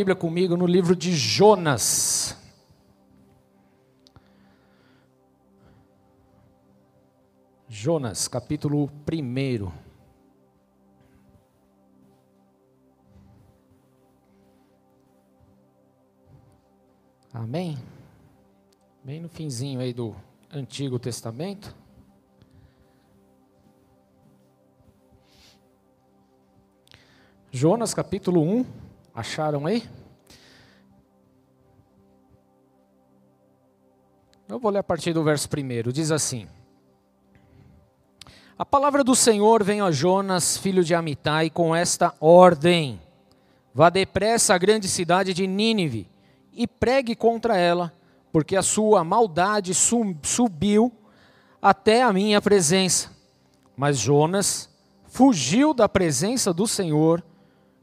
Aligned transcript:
Bíblia 0.00 0.16
comigo 0.16 0.56
no 0.56 0.66
livro 0.66 0.96
de 0.96 1.12
Jonas. 1.12 2.34
Jonas, 7.68 8.26
capítulo 8.26 8.90
1. 9.06 9.70
Amém? 17.34 17.78
Bem 19.04 19.20
no 19.20 19.28
finzinho 19.28 19.80
aí 19.80 19.92
do 19.92 20.16
Antigo 20.50 20.98
Testamento. 20.98 21.76
Jonas 27.52 27.92
capítulo 27.92 28.40
1, 28.40 28.64
acharam 29.20 29.66
aí? 29.66 29.88
Eu 34.48 34.58
vou 34.58 34.70
ler 34.70 34.78
a 34.78 34.82
partir 34.82 35.12
do 35.12 35.22
verso 35.22 35.46
1, 35.46 35.92
diz 35.92 36.10
assim: 36.10 36.48
A 38.58 38.64
palavra 38.64 39.04
do 39.04 39.14
Senhor 39.14 39.62
vem 39.62 39.80
a 39.80 39.90
Jonas, 39.90 40.56
filho 40.56 40.82
de 40.82 40.94
Amitai, 40.94 41.50
com 41.50 41.76
esta 41.76 42.14
ordem: 42.18 43.00
Vá 43.72 43.90
depressa 43.90 44.54
à 44.54 44.58
grande 44.58 44.88
cidade 44.88 45.34
de 45.34 45.46
Nínive 45.46 46.08
e 46.52 46.66
pregue 46.66 47.14
contra 47.14 47.56
ela, 47.56 47.92
porque 48.32 48.56
a 48.56 48.62
sua 48.62 49.04
maldade 49.04 49.72
subiu 49.74 50.92
até 51.60 52.02
a 52.02 52.12
minha 52.12 52.40
presença. 52.40 53.10
Mas 53.76 53.98
Jonas 53.98 54.68
fugiu 55.04 55.74
da 55.74 55.88
presença 55.88 56.52
do 56.52 56.66
Senhor 56.66 57.22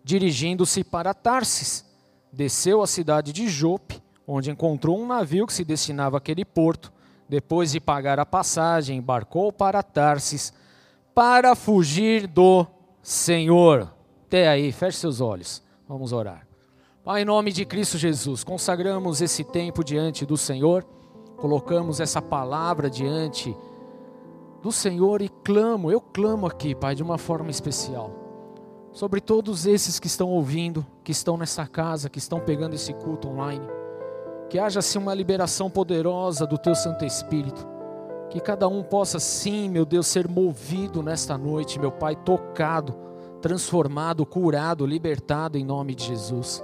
dirigindo-se 0.08 0.86
para 0.86 1.14
Tarsis. 1.14 1.86
Desceu 2.32 2.82
à 2.82 2.88
cidade 2.88 3.34
de 3.34 3.50
Jope, 3.50 4.02
onde 4.26 4.50
encontrou 4.50 4.98
um 4.98 5.06
navio 5.06 5.46
que 5.46 5.54
se 5.54 5.66
destinava 5.66 6.18
àquele 6.18 6.46
porto. 6.46 6.94
Depois 7.28 7.74
de 7.74 7.82
pagar 7.82 8.18
a 8.18 8.26
passagem, 8.26 8.98
embarcou 8.98 9.52
para 9.52 9.84
Tarsis 9.84 10.54
para 11.14 11.56
fugir 11.56 12.26
do 12.26 12.66
Senhor. 13.02 13.94
Até 14.26 14.48
aí, 14.48 14.72
feche 14.72 14.98
seus 14.98 15.20
olhos. 15.20 15.62
Vamos 15.90 16.14
orar. 16.14 16.48
Pai, 17.04 17.24
em 17.24 17.26
nome 17.26 17.52
de 17.52 17.66
Cristo 17.66 17.98
Jesus, 17.98 18.46
consagramos 18.46 19.22
esse 19.22 19.44
tempo 19.44 19.84
diante 19.84 20.26
do 20.26 20.38
Senhor, 20.38 20.86
colocamos 21.36 22.00
essa 22.00 22.22
palavra 22.22 22.90
diante 22.90 23.56
do 24.62 24.72
Senhor 24.72 25.22
e 25.22 25.28
clamo, 25.28 25.92
eu 25.92 26.00
clamo 26.00 26.48
aqui, 26.48 26.74
Pai, 26.74 26.96
de 26.96 27.04
uma 27.04 27.18
forma 27.18 27.50
especial 27.50 28.27
sobre 28.98 29.22
todos 29.22 29.68
esses 29.68 30.00
que 30.00 30.08
estão 30.08 30.28
ouvindo, 30.28 30.84
que 31.04 31.12
estão 31.12 31.38
nessa 31.38 31.68
casa, 31.68 32.10
que 32.10 32.18
estão 32.18 32.40
pegando 32.40 32.74
esse 32.74 32.92
culto 32.96 33.28
online. 33.28 33.62
Que 34.50 34.58
haja 34.58 34.80
assim 34.80 34.98
uma 34.98 35.14
liberação 35.14 35.70
poderosa 35.70 36.48
do 36.48 36.58
teu 36.58 36.74
Santo 36.74 37.06
Espírito. 37.06 37.64
Que 38.32 38.40
cada 38.40 38.68
um 38.68 38.82
possa 38.82 39.20
sim, 39.20 39.70
meu 39.70 39.86
Deus, 39.86 40.08
ser 40.08 40.28
movido 40.28 41.04
nesta 41.04 41.38
noite, 41.38 41.80
meu 41.80 41.92
Pai, 41.92 42.16
tocado, 42.16 42.96
transformado, 43.40 44.26
curado, 44.26 44.84
libertado 44.84 45.60
em 45.60 45.64
nome 45.64 45.94
de 45.94 46.04
Jesus. 46.04 46.64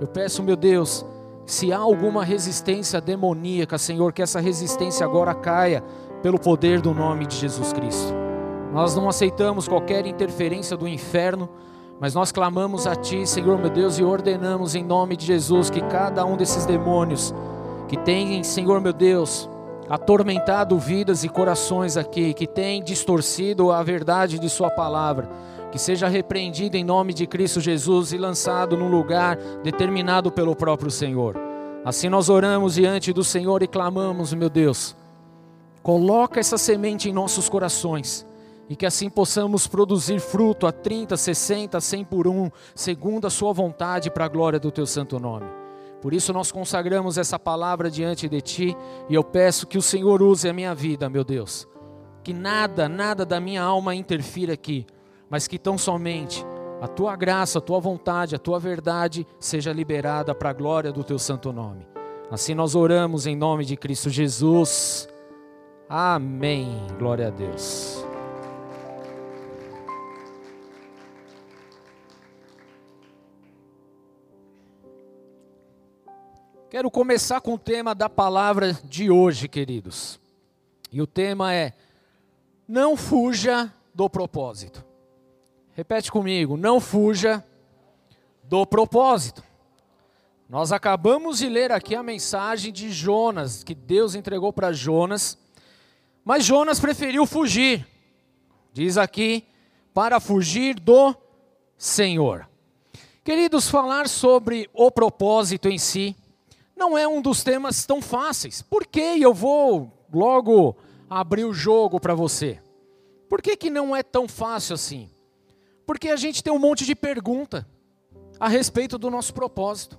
Eu 0.00 0.06
peço, 0.06 0.44
meu 0.44 0.54
Deus, 0.54 1.04
se 1.44 1.72
há 1.72 1.78
alguma 1.78 2.24
resistência 2.24 3.00
demoníaca, 3.00 3.78
Senhor, 3.78 4.12
que 4.12 4.22
essa 4.22 4.38
resistência 4.38 5.04
agora 5.04 5.34
caia 5.34 5.82
pelo 6.22 6.38
poder 6.38 6.80
do 6.80 6.94
nome 6.94 7.26
de 7.26 7.34
Jesus 7.34 7.72
Cristo. 7.72 8.23
Nós 8.74 8.96
não 8.96 9.08
aceitamos 9.08 9.68
qualquer 9.68 10.04
interferência 10.04 10.76
do 10.76 10.88
inferno, 10.88 11.48
mas 12.00 12.12
nós 12.12 12.32
clamamos 12.32 12.88
a 12.88 12.96
Ti, 12.96 13.24
Senhor 13.24 13.56
meu 13.56 13.70
Deus, 13.70 14.00
e 14.00 14.02
ordenamos 14.02 14.74
em 14.74 14.82
nome 14.82 15.16
de 15.16 15.24
Jesus 15.24 15.70
que 15.70 15.80
cada 15.82 16.26
um 16.26 16.36
desses 16.36 16.66
demônios 16.66 17.32
que 17.86 17.96
tem, 17.96 18.42
Senhor 18.42 18.80
meu 18.80 18.92
Deus, 18.92 19.48
atormentado 19.88 20.76
vidas 20.76 21.22
e 21.22 21.28
corações 21.28 21.96
aqui, 21.96 22.34
que 22.34 22.48
tem 22.48 22.82
distorcido 22.82 23.70
a 23.70 23.80
verdade 23.80 24.40
de 24.40 24.50
Sua 24.50 24.68
palavra, 24.68 25.30
que 25.70 25.78
seja 25.78 26.08
repreendido 26.08 26.76
em 26.76 26.82
nome 26.82 27.14
de 27.14 27.28
Cristo 27.28 27.60
Jesus 27.60 28.12
e 28.12 28.18
lançado 28.18 28.76
num 28.76 28.88
lugar 28.88 29.36
determinado 29.62 30.32
pelo 30.32 30.56
próprio 30.56 30.90
Senhor. 30.90 31.36
Assim 31.84 32.08
nós 32.08 32.28
oramos 32.28 32.74
diante 32.74 33.12
do 33.12 33.22
Senhor 33.22 33.62
e 33.62 33.68
clamamos, 33.68 34.34
meu 34.34 34.50
Deus, 34.50 34.96
coloca 35.80 36.40
essa 36.40 36.58
semente 36.58 37.08
em 37.08 37.12
nossos 37.12 37.48
corações 37.48 38.26
e 38.68 38.74
que 38.74 38.86
assim 38.86 39.10
possamos 39.10 39.66
produzir 39.66 40.20
fruto 40.20 40.66
a 40.66 40.72
30, 40.72 41.16
60, 41.16 41.80
100 41.80 42.04
por 42.04 42.26
um, 42.26 42.50
segundo 42.74 43.26
a 43.26 43.30
Sua 43.30 43.52
vontade, 43.52 44.10
para 44.10 44.24
a 44.24 44.28
glória 44.28 44.58
do 44.58 44.70
Teu 44.70 44.86
santo 44.86 45.18
nome. 45.18 45.46
Por 46.00 46.12
isso 46.12 46.32
nós 46.32 46.52
consagramos 46.52 47.16
essa 47.16 47.38
palavra 47.38 47.90
diante 47.90 48.28
de 48.28 48.40
Ti 48.40 48.76
e 49.08 49.14
eu 49.14 49.24
peço 49.24 49.66
que 49.66 49.78
o 49.78 49.82
Senhor 49.82 50.22
use 50.22 50.48
a 50.48 50.52
minha 50.52 50.74
vida, 50.74 51.08
meu 51.08 51.24
Deus. 51.24 51.66
Que 52.22 52.32
nada, 52.32 52.88
nada 52.88 53.24
da 53.24 53.40
minha 53.40 53.62
alma 53.62 53.94
interfira 53.94 54.54
aqui, 54.54 54.86
mas 55.28 55.46
que 55.46 55.58
tão 55.58 55.76
somente 55.78 56.44
a 56.80 56.88
Tua 56.88 57.16
graça, 57.16 57.58
a 57.58 57.62
Tua 57.62 57.80
vontade, 57.80 58.34
a 58.34 58.38
Tua 58.38 58.58
verdade 58.58 59.26
seja 59.38 59.72
liberada 59.72 60.34
para 60.34 60.50
a 60.50 60.54
glória 60.54 60.92
do 60.92 61.02
Teu 61.02 61.18
santo 61.18 61.52
nome. 61.52 61.86
Assim 62.30 62.54
nós 62.54 62.74
oramos 62.74 63.26
em 63.26 63.36
nome 63.36 63.64
de 63.64 63.76
Cristo 63.76 64.10
Jesus. 64.10 65.08
Amém. 65.88 66.86
Glória 66.98 67.28
a 67.28 67.30
Deus. 67.30 68.13
Quero 76.74 76.90
começar 76.90 77.40
com 77.40 77.54
o 77.54 77.58
tema 77.58 77.94
da 77.94 78.10
palavra 78.10 78.72
de 78.82 79.08
hoje, 79.08 79.46
queridos. 79.46 80.18
E 80.90 81.00
o 81.00 81.06
tema 81.06 81.54
é: 81.54 81.72
Não 82.66 82.96
fuja 82.96 83.72
do 83.94 84.10
propósito. 84.10 84.84
Repete 85.74 86.10
comigo: 86.10 86.56
Não 86.56 86.80
fuja 86.80 87.44
do 88.42 88.66
propósito. 88.66 89.40
Nós 90.48 90.72
acabamos 90.72 91.38
de 91.38 91.48
ler 91.48 91.70
aqui 91.70 91.94
a 91.94 92.02
mensagem 92.02 92.72
de 92.72 92.90
Jonas, 92.90 93.62
que 93.62 93.72
Deus 93.72 94.16
entregou 94.16 94.52
para 94.52 94.72
Jonas, 94.72 95.38
mas 96.24 96.44
Jonas 96.44 96.80
preferiu 96.80 97.24
fugir. 97.24 97.86
Diz 98.72 98.98
aqui, 98.98 99.46
para 99.94 100.18
fugir 100.18 100.80
do 100.80 101.14
Senhor. 101.78 102.48
Queridos, 103.22 103.70
falar 103.70 104.08
sobre 104.08 104.68
o 104.74 104.90
propósito 104.90 105.68
em 105.68 105.78
si 105.78 106.16
não 106.76 106.98
é 106.98 107.06
um 107.06 107.22
dos 107.22 107.42
temas 107.42 107.86
tão 107.86 108.02
fáceis. 108.02 108.62
Por 108.62 108.86
que 108.86 109.00
eu 109.00 109.32
vou 109.32 109.92
logo 110.12 110.76
abrir 111.08 111.44
o 111.44 111.52
jogo 111.52 112.00
para 112.00 112.14
você? 112.14 112.60
Por 113.28 113.40
que, 113.40 113.56
que 113.56 113.70
não 113.70 113.94
é 113.94 114.02
tão 114.02 114.28
fácil 114.28 114.74
assim? 114.74 115.10
Porque 115.86 116.08
a 116.08 116.16
gente 116.16 116.42
tem 116.42 116.52
um 116.52 116.58
monte 116.58 116.84
de 116.84 116.94
pergunta 116.94 117.66
a 118.38 118.48
respeito 118.48 118.98
do 118.98 119.10
nosso 119.10 119.32
propósito, 119.32 119.98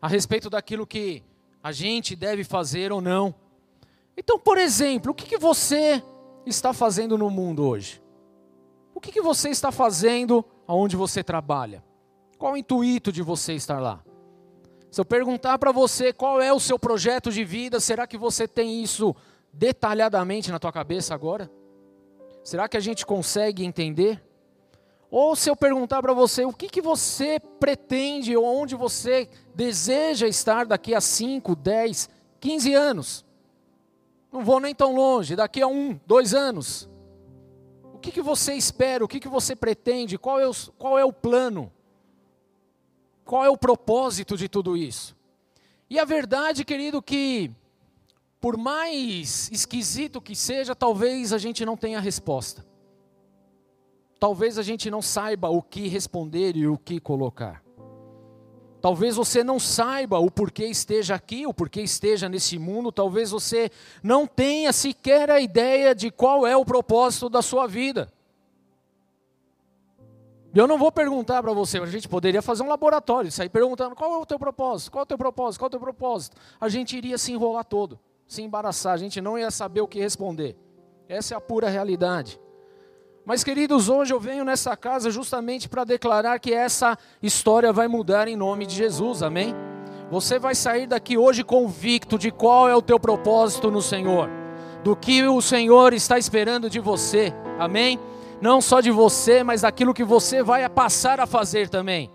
a 0.00 0.08
respeito 0.08 0.48
daquilo 0.48 0.86
que 0.86 1.22
a 1.62 1.72
gente 1.72 2.14
deve 2.14 2.44
fazer 2.44 2.92
ou 2.92 3.00
não. 3.00 3.34
Então, 4.16 4.38
por 4.38 4.58
exemplo, 4.58 5.12
o 5.12 5.14
que, 5.14 5.26
que 5.26 5.38
você 5.38 6.02
está 6.46 6.72
fazendo 6.72 7.16
no 7.16 7.30
mundo 7.30 7.66
hoje? 7.66 8.02
O 8.94 9.00
que, 9.00 9.10
que 9.10 9.20
você 9.20 9.48
está 9.48 9.72
fazendo 9.72 10.44
aonde 10.66 10.94
você 10.94 11.24
trabalha? 11.24 11.82
Qual 12.38 12.52
o 12.52 12.56
intuito 12.56 13.10
de 13.10 13.22
você 13.22 13.54
estar 13.54 13.80
lá? 13.80 14.04
Se 14.94 15.00
eu 15.00 15.04
perguntar 15.04 15.58
para 15.58 15.72
você 15.72 16.12
qual 16.12 16.40
é 16.40 16.52
o 16.52 16.60
seu 16.60 16.78
projeto 16.78 17.32
de 17.32 17.42
vida, 17.44 17.80
será 17.80 18.06
que 18.06 18.16
você 18.16 18.46
tem 18.46 18.80
isso 18.80 19.12
detalhadamente 19.52 20.52
na 20.52 20.60
tua 20.60 20.70
cabeça 20.70 21.12
agora? 21.12 21.50
Será 22.44 22.68
que 22.68 22.76
a 22.76 22.80
gente 22.80 23.04
consegue 23.04 23.64
entender? 23.64 24.22
Ou 25.10 25.34
se 25.34 25.50
eu 25.50 25.56
perguntar 25.56 26.00
para 26.00 26.12
você 26.12 26.44
o 26.44 26.52
que, 26.52 26.68
que 26.68 26.80
você 26.80 27.40
pretende 27.58 28.36
ou 28.36 28.44
onde 28.44 28.76
você 28.76 29.28
deseja 29.52 30.28
estar 30.28 30.64
daqui 30.64 30.94
a 30.94 31.00
5, 31.00 31.56
10, 31.56 32.08
15 32.38 32.74
anos? 32.74 33.24
Não 34.30 34.44
vou 34.44 34.60
nem 34.60 34.76
tão 34.76 34.94
longe, 34.94 35.34
daqui 35.34 35.60
a 35.60 35.66
um, 35.66 35.98
dois 36.06 36.32
anos. 36.32 36.88
O 37.92 37.98
que, 37.98 38.12
que 38.12 38.22
você 38.22 38.54
espera? 38.54 39.04
O 39.04 39.08
que, 39.08 39.18
que 39.18 39.26
você 39.26 39.56
pretende? 39.56 40.16
Qual 40.16 40.38
é 40.38 40.48
o, 40.48 40.52
qual 40.78 40.96
é 40.96 41.04
o 41.04 41.12
plano? 41.12 41.72
Qual 43.24 43.44
é 43.44 43.48
o 43.48 43.56
propósito 43.56 44.36
de 44.36 44.48
tudo 44.48 44.76
isso? 44.76 45.16
E 45.88 45.98
a 45.98 46.04
verdade, 46.04 46.64
querido, 46.64 47.00
que 47.00 47.50
por 48.40 48.58
mais 48.58 49.48
esquisito 49.50 50.20
que 50.20 50.36
seja, 50.36 50.74
talvez 50.74 51.32
a 51.32 51.38
gente 51.38 51.64
não 51.64 51.76
tenha 51.76 51.98
resposta. 51.98 52.62
Talvez 54.20 54.58
a 54.58 54.62
gente 54.62 54.90
não 54.90 55.00
saiba 55.00 55.48
o 55.48 55.62
que 55.62 55.88
responder 55.88 56.56
e 56.56 56.66
o 56.66 56.76
que 56.76 57.00
colocar. 57.00 57.62
Talvez 58.82 59.16
você 59.16 59.42
não 59.42 59.58
saiba 59.58 60.18
o 60.18 60.30
porquê 60.30 60.66
esteja 60.66 61.14
aqui, 61.14 61.46
o 61.46 61.54
porquê 61.54 61.80
esteja 61.80 62.28
nesse 62.28 62.58
mundo. 62.58 62.92
Talvez 62.92 63.30
você 63.30 63.70
não 64.02 64.26
tenha 64.26 64.74
sequer 64.74 65.30
a 65.30 65.40
ideia 65.40 65.94
de 65.94 66.10
qual 66.10 66.46
é 66.46 66.54
o 66.54 66.66
propósito 66.66 67.30
da 67.30 67.40
sua 67.40 67.66
vida. 67.66 68.12
Eu 70.54 70.68
não 70.68 70.78
vou 70.78 70.92
perguntar 70.92 71.42
para 71.42 71.52
você, 71.52 71.78
a 71.78 71.86
gente 71.86 72.08
poderia 72.08 72.40
fazer 72.40 72.62
um 72.62 72.68
laboratório, 72.68 73.30
sair 73.30 73.48
perguntando 73.48 73.96
qual 73.96 74.12
é 74.12 74.16
o 74.18 74.24
teu 74.26 74.38
propósito, 74.38 74.92
qual 74.92 75.02
é 75.02 75.04
o 75.04 75.06
teu 75.06 75.18
propósito, 75.18 75.58
qual 75.58 75.66
é 75.66 75.68
o 75.68 75.70
teu 75.70 75.80
propósito. 75.80 76.36
A 76.60 76.68
gente 76.68 76.96
iria 76.96 77.18
se 77.18 77.32
enrolar 77.32 77.64
todo, 77.64 77.98
se 78.28 78.40
embaraçar, 78.40 78.92
a 78.92 78.96
gente 78.96 79.20
não 79.20 79.36
ia 79.36 79.50
saber 79.50 79.80
o 79.80 79.88
que 79.88 79.98
responder. 79.98 80.56
Essa 81.08 81.34
é 81.34 81.36
a 81.36 81.40
pura 81.40 81.68
realidade. 81.68 82.40
Mas, 83.24 83.42
queridos, 83.42 83.88
hoje 83.88 84.14
eu 84.14 84.20
venho 84.20 84.44
nessa 84.44 84.76
casa 84.76 85.10
justamente 85.10 85.68
para 85.68 85.82
declarar 85.82 86.38
que 86.38 86.52
essa 86.52 86.96
história 87.20 87.72
vai 87.72 87.88
mudar 87.88 88.28
em 88.28 88.36
nome 88.36 88.64
de 88.64 88.76
Jesus, 88.76 89.22
amém? 89.24 89.54
Você 90.10 90.38
vai 90.38 90.54
sair 90.54 90.86
daqui 90.86 91.18
hoje 91.18 91.42
convicto 91.42 92.16
de 92.16 92.30
qual 92.30 92.68
é 92.68 92.76
o 92.76 92.82
teu 92.82 93.00
propósito 93.00 93.70
no 93.72 93.82
Senhor, 93.82 94.28
do 94.84 94.94
que 94.94 95.24
o 95.24 95.40
Senhor 95.40 95.92
está 95.94 96.16
esperando 96.16 96.70
de 96.70 96.78
você, 96.78 97.32
amém? 97.58 97.98
Não 98.44 98.60
só 98.60 98.82
de 98.82 98.90
você, 98.90 99.42
mas 99.42 99.62
daquilo 99.62 99.94
que 99.94 100.04
você 100.04 100.42
vai 100.42 100.68
passar 100.68 101.18
a 101.18 101.24
fazer 101.24 101.70
também. 101.70 102.10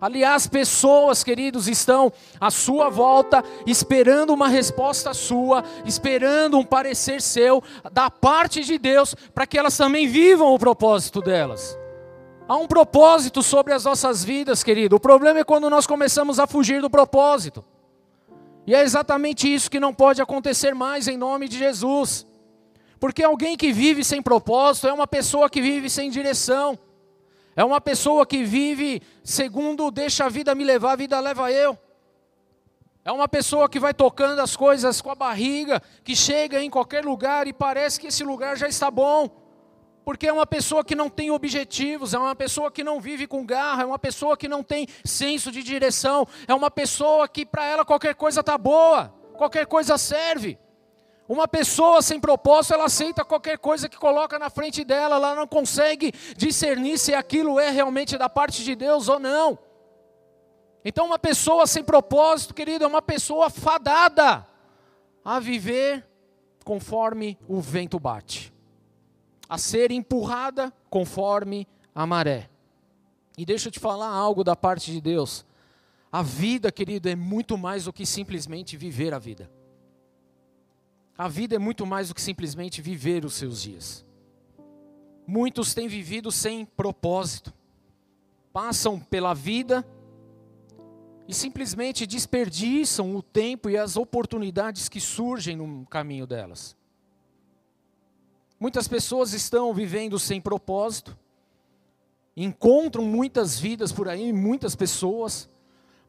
Aliás, 0.00 0.46
pessoas, 0.46 1.22
queridos, 1.22 1.68
estão 1.68 2.10
à 2.40 2.50
sua 2.50 2.88
volta, 2.88 3.44
esperando 3.66 4.32
uma 4.32 4.48
resposta 4.48 5.12
sua, 5.12 5.62
esperando 5.84 6.56
um 6.56 6.64
parecer 6.64 7.20
seu, 7.20 7.62
da 7.92 8.10
parte 8.10 8.64
de 8.64 8.78
Deus, 8.78 9.14
para 9.34 9.46
que 9.46 9.58
elas 9.58 9.76
também 9.76 10.08
vivam 10.08 10.54
o 10.54 10.58
propósito 10.58 11.20
delas. 11.20 11.78
Há 12.48 12.56
um 12.56 12.66
propósito 12.66 13.42
sobre 13.42 13.74
as 13.74 13.84
nossas 13.84 14.24
vidas, 14.24 14.62
querido. 14.62 14.96
O 14.96 15.00
problema 15.00 15.40
é 15.40 15.44
quando 15.44 15.68
nós 15.68 15.86
começamos 15.86 16.38
a 16.38 16.46
fugir 16.46 16.80
do 16.80 16.88
propósito. 16.88 17.62
E 18.66 18.74
é 18.74 18.80
exatamente 18.80 19.52
isso 19.52 19.70
que 19.70 19.78
não 19.78 19.92
pode 19.92 20.22
acontecer 20.22 20.74
mais 20.74 21.06
em 21.06 21.18
nome 21.18 21.46
de 21.48 21.58
Jesus. 21.58 22.26
Porque 22.98 23.22
alguém 23.22 23.56
que 23.56 23.72
vive 23.72 24.02
sem 24.02 24.22
propósito 24.22 24.88
é 24.88 24.92
uma 24.92 25.06
pessoa 25.06 25.50
que 25.50 25.60
vive 25.60 25.90
sem 25.90 26.10
direção. 26.10 26.78
É 27.54 27.64
uma 27.64 27.80
pessoa 27.80 28.26
que 28.26 28.44
vive 28.44 29.02
segundo 29.24 29.90
deixa 29.90 30.26
a 30.26 30.28
vida 30.28 30.54
me 30.54 30.64
levar, 30.64 30.92
a 30.92 30.96
vida 30.96 31.18
leva 31.20 31.50
eu. 31.50 31.78
É 33.04 33.12
uma 33.12 33.28
pessoa 33.28 33.68
que 33.68 33.78
vai 33.78 33.94
tocando 33.94 34.40
as 34.40 34.56
coisas 34.56 35.00
com 35.00 35.10
a 35.10 35.14
barriga, 35.14 35.80
que 36.02 36.16
chega 36.16 36.60
em 36.60 36.68
qualquer 36.68 37.04
lugar 37.04 37.46
e 37.46 37.52
parece 37.52 38.00
que 38.00 38.08
esse 38.08 38.24
lugar 38.24 38.56
já 38.56 38.66
está 38.66 38.90
bom. 38.90 39.30
Porque 40.04 40.26
é 40.26 40.32
uma 40.32 40.46
pessoa 40.46 40.84
que 40.84 40.94
não 40.94 41.08
tem 41.08 41.30
objetivos, 41.30 42.14
é 42.14 42.18
uma 42.18 42.34
pessoa 42.34 42.70
que 42.70 42.82
não 42.82 43.00
vive 43.00 43.26
com 43.26 43.46
garra, 43.46 43.82
é 43.82 43.86
uma 43.86 43.98
pessoa 43.98 44.36
que 44.36 44.48
não 44.48 44.62
tem 44.62 44.86
senso 45.04 45.50
de 45.50 45.62
direção, 45.62 46.26
é 46.46 46.54
uma 46.54 46.70
pessoa 46.70 47.28
que 47.28 47.46
para 47.46 47.64
ela 47.64 47.84
qualquer 47.84 48.14
coisa 48.14 48.40
está 48.40 48.58
boa, 48.58 49.14
qualquer 49.36 49.66
coisa 49.66 49.96
serve. 49.96 50.58
Uma 51.28 51.48
pessoa 51.48 52.00
sem 52.02 52.20
propósito, 52.20 52.74
ela 52.74 52.84
aceita 52.84 53.24
qualquer 53.24 53.58
coisa 53.58 53.88
que 53.88 53.96
coloca 53.96 54.38
na 54.38 54.48
frente 54.48 54.84
dela, 54.84 55.16
ela 55.16 55.34
não 55.34 55.46
consegue 55.46 56.12
discernir 56.36 56.98
se 56.98 57.14
aquilo 57.14 57.58
é 57.58 57.70
realmente 57.70 58.16
da 58.16 58.28
parte 58.28 58.62
de 58.62 58.76
Deus 58.76 59.08
ou 59.08 59.18
não. 59.18 59.58
Então, 60.84 61.06
uma 61.06 61.18
pessoa 61.18 61.66
sem 61.66 61.82
propósito, 61.82 62.54
querido, 62.54 62.84
é 62.84 62.86
uma 62.86 63.02
pessoa 63.02 63.50
fadada 63.50 64.46
a 65.24 65.40
viver 65.40 66.06
conforme 66.64 67.36
o 67.48 67.60
vento 67.60 67.98
bate, 67.98 68.52
a 69.48 69.58
ser 69.58 69.90
empurrada 69.90 70.72
conforme 70.88 71.66
a 71.92 72.06
maré. 72.06 72.48
E 73.36 73.44
deixa 73.44 73.66
eu 73.66 73.72
te 73.72 73.80
falar 73.80 74.08
algo 74.08 74.44
da 74.44 74.54
parte 74.54 74.92
de 74.92 75.00
Deus. 75.00 75.44
A 76.10 76.22
vida, 76.22 76.70
querido, 76.70 77.08
é 77.08 77.16
muito 77.16 77.58
mais 77.58 77.84
do 77.84 77.92
que 77.92 78.06
simplesmente 78.06 78.76
viver 78.76 79.12
a 79.12 79.18
vida. 79.18 79.50
A 81.16 81.28
vida 81.28 81.54
é 81.54 81.58
muito 81.58 81.86
mais 81.86 82.08
do 82.08 82.14
que 82.14 82.20
simplesmente 82.20 82.82
viver 82.82 83.24
os 83.24 83.34
seus 83.34 83.62
dias. 83.62 84.04
Muitos 85.26 85.74
têm 85.74 85.88
vivido 85.88 86.30
sem 86.30 86.64
propósito, 86.64 87.52
passam 88.52 89.00
pela 89.00 89.34
vida 89.34 89.84
e 91.26 91.34
simplesmente 91.34 92.06
desperdiçam 92.06 93.16
o 93.16 93.22
tempo 93.22 93.68
e 93.68 93.76
as 93.76 93.96
oportunidades 93.96 94.88
que 94.88 95.00
surgem 95.00 95.56
no 95.56 95.86
caminho 95.86 96.26
delas. 96.26 96.76
Muitas 98.60 98.86
pessoas 98.86 99.32
estão 99.32 99.74
vivendo 99.74 100.18
sem 100.18 100.40
propósito, 100.40 101.16
encontram 102.36 103.04
muitas 103.04 103.58
vidas 103.58 103.90
por 103.90 104.08
aí, 104.08 104.32
muitas 104.32 104.76
pessoas, 104.76 105.48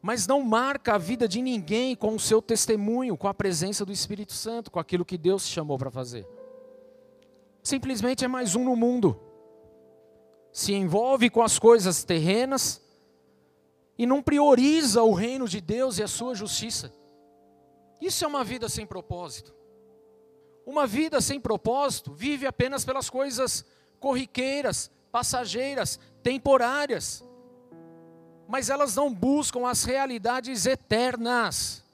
mas 0.00 0.26
não 0.26 0.42
marca 0.42 0.94
a 0.94 0.98
vida 0.98 1.26
de 1.26 1.42
ninguém 1.42 1.96
com 1.96 2.14
o 2.14 2.20
seu 2.20 2.40
testemunho, 2.40 3.16
com 3.16 3.26
a 3.26 3.34
presença 3.34 3.84
do 3.84 3.92
Espírito 3.92 4.32
Santo, 4.32 4.70
com 4.70 4.78
aquilo 4.78 5.04
que 5.04 5.18
Deus 5.18 5.46
chamou 5.46 5.76
para 5.76 5.90
fazer. 5.90 6.26
Simplesmente 7.62 8.24
é 8.24 8.28
mais 8.28 8.54
um 8.54 8.64
no 8.64 8.76
mundo. 8.76 9.20
Se 10.52 10.72
envolve 10.72 11.28
com 11.28 11.42
as 11.42 11.58
coisas 11.58 12.04
terrenas 12.04 12.80
e 13.98 14.06
não 14.06 14.22
prioriza 14.22 15.02
o 15.02 15.12
reino 15.12 15.48
de 15.48 15.60
Deus 15.60 15.98
e 15.98 16.02
a 16.02 16.08
sua 16.08 16.34
justiça. 16.34 16.92
Isso 18.00 18.24
é 18.24 18.28
uma 18.28 18.44
vida 18.44 18.68
sem 18.68 18.86
propósito. 18.86 19.52
Uma 20.64 20.86
vida 20.86 21.20
sem 21.20 21.40
propósito 21.40 22.12
vive 22.12 22.46
apenas 22.46 22.84
pelas 22.84 23.10
coisas 23.10 23.64
corriqueiras, 23.98 24.90
passageiras, 25.10 25.98
temporárias 26.22 27.24
mas 28.48 28.70
elas 28.70 28.96
não 28.96 29.12
buscam 29.12 29.68
as 29.68 29.84
realidades 29.84 30.64
eternas. 30.64 31.84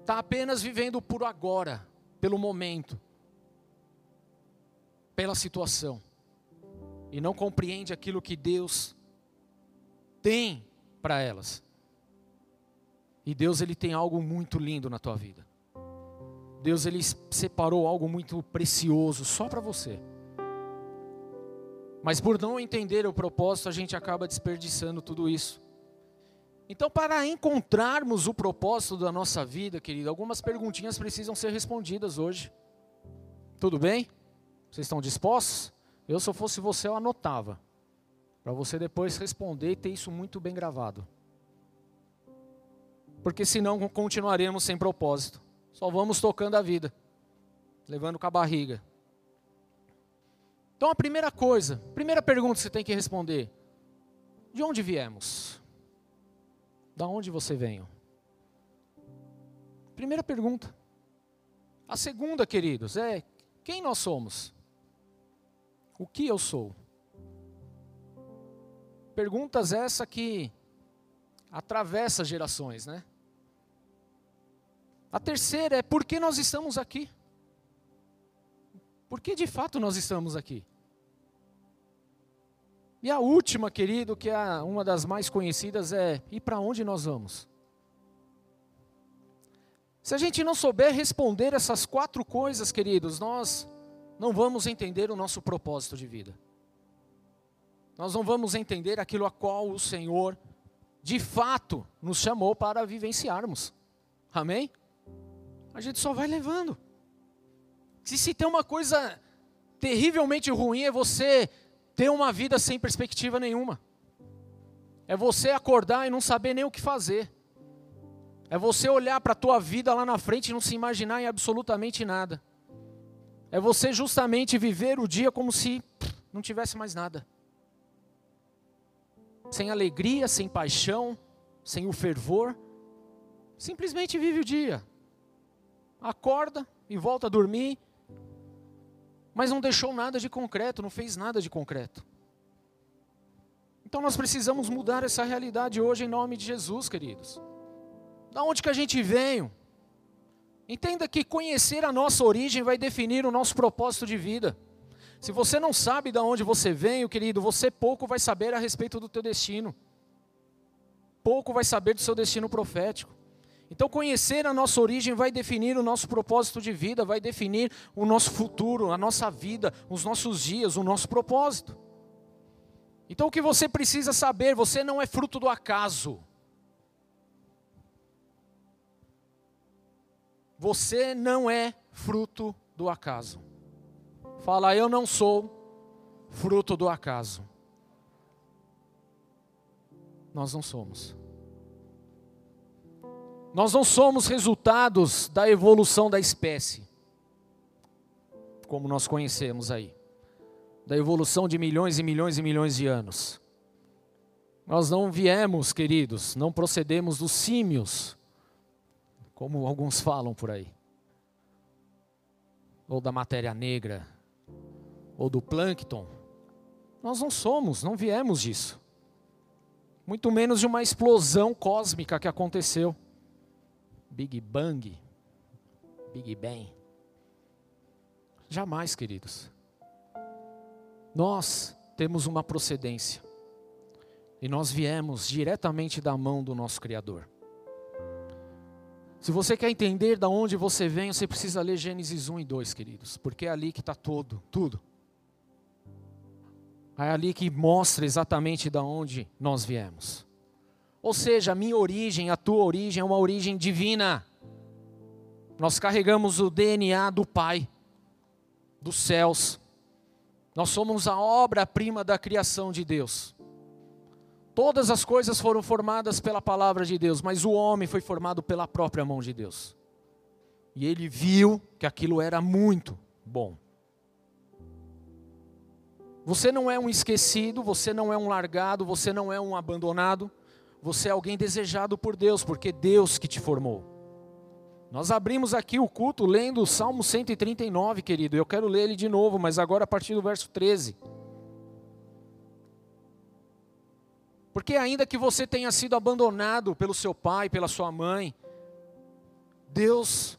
Está 0.00 0.18
apenas 0.18 0.62
vivendo 0.62 1.02
por 1.02 1.22
agora, 1.22 1.86
pelo 2.18 2.38
momento, 2.38 2.98
pela 5.14 5.34
situação, 5.34 6.00
e 7.12 7.20
não 7.20 7.34
compreende 7.34 7.92
aquilo 7.92 8.22
que 8.22 8.34
Deus 8.34 8.96
tem 10.22 10.64
para 11.02 11.20
elas. 11.20 11.62
E 13.26 13.34
Deus 13.34 13.60
ele 13.60 13.74
tem 13.74 13.92
algo 13.92 14.22
muito 14.22 14.58
lindo 14.58 14.88
na 14.88 14.98
tua 14.98 15.14
vida. 15.14 15.46
Deus 16.62 16.86
ele 16.86 17.00
separou 17.30 17.86
algo 17.86 18.08
muito 18.08 18.42
precioso 18.44 19.26
só 19.26 19.46
para 19.46 19.60
você. 19.60 20.00
Mas 22.02 22.20
por 22.20 22.40
não 22.40 22.58
entender 22.58 23.06
o 23.06 23.12
propósito, 23.12 23.68
a 23.68 23.72
gente 23.72 23.94
acaba 23.94 24.26
desperdiçando 24.26 25.02
tudo 25.02 25.28
isso. 25.28 25.60
Então, 26.68 26.88
para 26.88 27.26
encontrarmos 27.26 28.26
o 28.26 28.32
propósito 28.32 28.96
da 28.96 29.10
nossa 29.10 29.44
vida, 29.44 29.80
querido, 29.80 30.08
algumas 30.08 30.40
perguntinhas 30.40 30.98
precisam 30.98 31.34
ser 31.34 31.50
respondidas 31.50 32.16
hoje. 32.16 32.52
Tudo 33.58 33.78
bem? 33.78 34.08
Vocês 34.70 34.84
estão 34.84 35.00
dispostos? 35.00 35.72
Eu, 36.06 36.20
se 36.20 36.30
eu 36.30 36.34
fosse 36.34 36.60
você, 36.60 36.86
eu 36.88 36.96
anotava. 36.96 37.58
Para 38.42 38.52
você 38.52 38.78
depois 38.78 39.16
responder 39.16 39.72
e 39.72 39.76
ter 39.76 39.90
isso 39.90 40.10
muito 40.10 40.40
bem 40.40 40.54
gravado. 40.54 41.06
Porque 43.22 43.44
senão 43.44 43.88
continuaremos 43.88 44.64
sem 44.64 44.78
propósito. 44.78 45.42
Só 45.72 45.90
vamos 45.90 46.20
tocando 46.20 46.54
a 46.54 46.62
vida, 46.62 46.92
levando 47.86 48.18
com 48.18 48.26
a 48.26 48.30
barriga. 48.30 48.82
Então 50.80 50.88
a 50.88 50.94
primeira 50.94 51.30
coisa, 51.30 51.76
primeira 51.94 52.22
pergunta 52.22 52.54
que 52.54 52.60
você 52.60 52.70
tem 52.70 52.82
que 52.82 52.94
responder: 52.94 53.50
de 54.50 54.62
onde 54.62 54.80
viemos? 54.80 55.60
Da 56.96 57.06
onde 57.06 57.30
você 57.30 57.54
veio? 57.54 57.86
Primeira 59.94 60.22
pergunta. 60.22 60.74
A 61.86 61.98
segunda, 61.98 62.46
queridos, 62.46 62.96
é 62.96 63.22
quem 63.62 63.82
nós 63.82 63.98
somos? 63.98 64.54
O 65.98 66.06
que 66.06 66.26
eu 66.26 66.38
sou? 66.38 66.74
Perguntas 69.14 69.74
essa 69.74 70.06
que 70.06 70.50
atravessa 71.52 72.24
gerações, 72.24 72.86
né? 72.86 73.04
A 75.12 75.20
terceira 75.20 75.76
é 75.76 75.82
por 75.82 76.06
que 76.06 76.18
nós 76.18 76.38
estamos 76.38 76.78
aqui? 76.78 77.06
Por 79.10 79.20
que 79.20 79.34
de 79.34 79.48
fato 79.48 79.80
nós 79.80 79.96
estamos 79.96 80.36
aqui? 80.36 80.64
E 83.02 83.10
a 83.10 83.18
última, 83.18 83.68
querido, 83.68 84.16
que 84.16 84.30
é 84.30 84.62
uma 84.62 84.84
das 84.84 85.04
mais 85.04 85.28
conhecidas, 85.28 85.92
é: 85.92 86.22
e 86.30 86.40
para 86.40 86.60
onde 86.60 86.84
nós 86.84 87.06
vamos? 87.06 87.48
Se 90.00 90.14
a 90.14 90.18
gente 90.18 90.44
não 90.44 90.54
souber 90.54 90.94
responder 90.94 91.52
essas 91.52 91.84
quatro 91.84 92.24
coisas, 92.24 92.70
queridos, 92.70 93.18
nós 93.18 93.68
não 94.16 94.32
vamos 94.32 94.68
entender 94.68 95.10
o 95.10 95.16
nosso 95.16 95.42
propósito 95.42 95.96
de 95.96 96.06
vida. 96.06 96.38
Nós 97.98 98.14
não 98.14 98.22
vamos 98.22 98.54
entender 98.54 99.00
aquilo 99.00 99.26
a 99.26 99.30
qual 99.30 99.68
o 99.68 99.78
Senhor, 99.78 100.38
de 101.02 101.18
fato, 101.18 101.84
nos 102.00 102.18
chamou 102.18 102.54
para 102.54 102.86
vivenciarmos. 102.86 103.74
Amém? 104.32 104.70
A 105.74 105.80
gente 105.80 105.98
só 105.98 106.12
vai 106.12 106.28
levando. 106.28 106.78
Se, 108.10 108.18
se 108.18 108.34
tem 108.34 108.48
uma 108.48 108.64
coisa 108.64 109.20
terrivelmente 109.78 110.50
ruim 110.50 110.82
é 110.82 110.90
você 110.90 111.48
ter 111.94 112.10
uma 112.10 112.32
vida 112.32 112.58
sem 112.58 112.76
perspectiva 112.76 113.38
nenhuma. 113.38 113.80
É 115.06 115.16
você 115.16 115.50
acordar 115.50 116.08
e 116.08 116.10
não 116.10 116.20
saber 116.20 116.52
nem 116.52 116.64
o 116.64 116.72
que 116.72 116.80
fazer. 116.80 117.30
É 118.48 118.58
você 118.58 118.88
olhar 118.88 119.20
para 119.20 119.32
a 119.32 119.36
tua 119.36 119.60
vida 119.60 119.94
lá 119.94 120.04
na 120.04 120.18
frente 120.18 120.48
e 120.48 120.52
não 120.52 120.60
se 120.60 120.74
imaginar 120.74 121.22
em 121.22 121.28
absolutamente 121.28 122.04
nada. 122.04 122.42
É 123.48 123.60
você 123.60 123.92
justamente 123.92 124.58
viver 124.58 124.98
o 124.98 125.06
dia 125.06 125.30
como 125.30 125.52
se 125.52 125.80
não 126.32 126.42
tivesse 126.42 126.76
mais 126.76 126.96
nada. 126.96 127.24
Sem 129.52 129.70
alegria, 129.70 130.26
sem 130.26 130.48
paixão, 130.48 131.16
sem 131.62 131.86
o 131.86 131.92
fervor, 131.92 132.58
simplesmente 133.56 134.18
vive 134.18 134.40
o 134.40 134.44
dia. 134.44 134.84
Acorda 136.00 136.66
e 136.88 136.98
volta 136.98 137.28
a 137.28 137.30
dormir, 137.30 137.78
mas 139.40 139.50
não 139.50 139.58
deixou 139.58 139.94
nada 139.94 140.20
de 140.20 140.28
concreto, 140.28 140.82
não 140.82 140.90
fez 140.90 141.16
nada 141.16 141.40
de 141.40 141.48
concreto. 141.48 142.04
Então 143.86 144.02
nós 144.02 144.14
precisamos 144.14 144.68
mudar 144.68 145.02
essa 145.02 145.24
realidade 145.24 145.80
hoje 145.80 146.04
em 146.04 146.08
nome 146.08 146.36
de 146.36 146.44
Jesus, 146.44 146.90
queridos. 146.90 147.40
Da 148.32 148.42
onde 148.42 148.62
que 148.62 148.68
a 148.68 148.74
gente 148.74 149.02
veio? 149.02 149.50
Entenda 150.68 151.08
que 151.08 151.24
conhecer 151.24 151.86
a 151.86 151.90
nossa 151.90 152.22
origem 152.22 152.62
vai 152.62 152.76
definir 152.76 153.24
o 153.24 153.30
nosso 153.30 153.54
propósito 153.54 154.04
de 154.04 154.18
vida. 154.18 154.54
Se 155.22 155.32
você 155.32 155.58
não 155.58 155.72
sabe 155.72 156.12
de 156.12 156.18
onde 156.18 156.42
você 156.42 156.74
veio, 156.74 157.08
querido, 157.08 157.40
você 157.40 157.70
pouco 157.70 158.06
vai 158.06 158.18
saber 158.18 158.52
a 158.52 158.58
respeito 158.58 159.00
do 159.00 159.08
teu 159.08 159.22
destino. 159.22 159.74
Pouco 161.22 161.54
vai 161.54 161.64
saber 161.64 161.94
do 161.94 162.02
seu 162.02 162.14
destino 162.14 162.46
profético. 162.46 163.14
Então, 163.70 163.88
conhecer 163.88 164.46
a 164.48 164.52
nossa 164.52 164.80
origem 164.80 165.14
vai 165.14 165.30
definir 165.30 165.78
o 165.78 165.82
nosso 165.82 166.08
propósito 166.08 166.60
de 166.60 166.72
vida, 166.72 167.04
vai 167.04 167.20
definir 167.20 167.70
o 167.94 168.04
nosso 168.04 168.32
futuro, 168.32 168.90
a 168.90 168.98
nossa 168.98 169.30
vida, 169.30 169.72
os 169.88 170.04
nossos 170.04 170.42
dias, 170.42 170.76
o 170.76 170.82
nosso 170.82 171.08
propósito. 171.08 171.78
Então, 173.08 173.28
o 173.28 173.30
que 173.30 173.40
você 173.40 173.68
precisa 173.68 174.12
saber, 174.12 174.56
você 174.56 174.82
não 174.82 175.00
é 175.00 175.06
fruto 175.06 175.38
do 175.38 175.48
acaso. 175.48 176.18
Você 180.58 181.14
não 181.14 181.48
é 181.48 181.72
fruto 181.92 182.54
do 182.76 182.88
acaso. 182.88 183.40
Fala, 184.40 184.74
eu 184.74 184.88
não 184.88 185.06
sou 185.06 186.28
fruto 186.28 186.76
do 186.76 186.88
acaso. 186.88 187.48
Nós 190.34 190.52
não 190.52 190.62
somos. 190.62 191.19
Nós 193.52 193.72
não 193.72 193.82
somos 193.82 194.26
resultados 194.26 195.28
da 195.28 195.48
evolução 195.48 196.08
da 196.08 196.20
espécie, 196.20 196.88
como 198.68 198.86
nós 198.86 199.08
conhecemos 199.08 199.70
aí, 199.72 199.92
da 200.86 200.96
evolução 200.96 201.48
de 201.48 201.58
milhões 201.58 201.98
e 201.98 202.02
milhões 202.02 202.38
e 202.38 202.42
milhões 202.42 202.76
de 202.76 202.86
anos. 202.86 203.40
Nós 204.64 204.88
não 204.88 205.10
viemos, 205.10 205.72
queridos, 205.72 206.36
não 206.36 206.52
procedemos 206.52 207.18
dos 207.18 207.32
símios, 207.32 208.16
como 209.34 209.66
alguns 209.66 210.00
falam 210.00 210.32
por 210.32 210.48
aí, 210.48 210.72
ou 212.88 213.00
da 213.00 213.10
matéria 213.10 213.52
negra, 213.52 214.06
ou 215.18 215.28
do 215.28 215.42
plâncton. 215.42 216.06
Nós 217.02 217.20
não 217.20 217.30
somos, 217.30 217.82
não 217.82 217.96
viemos 217.96 218.42
disso. 218.42 218.80
Muito 220.06 220.30
menos 220.30 220.60
de 220.60 220.66
uma 220.66 220.82
explosão 220.82 221.52
cósmica 221.52 222.20
que 222.20 222.28
aconteceu. 222.28 222.94
Big 224.20 224.38
Bang, 224.38 224.98
Big 226.12 226.34
Bang. 226.36 226.70
Jamais, 228.50 228.94
queridos. 228.94 229.50
Nós 231.14 231.74
temos 231.96 232.26
uma 232.26 232.44
procedência. 232.44 233.22
E 234.42 234.46
nós 234.46 234.70
viemos 234.70 235.26
diretamente 235.26 236.02
da 236.02 236.14
mão 236.18 236.44
do 236.44 236.54
nosso 236.54 236.82
Criador. 236.82 237.26
Se 239.22 239.32
você 239.32 239.56
quer 239.56 239.70
entender 239.70 240.18
de 240.18 240.26
onde 240.26 240.54
você 240.54 240.86
vem, 240.86 241.10
você 241.10 241.26
precisa 241.26 241.62
ler 241.62 241.78
Gênesis 241.78 242.28
1 242.28 242.40
e 242.40 242.44
2, 242.44 242.74
queridos, 242.74 243.16
porque 243.16 243.46
é 243.46 243.48
ali 243.48 243.72
que 243.72 243.80
está 243.80 243.94
todo, 243.94 244.42
tudo. 244.50 244.78
É 246.98 247.10
ali 247.10 247.32
que 247.32 247.48
mostra 247.48 248.04
exatamente 248.04 248.68
de 248.68 248.78
onde 248.78 249.26
nós 249.40 249.64
viemos. 249.64 250.28
Ou 251.02 251.14
seja, 251.14 251.52
a 251.52 251.54
minha 251.54 251.76
origem, 251.76 252.30
a 252.30 252.36
tua 252.36 252.64
origem 252.64 253.00
é 253.00 253.04
uma 253.04 253.16
origem 253.16 253.56
divina. 253.56 254.24
Nós 255.58 255.78
carregamos 255.78 256.40
o 256.40 256.50
DNA 256.50 257.10
do 257.10 257.26
Pai, 257.26 257.68
dos 258.80 258.96
céus. 258.96 259.60
Nós 260.54 260.68
somos 260.68 261.06
a 261.06 261.18
obra-prima 261.18 262.04
da 262.04 262.18
criação 262.18 262.70
de 262.70 262.84
Deus. 262.84 263.34
Todas 264.54 264.90
as 264.90 265.04
coisas 265.04 265.40
foram 265.40 265.62
formadas 265.62 266.20
pela 266.20 266.42
palavra 266.42 266.84
de 266.84 266.98
Deus, 266.98 267.22
mas 267.22 267.44
o 267.44 267.52
homem 267.52 267.88
foi 267.88 268.00
formado 268.00 268.42
pela 268.42 268.68
própria 268.68 269.04
mão 269.04 269.20
de 269.20 269.32
Deus. 269.32 269.76
E 270.74 270.86
ele 270.86 271.08
viu 271.08 271.62
que 271.78 271.86
aquilo 271.86 272.20
era 272.20 272.40
muito 272.40 272.98
bom. 273.24 273.56
Você 276.24 276.52
não 276.52 276.70
é 276.70 276.78
um 276.78 276.88
esquecido, 276.88 277.62
você 277.62 277.94
não 277.94 278.12
é 278.12 278.18
um 278.18 278.28
largado, 278.28 278.84
você 278.84 279.12
não 279.12 279.32
é 279.32 279.40
um 279.40 279.56
abandonado, 279.56 280.30
você 280.82 281.08
é 281.08 281.12
alguém 281.12 281.36
desejado 281.36 281.98
por 281.98 282.16
Deus, 282.16 282.42
porque 282.42 282.72
Deus 282.72 283.18
que 283.18 283.28
te 283.28 283.38
formou. 283.38 283.84
Nós 284.90 285.10
abrimos 285.10 285.54
aqui 285.54 285.78
o 285.78 285.88
culto 285.88 286.26
lendo 286.26 286.60
o 286.60 286.66
Salmo 286.66 287.02
139, 287.04 288.02
querido. 288.02 288.36
Eu 288.36 288.44
quero 288.44 288.66
ler 288.66 288.82
ele 288.82 288.96
de 288.96 289.08
novo, 289.08 289.38
mas 289.38 289.58
agora 289.58 289.84
a 289.84 289.86
partir 289.86 290.14
do 290.14 290.22
verso 290.22 290.48
13. 290.50 290.96
Porque 294.52 294.74
ainda 294.74 295.06
que 295.06 295.16
você 295.16 295.46
tenha 295.46 295.70
sido 295.70 295.94
abandonado 295.94 296.74
pelo 296.74 296.92
seu 296.92 297.14
pai, 297.14 297.48
pela 297.48 297.68
sua 297.68 297.92
mãe, 297.92 298.34
Deus 299.68 300.38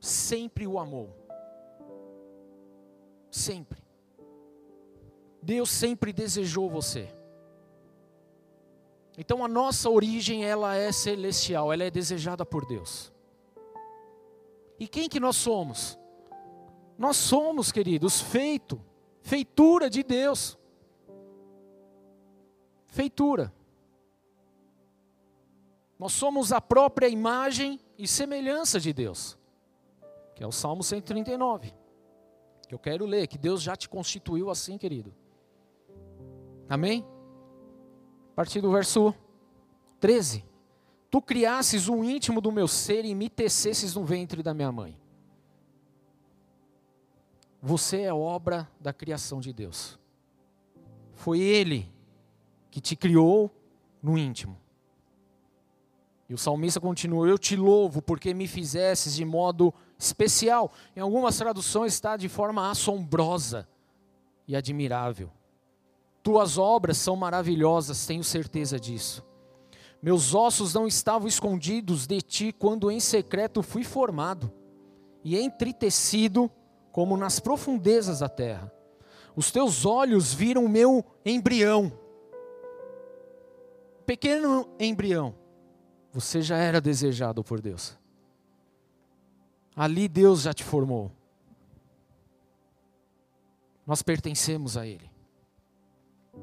sempre 0.00 0.66
o 0.66 0.78
amou. 0.78 1.16
Sempre. 3.30 3.78
Deus 5.40 5.70
sempre 5.70 6.12
desejou 6.12 6.68
você. 6.68 7.14
Então 9.16 9.44
a 9.44 9.48
nossa 9.48 9.88
origem 9.88 10.44
ela 10.44 10.76
é 10.76 10.90
celestial, 10.90 11.72
ela 11.72 11.84
é 11.84 11.90
desejada 11.90 12.44
por 12.44 12.66
Deus. 12.66 13.12
E 14.78 14.88
quem 14.88 15.08
que 15.08 15.20
nós 15.20 15.36
somos? 15.36 15.98
Nós 16.98 17.16
somos, 17.16 17.70
queridos, 17.70 18.20
feito, 18.20 18.80
feitura 19.22 19.88
de 19.88 20.02
Deus 20.02 20.58
feitura. 22.94 23.52
Nós 25.98 26.12
somos 26.12 26.52
a 26.52 26.60
própria 26.60 27.08
imagem 27.08 27.80
e 27.98 28.06
semelhança 28.06 28.78
de 28.78 28.92
Deus, 28.92 29.36
que 30.34 30.44
é 30.44 30.46
o 30.46 30.52
Salmo 30.52 30.82
139, 30.82 31.74
que 32.68 32.74
eu 32.74 32.78
quero 32.78 33.04
ler, 33.04 33.26
que 33.26 33.36
Deus 33.36 33.62
já 33.62 33.74
te 33.74 33.88
constituiu 33.88 34.48
assim, 34.48 34.78
querido. 34.78 35.12
Amém? 36.68 37.04
A 38.34 38.36
partir 38.36 38.60
do 38.60 38.72
verso 38.72 39.14
13. 40.00 40.44
Tu 41.08 41.22
criasses 41.22 41.88
o 41.88 42.02
íntimo 42.02 42.40
do 42.40 42.50
meu 42.50 42.66
ser 42.66 43.04
e 43.04 43.14
me 43.14 43.30
tecesses 43.30 43.94
no 43.94 44.04
ventre 44.04 44.42
da 44.42 44.52
minha 44.52 44.72
mãe. 44.72 44.98
Você 47.62 48.00
é 48.00 48.12
obra 48.12 48.68
da 48.80 48.92
criação 48.92 49.38
de 49.38 49.52
Deus. 49.52 49.96
Foi 51.12 51.38
Ele 51.38 51.88
que 52.72 52.80
te 52.80 52.96
criou 52.96 53.54
no 54.02 54.18
íntimo. 54.18 54.58
E 56.28 56.34
o 56.34 56.38
salmista 56.38 56.80
continua: 56.80 57.28
Eu 57.28 57.38
te 57.38 57.54
louvo 57.54 58.02
porque 58.02 58.34
me 58.34 58.48
fizesses 58.48 59.14
de 59.14 59.24
modo 59.24 59.72
especial. 59.96 60.72
Em 60.96 61.00
algumas 61.00 61.38
traduções 61.38 61.92
está 61.92 62.16
de 62.16 62.28
forma 62.28 62.68
assombrosa 62.68 63.68
e 64.48 64.56
admirável. 64.56 65.30
Tuas 66.24 66.58
obras 66.58 66.98
são 66.98 67.14
maravilhosas, 67.14 68.04
tenho 68.04 68.24
certeza 68.24 68.80
disso. 68.80 69.24
Meus 70.02 70.34
ossos 70.34 70.74
não 70.74 70.88
estavam 70.88 71.28
escondidos 71.28 72.04
de 72.04 72.20
ti 72.20 72.52
quando 72.52 72.90
em 72.90 72.98
secreto 72.98 73.62
fui 73.62 73.84
formado 73.84 74.50
e 75.22 75.38
entritecido 75.38 76.50
como 76.90 77.16
nas 77.16 77.38
profundezas 77.38 78.18
da 78.18 78.28
terra. 78.28 78.72
Os 79.36 79.52
teus 79.52 79.86
olhos 79.86 80.34
viram 80.34 80.64
o 80.64 80.68
meu 80.68 81.04
embrião 81.24 81.92
pequeno 84.04 84.68
embrião, 84.78 85.34
você 86.12 86.40
já 86.40 86.56
era 86.56 86.80
desejado 86.80 87.42
por 87.42 87.60
Deus. 87.60 87.98
Ali 89.74 90.06
Deus 90.08 90.42
já 90.42 90.54
te 90.54 90.62
formou. 90.62 91.10
Nós 93.86 94.02
pertencemos 94.02 94.76
a 94.76 94.86
Ele. 94.86 95.10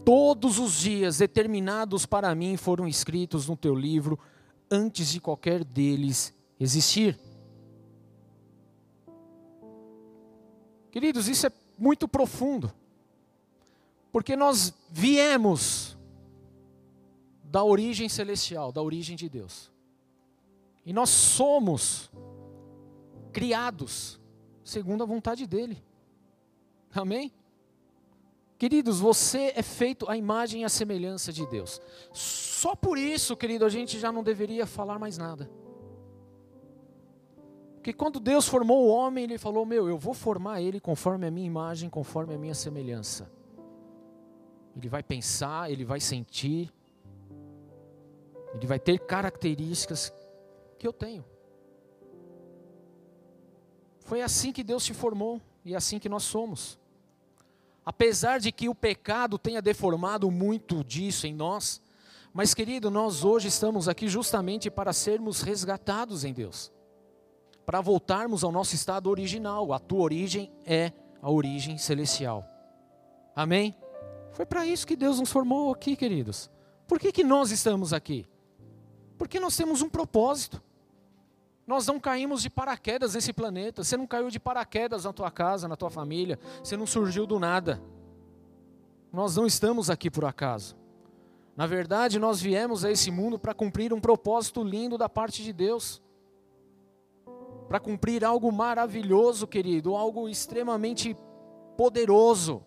Todos 0.04 0.58
os 0.58 0.80
dias 0.80 1.18
determinados 1.18 2.06
para 2.06 2.34
mim 2.34 2.58
foram 2.58 2.88
escritos 2.88 3.48
no 3.48 3.56
teu 3.56 3.76
livro 3.76 4.18
antes 4.70 5.10
de 5.10 5.20
qualquer 5.20 5.64
deles 5.64 6.34
existir. 6.60 7.20
Queridos, 10.92 11.28
isso 11.28 11.48
é 11.48 11.52
muito 11.78 12.08
profundo. 12.08 12.74
Porque 14.12 14.36
nós 14.36 14.74
viemos 14.90 15.98
da 17.44 17.64
origem 17.64 18.10
celestial, 18.10 18.72
da 18.72 18.82
origem 18.82 19.16
de 19.16 19.30
Deus. 19.30 19.72
E 20.86 20.92
nós 20.92 21.10
somos 21.10 22.12
criados 23.32 24.20
segundo 24.64 25.04
a 25.04 25.06
vontade 25.06 25.46
dele. 25.46 25.82
Amém? 26.94 27.32
Queridos, 28.62 29.00
você 29.00 29.54
é 29.56 29.64
feito 29.64 30.08
à 30.08 30.16
imagem 30.16 30.62
e 30.62 30.64
à 30.64 30.70
semelhança 30.70 31.34
de 31.34 31.48
Deus. 31.48 31.82
Só 32.14 32.76
por 32.76 32.96
isso, 32.96 33.36
querido, 33.36 33.66
a 33.66 33.70
gente 33.70 33.98
já 33.98 34.12
não 34.12 34.22
deveria 34.22 34.68
falar 34.68 35.00
mais 35.00 35.18
nada. 35.18 35.50
Porque 37.74 37.92
quando 37.92 38.20
Deus 38.20 38.48
formou 38.48 38.86
o 38.86 38.88
homem, 38.88 39.24
Ele 39.24 39.40
falou: 39.40 39.66
Meu, 39.66 39.90
eu 39.90 39.98
vou 39.98 40.14
formar 40.14 40.62
ele 40.62 40.80
conforme 40.80 41.26
a 41.26 41.32
minha 41.32 41.48
imagem, 41.48 41.90
conforme 41.90 42.36
a 42.36 42.38
minha 42.38 42.54
semelhança. 42.54 43.32
Ele 44.78 44.88
vai 44.88 45.02
pensar, 45.02 45.72
ele 45.72 45.84
vai 45.84 46.00
sentir, 46.00 46.72
ele 48.54 48.68
vai 48.68 48.78
ter 48.78 49.00
características 49.00 50.14
que 50.78 50.86
eu 50.86 50.94
tenho. 50.94 51.26
Foi 54.02 54.22
assim 54.22 54.54
que 54.54 54.64
Deus 54.64 54.86
te 54.86 54.94
formou 54.94 55.42
e 55.66 55.74
é 55.74 55.78
assim 55.78 55.98
que 55.98 56.08
nós 56.08 56.22
somos. 56.22 56.80
Apesar 57.86 58.40
de 58.40 58.52
que 58.52 58.70
o 58.70 58.76
pecado 58.76 59.38
tenha 59.38 59.62
deformado 59.62 60.30
muito 60.30 60.84
disso 60.84 61.26
em 61.26 61.34
nós, 61.34 61.82
mas 62.34 62.54
querido, 62.54 62.90
nós 62.90 63.26
hoje 63.26 63.48
estamos 63.48 63.90
aqui 63.90 64.08
justamente 64.08 64.70
para 64.70 64.94
sermos 64.94 65.42
resgatados 65.42 66.24
em 66.24 66.32
Deus. 66.32 66.72
Para 67.66 67.82
voltarmos 67.82 68.44
ao 68.44 68.52
nosso 68.52 68.74
estado 68.76 69.10
original. 69.10 69.74
A 69.74 69.80
tua 69.80 70.02
origem 70.02 70.52
é 70.66 70.94
a 71.22 71.30
origem 71.30 71.78
celestial. 71.78 72.46
Amém? 73.36 73.76
Foi 74.32 74.46
para 74.46 74.66
isso 74.66 74.88
que 74.88 74.96
Deus 74.96 75.20
nos 75.20 75.32
formou 75.32 75.72
aqui, 75.72 75.96
queridos. 75.96 76.50
Por 76.88 77.00
que, 77.00 77.12
que 77.12 77.24
nós 77.24 77.52
estamos 77.52 77.94
aqui? 77.94 78.28
Porque 79.18 79.40
nós 79.40 79.56
temos 79.56 79.82
um 79.82 79.90
propósito. 79.90 80.62
Nós 81.66 81.86
não 81.88 82.00
caímos 82.00 82.42
de 82.42 82.50
paraquedas 82.50 83.14
nesse 83.14 83.32
planeta. 83.32 83.84
Você 83.84 83.96
não 83.96 84.08
caiu 84.08 84.30
de 84.30 84.40
paraquedas 84.40 85.06
na 85.06 85.14
tua 85.14 85.32
casa, 85.32 85.68
na 85.68 85.76
tua 85.76 85.90
família. 85.90 86.40
Você 86.64 86.76
não 86.76 86.88
surgiu 86.88 87.26
do 87.26 87.40
nada. 87.40 87.82
Nós 89.12 89.36
não 89.36 89.46
estamos 89.46 89.90
aqui 89.90 90.10
por 90.10 90.26
acaso. 90.26 90.76
Na 91.56 91.68
verdade, 91.68 92.18
nós 92.18 92.42
viemos 92.42 92.86
a 92.86 92.92
esse 92.92 93.12
mundo 93.12 93.38
para 93.38 93.54
cumprir 93.54 93.94
um 93.94 94.00
propósito 94.00 94.64
lindo 94.64 94.98
da 94.98 95.10
parte 95.10 95.44
de 95.44 95.54
Deus. 95.54 96.02
Para 97.68 97.80
cumprir 97.80 98.26
algo 98.26 98.52
maravilhoso, 98.52 99.48
querido, 99.48 99.96
algo 99.96 100.28
extremamente 100.28 101.16
poderoso. 101.78 102.64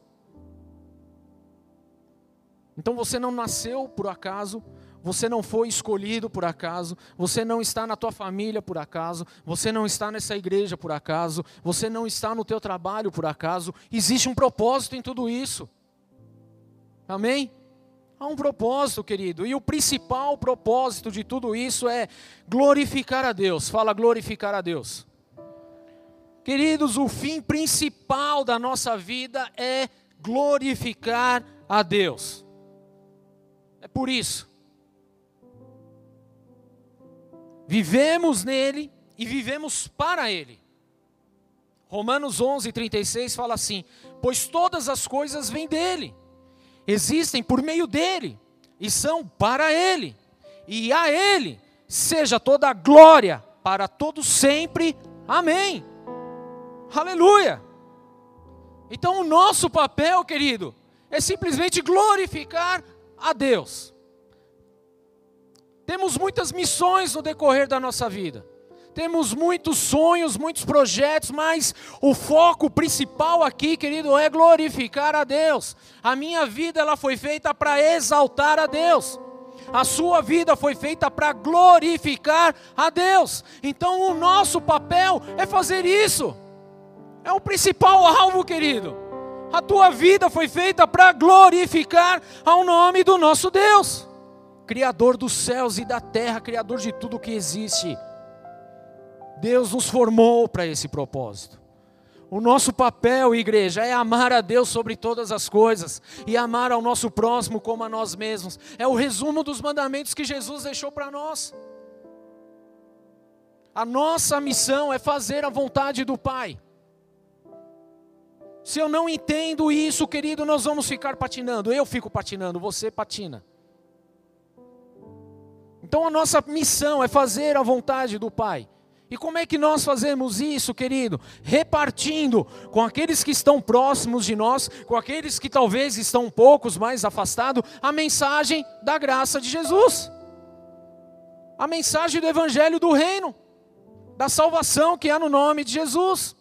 Então 2.76 2.94
você 2.94 3.18
não 3.18 3.30
nasceu 3.30 3.88
por 3.88 4.06
acaso, 4.08 4.62
você 5.04 5.28
não 5.28 5.42
foi 5.42 5.68
escolhido 5.68 6.30
por 6.30 6.46
acaso, 6.46 6.96
você 7.14 7.44
não 7.44 7.60
está 7.60 7.86
na 7.86 7.94
tua 7.94 8.10
família 8.10 8.62
por 8.62 8.78
acaso, 8.78 9.26
você 9.44 9.70
não 9.70 9.84
está 9.84 10.10
nessa 10.10 10.34
igreja 10.34 10.78
por 10.78 10.90
acaso, 10.90 11.44
você 11.62 11.90
não 11.90 12.06
está 12.06 12.34
no 12.34 12.42
teu 12.42 12.58
trabalho 12.58 13.12
por 13.12 13.26
acaso. 13.26 13.74
Existe 13.92 14.30
um 14.30 14.34
propósito 14.34 14.96
em 14.96 15.02
tudo 15.02 15.28
isso. 15.28 15.68
Amém? 17.06 17.52
Há 18.18 18.26
um 18.26 18.34
propósito, 18.34 19.04
querido, 19.04 19.46
e 19.46 19.54
o 19.54 19.60
principal 19.60 20.38
propósito 20.38 21.10
de 21.10 21.22
tudo 21.22 21.54
isso 21.54 21.86
é 21.86 22.08
glorificar 22.48 23.26
a 23.26 23.32
Deus. 23.32 23.68
Fala 23.68 23.92
glorificar 23.92 24.54
a 24.54 24.62
Deus. 24.62 25.06
Queridos, 26.42 26.96
o 26.96 27.08
fim 27.08 27.42
principal 27.42 28.42
da 28.42 28.58
nossa 28.58 28.96
vida 28.96 29.52
é 29.54 29.86
glorificar 30.22 31.44
a 31.68 31.82
Deus. 31.82 32.42
É 33.82 33.88
por 33.88 34.08
isso 34.08 34.53
Vivemos 37.66 38.44
nele 38.44 38.92
e 39.16 39.24
vivemos 39.24 39.88
para 39.88 40.30
ele. 40.30 40.60
Romanos 41.88 42.40
11, 42.40 42.72
36 42.72 43.34
fala 43.34 43.54
assim: 43.54 43.84
Pois 44.20 44.46
todas 44.46 44.88
as 44.88 45.06
coisas 45.06 45.48
vêm 45.48 45.68
dele, 45.68 46.14
existem 46.86 47.42
por 47.42 47.62
meio 47.62 47.86
dele 47.86 48.38
e 48.80 48.90
são 48.90 49.26
para 49.26 49.72
ele, 49.72 50.16
e 50.66 50.92
a 50.92 51.10
ele 51.10 51.60
seja 51.86 52.40
toda 52.40 52.68
a 52.68 52.72
glória 52.72 53.42
para 53.62 53.86
todos 53.86 54.26
sempre. 54.26 54.96
Amém. 55.26 55.84
Aleluia. 56.94 57.62
Então, 58.90 59.20
o 59.20 59.24
nosso 59.24 59.70
papel, 59.70 60.24
querido, 60.24 60.74
é 61.10 61.20
simplesmente 61.20 61.80
glorificar 61.80 62.82
a 63.16 63.32
Deus. 63.32 63.93
Temos 65.86 66.16
muitas 66.16 66.52
missões 66.52 67.14
no 67.14 67.22
decorrer 67.22 67.68
da 67.68 67.78
nossa 67.78 68.08
vida. 68.08 68.44
Temos 68.94 69.34
muitos 69.34 69.76
sonhos, 69.76 70.36
muitos 70.36 70.64
projetos, 70.64 71.32
mas 71.32 71.74
o 72.00 72.14
foco 72.14 72.70
principal 72.70 73.42
aqui, 73.42 73.76
querido, 73.76 74.16
é 74.16 74.30
glorificar 74.30 75.16
a 75.16 75.24
Deus. 75.24 75.76
A 76.00 76.14
minha 76.14 76.46
vida 76.46 76.80
ela 76.80 76.96
foi 76.96 77.16
feita 77.16 77.52
para 77.52 77.80
exaltar 77.80 78.58
a 78.60 78.66
Deus. 78.66 79.18
A 79.72 79.84
sua 79.84 80.20
vida 80.20 80.54
foi 80.54 80.76
feita 80.76 81.10
para 81.10 81.32
glorificar 81.32 82.54
a 82.76 82.88
Deus. 82.88 83.42
Então 83.62 84.00
o 84.02 84.14
nosso 84.14 84.60
papel 84.60 85.20
é 85.36 85.44
fazer 85.44 85.84
isso. 85.84 86.36
É 87.24 87.32
o 87.32 87.40
principal 87.40 88.06
alvo, 88.06 88.44
querido. 88.44 88.96
A 89.52 89.60
tua 89.60 89.90
vida 89.90 90.30
foi 90.30 90.46
feita 90.46 90.86
para 90.86 91.12
glorificar 91.12 92.22
ao 92.44 92.62
nome 92.62 93.02
do 93.02 93.18
nosso 93.18 93.50
Deus. 93.50 94.13
Criador 94.66 95.16
dos 95.16 95.32
céus 95.32 95.78
e 95.78 95.84
da 95.84 96.00
terra, 96.00 96.40
Criador 96.40 96.78
de 96.78 96.92
tudo 96.92 97.18
que 97.18 97.32
existe. 97.32 97.96
Deus 99.40 99.72
nos 99.72 99.88
formou 99.88 100.48
para 100.48 100.66
esse 100.66 100.88
propósito. 100.88 101.60
O 102.30 102.40
nosso 102.40 102.72
papel, 102.72 103.34
igreja, 103.34 103.84
é 103.84 103.92
amar 103.92 104.32
a 104.32 104.40
Deus 104.40 104.68
sobre 104.68 104.96
todas 104.96 105.30
as 105.30 105.48
coisas 105.48 106.02
e 106.26 106.36
amar 106.36 106.72
ao 106.72 106.82
nosso 106.82 107.10
próximo 107.10 107.60
como 107.60 107.84
a 107.84 107.88
nós 107.88 108.16
mesmos. 108.16 108.58
É 108.78 108.88
o 108.88 108.94
resumo 108.94 109.44
dos 109.44 109.60
mandamentos 109.60 110.14
que 110.14 110.24
Jesus 110.24 110.64
deixou 110.64 110.90
para 110.90 111.10
nós. 111.10 111.54
A 113.74 113.84
nossa 113.84 114.40
missão 114.40 114.92
é 114.92 114.98
fazer 114.98 115.44
a 115.44 115.50
vontade 115.50 116.04
do 116.04 116.16
Pai. 116.16 116.58
Se 118.64 118.78
eu 118.78 118.88
não 118.88 119.08
entendo 119.08 119.70
isso, 119.70 120.08
querido, 120.08 120.44
nós 120.44 120.64
vamos 120.64 120.88
ficar 120.88 121.16
patinando. 121.16 121.72
Eu 121.72 121.84
fico 121.84 122.08
patinando, 122.08 122.58
você 122.58 122.90
patina. 122.90 123.44
Então 125.94 126.08
a 126.08 126.10
nossa 126.10 126.42
missão 126.44 127.04
é 127.04 127.06
fazer 127.06 127.56
a 127.56 127.62
vontade 127.62 128.18
do 128.18 128.28
Pai. 128.28 128.68
E 129.08 129.16
como 129.16 129.38
é 129.38 129.46
que 129.46 129.56
nós 129.56 129.84
fazemos 129.84 130.40
isso, 130.40 130.74
querido? 130.74 131.20
Repartindo 131.40 132.44
com 132.72 132.82
aqueles 132.82 133.22
que 133.22 133.30
estão 133.30 133.60
próximos 133.60 134.26
de 134.26 134.34
nós, 134.34 134.68
com 134.88 134.96
aqueles 134.96 135.38
que 135.38 135.48
talvez 135.48 135.96
estão 135.96 136.28
poucos 136.28 136.76
mais 136.76 137.04
afastados, 137.04 137.62
a 137.80 137.92
mensagem 137.92 138.66
da 138.82 138.98
graça 138.98 139.40
de 139.40 139.48
Jesus. 139.48 140.10
A 141.56 141.68
mensagem 141.68 142.20
do 142.20 142.26
Evangelho 142.26 142.80
do 142.80 142.90
Reino, 142.90 143.32
da 144.16 144.28
salvação 144.28 144.98
que 144.98 145.10
há 145.10 145.18
no 145.20 145.28
nome 145.28 145.62
de 145.62 145.74
Jesus. 145.74 146.34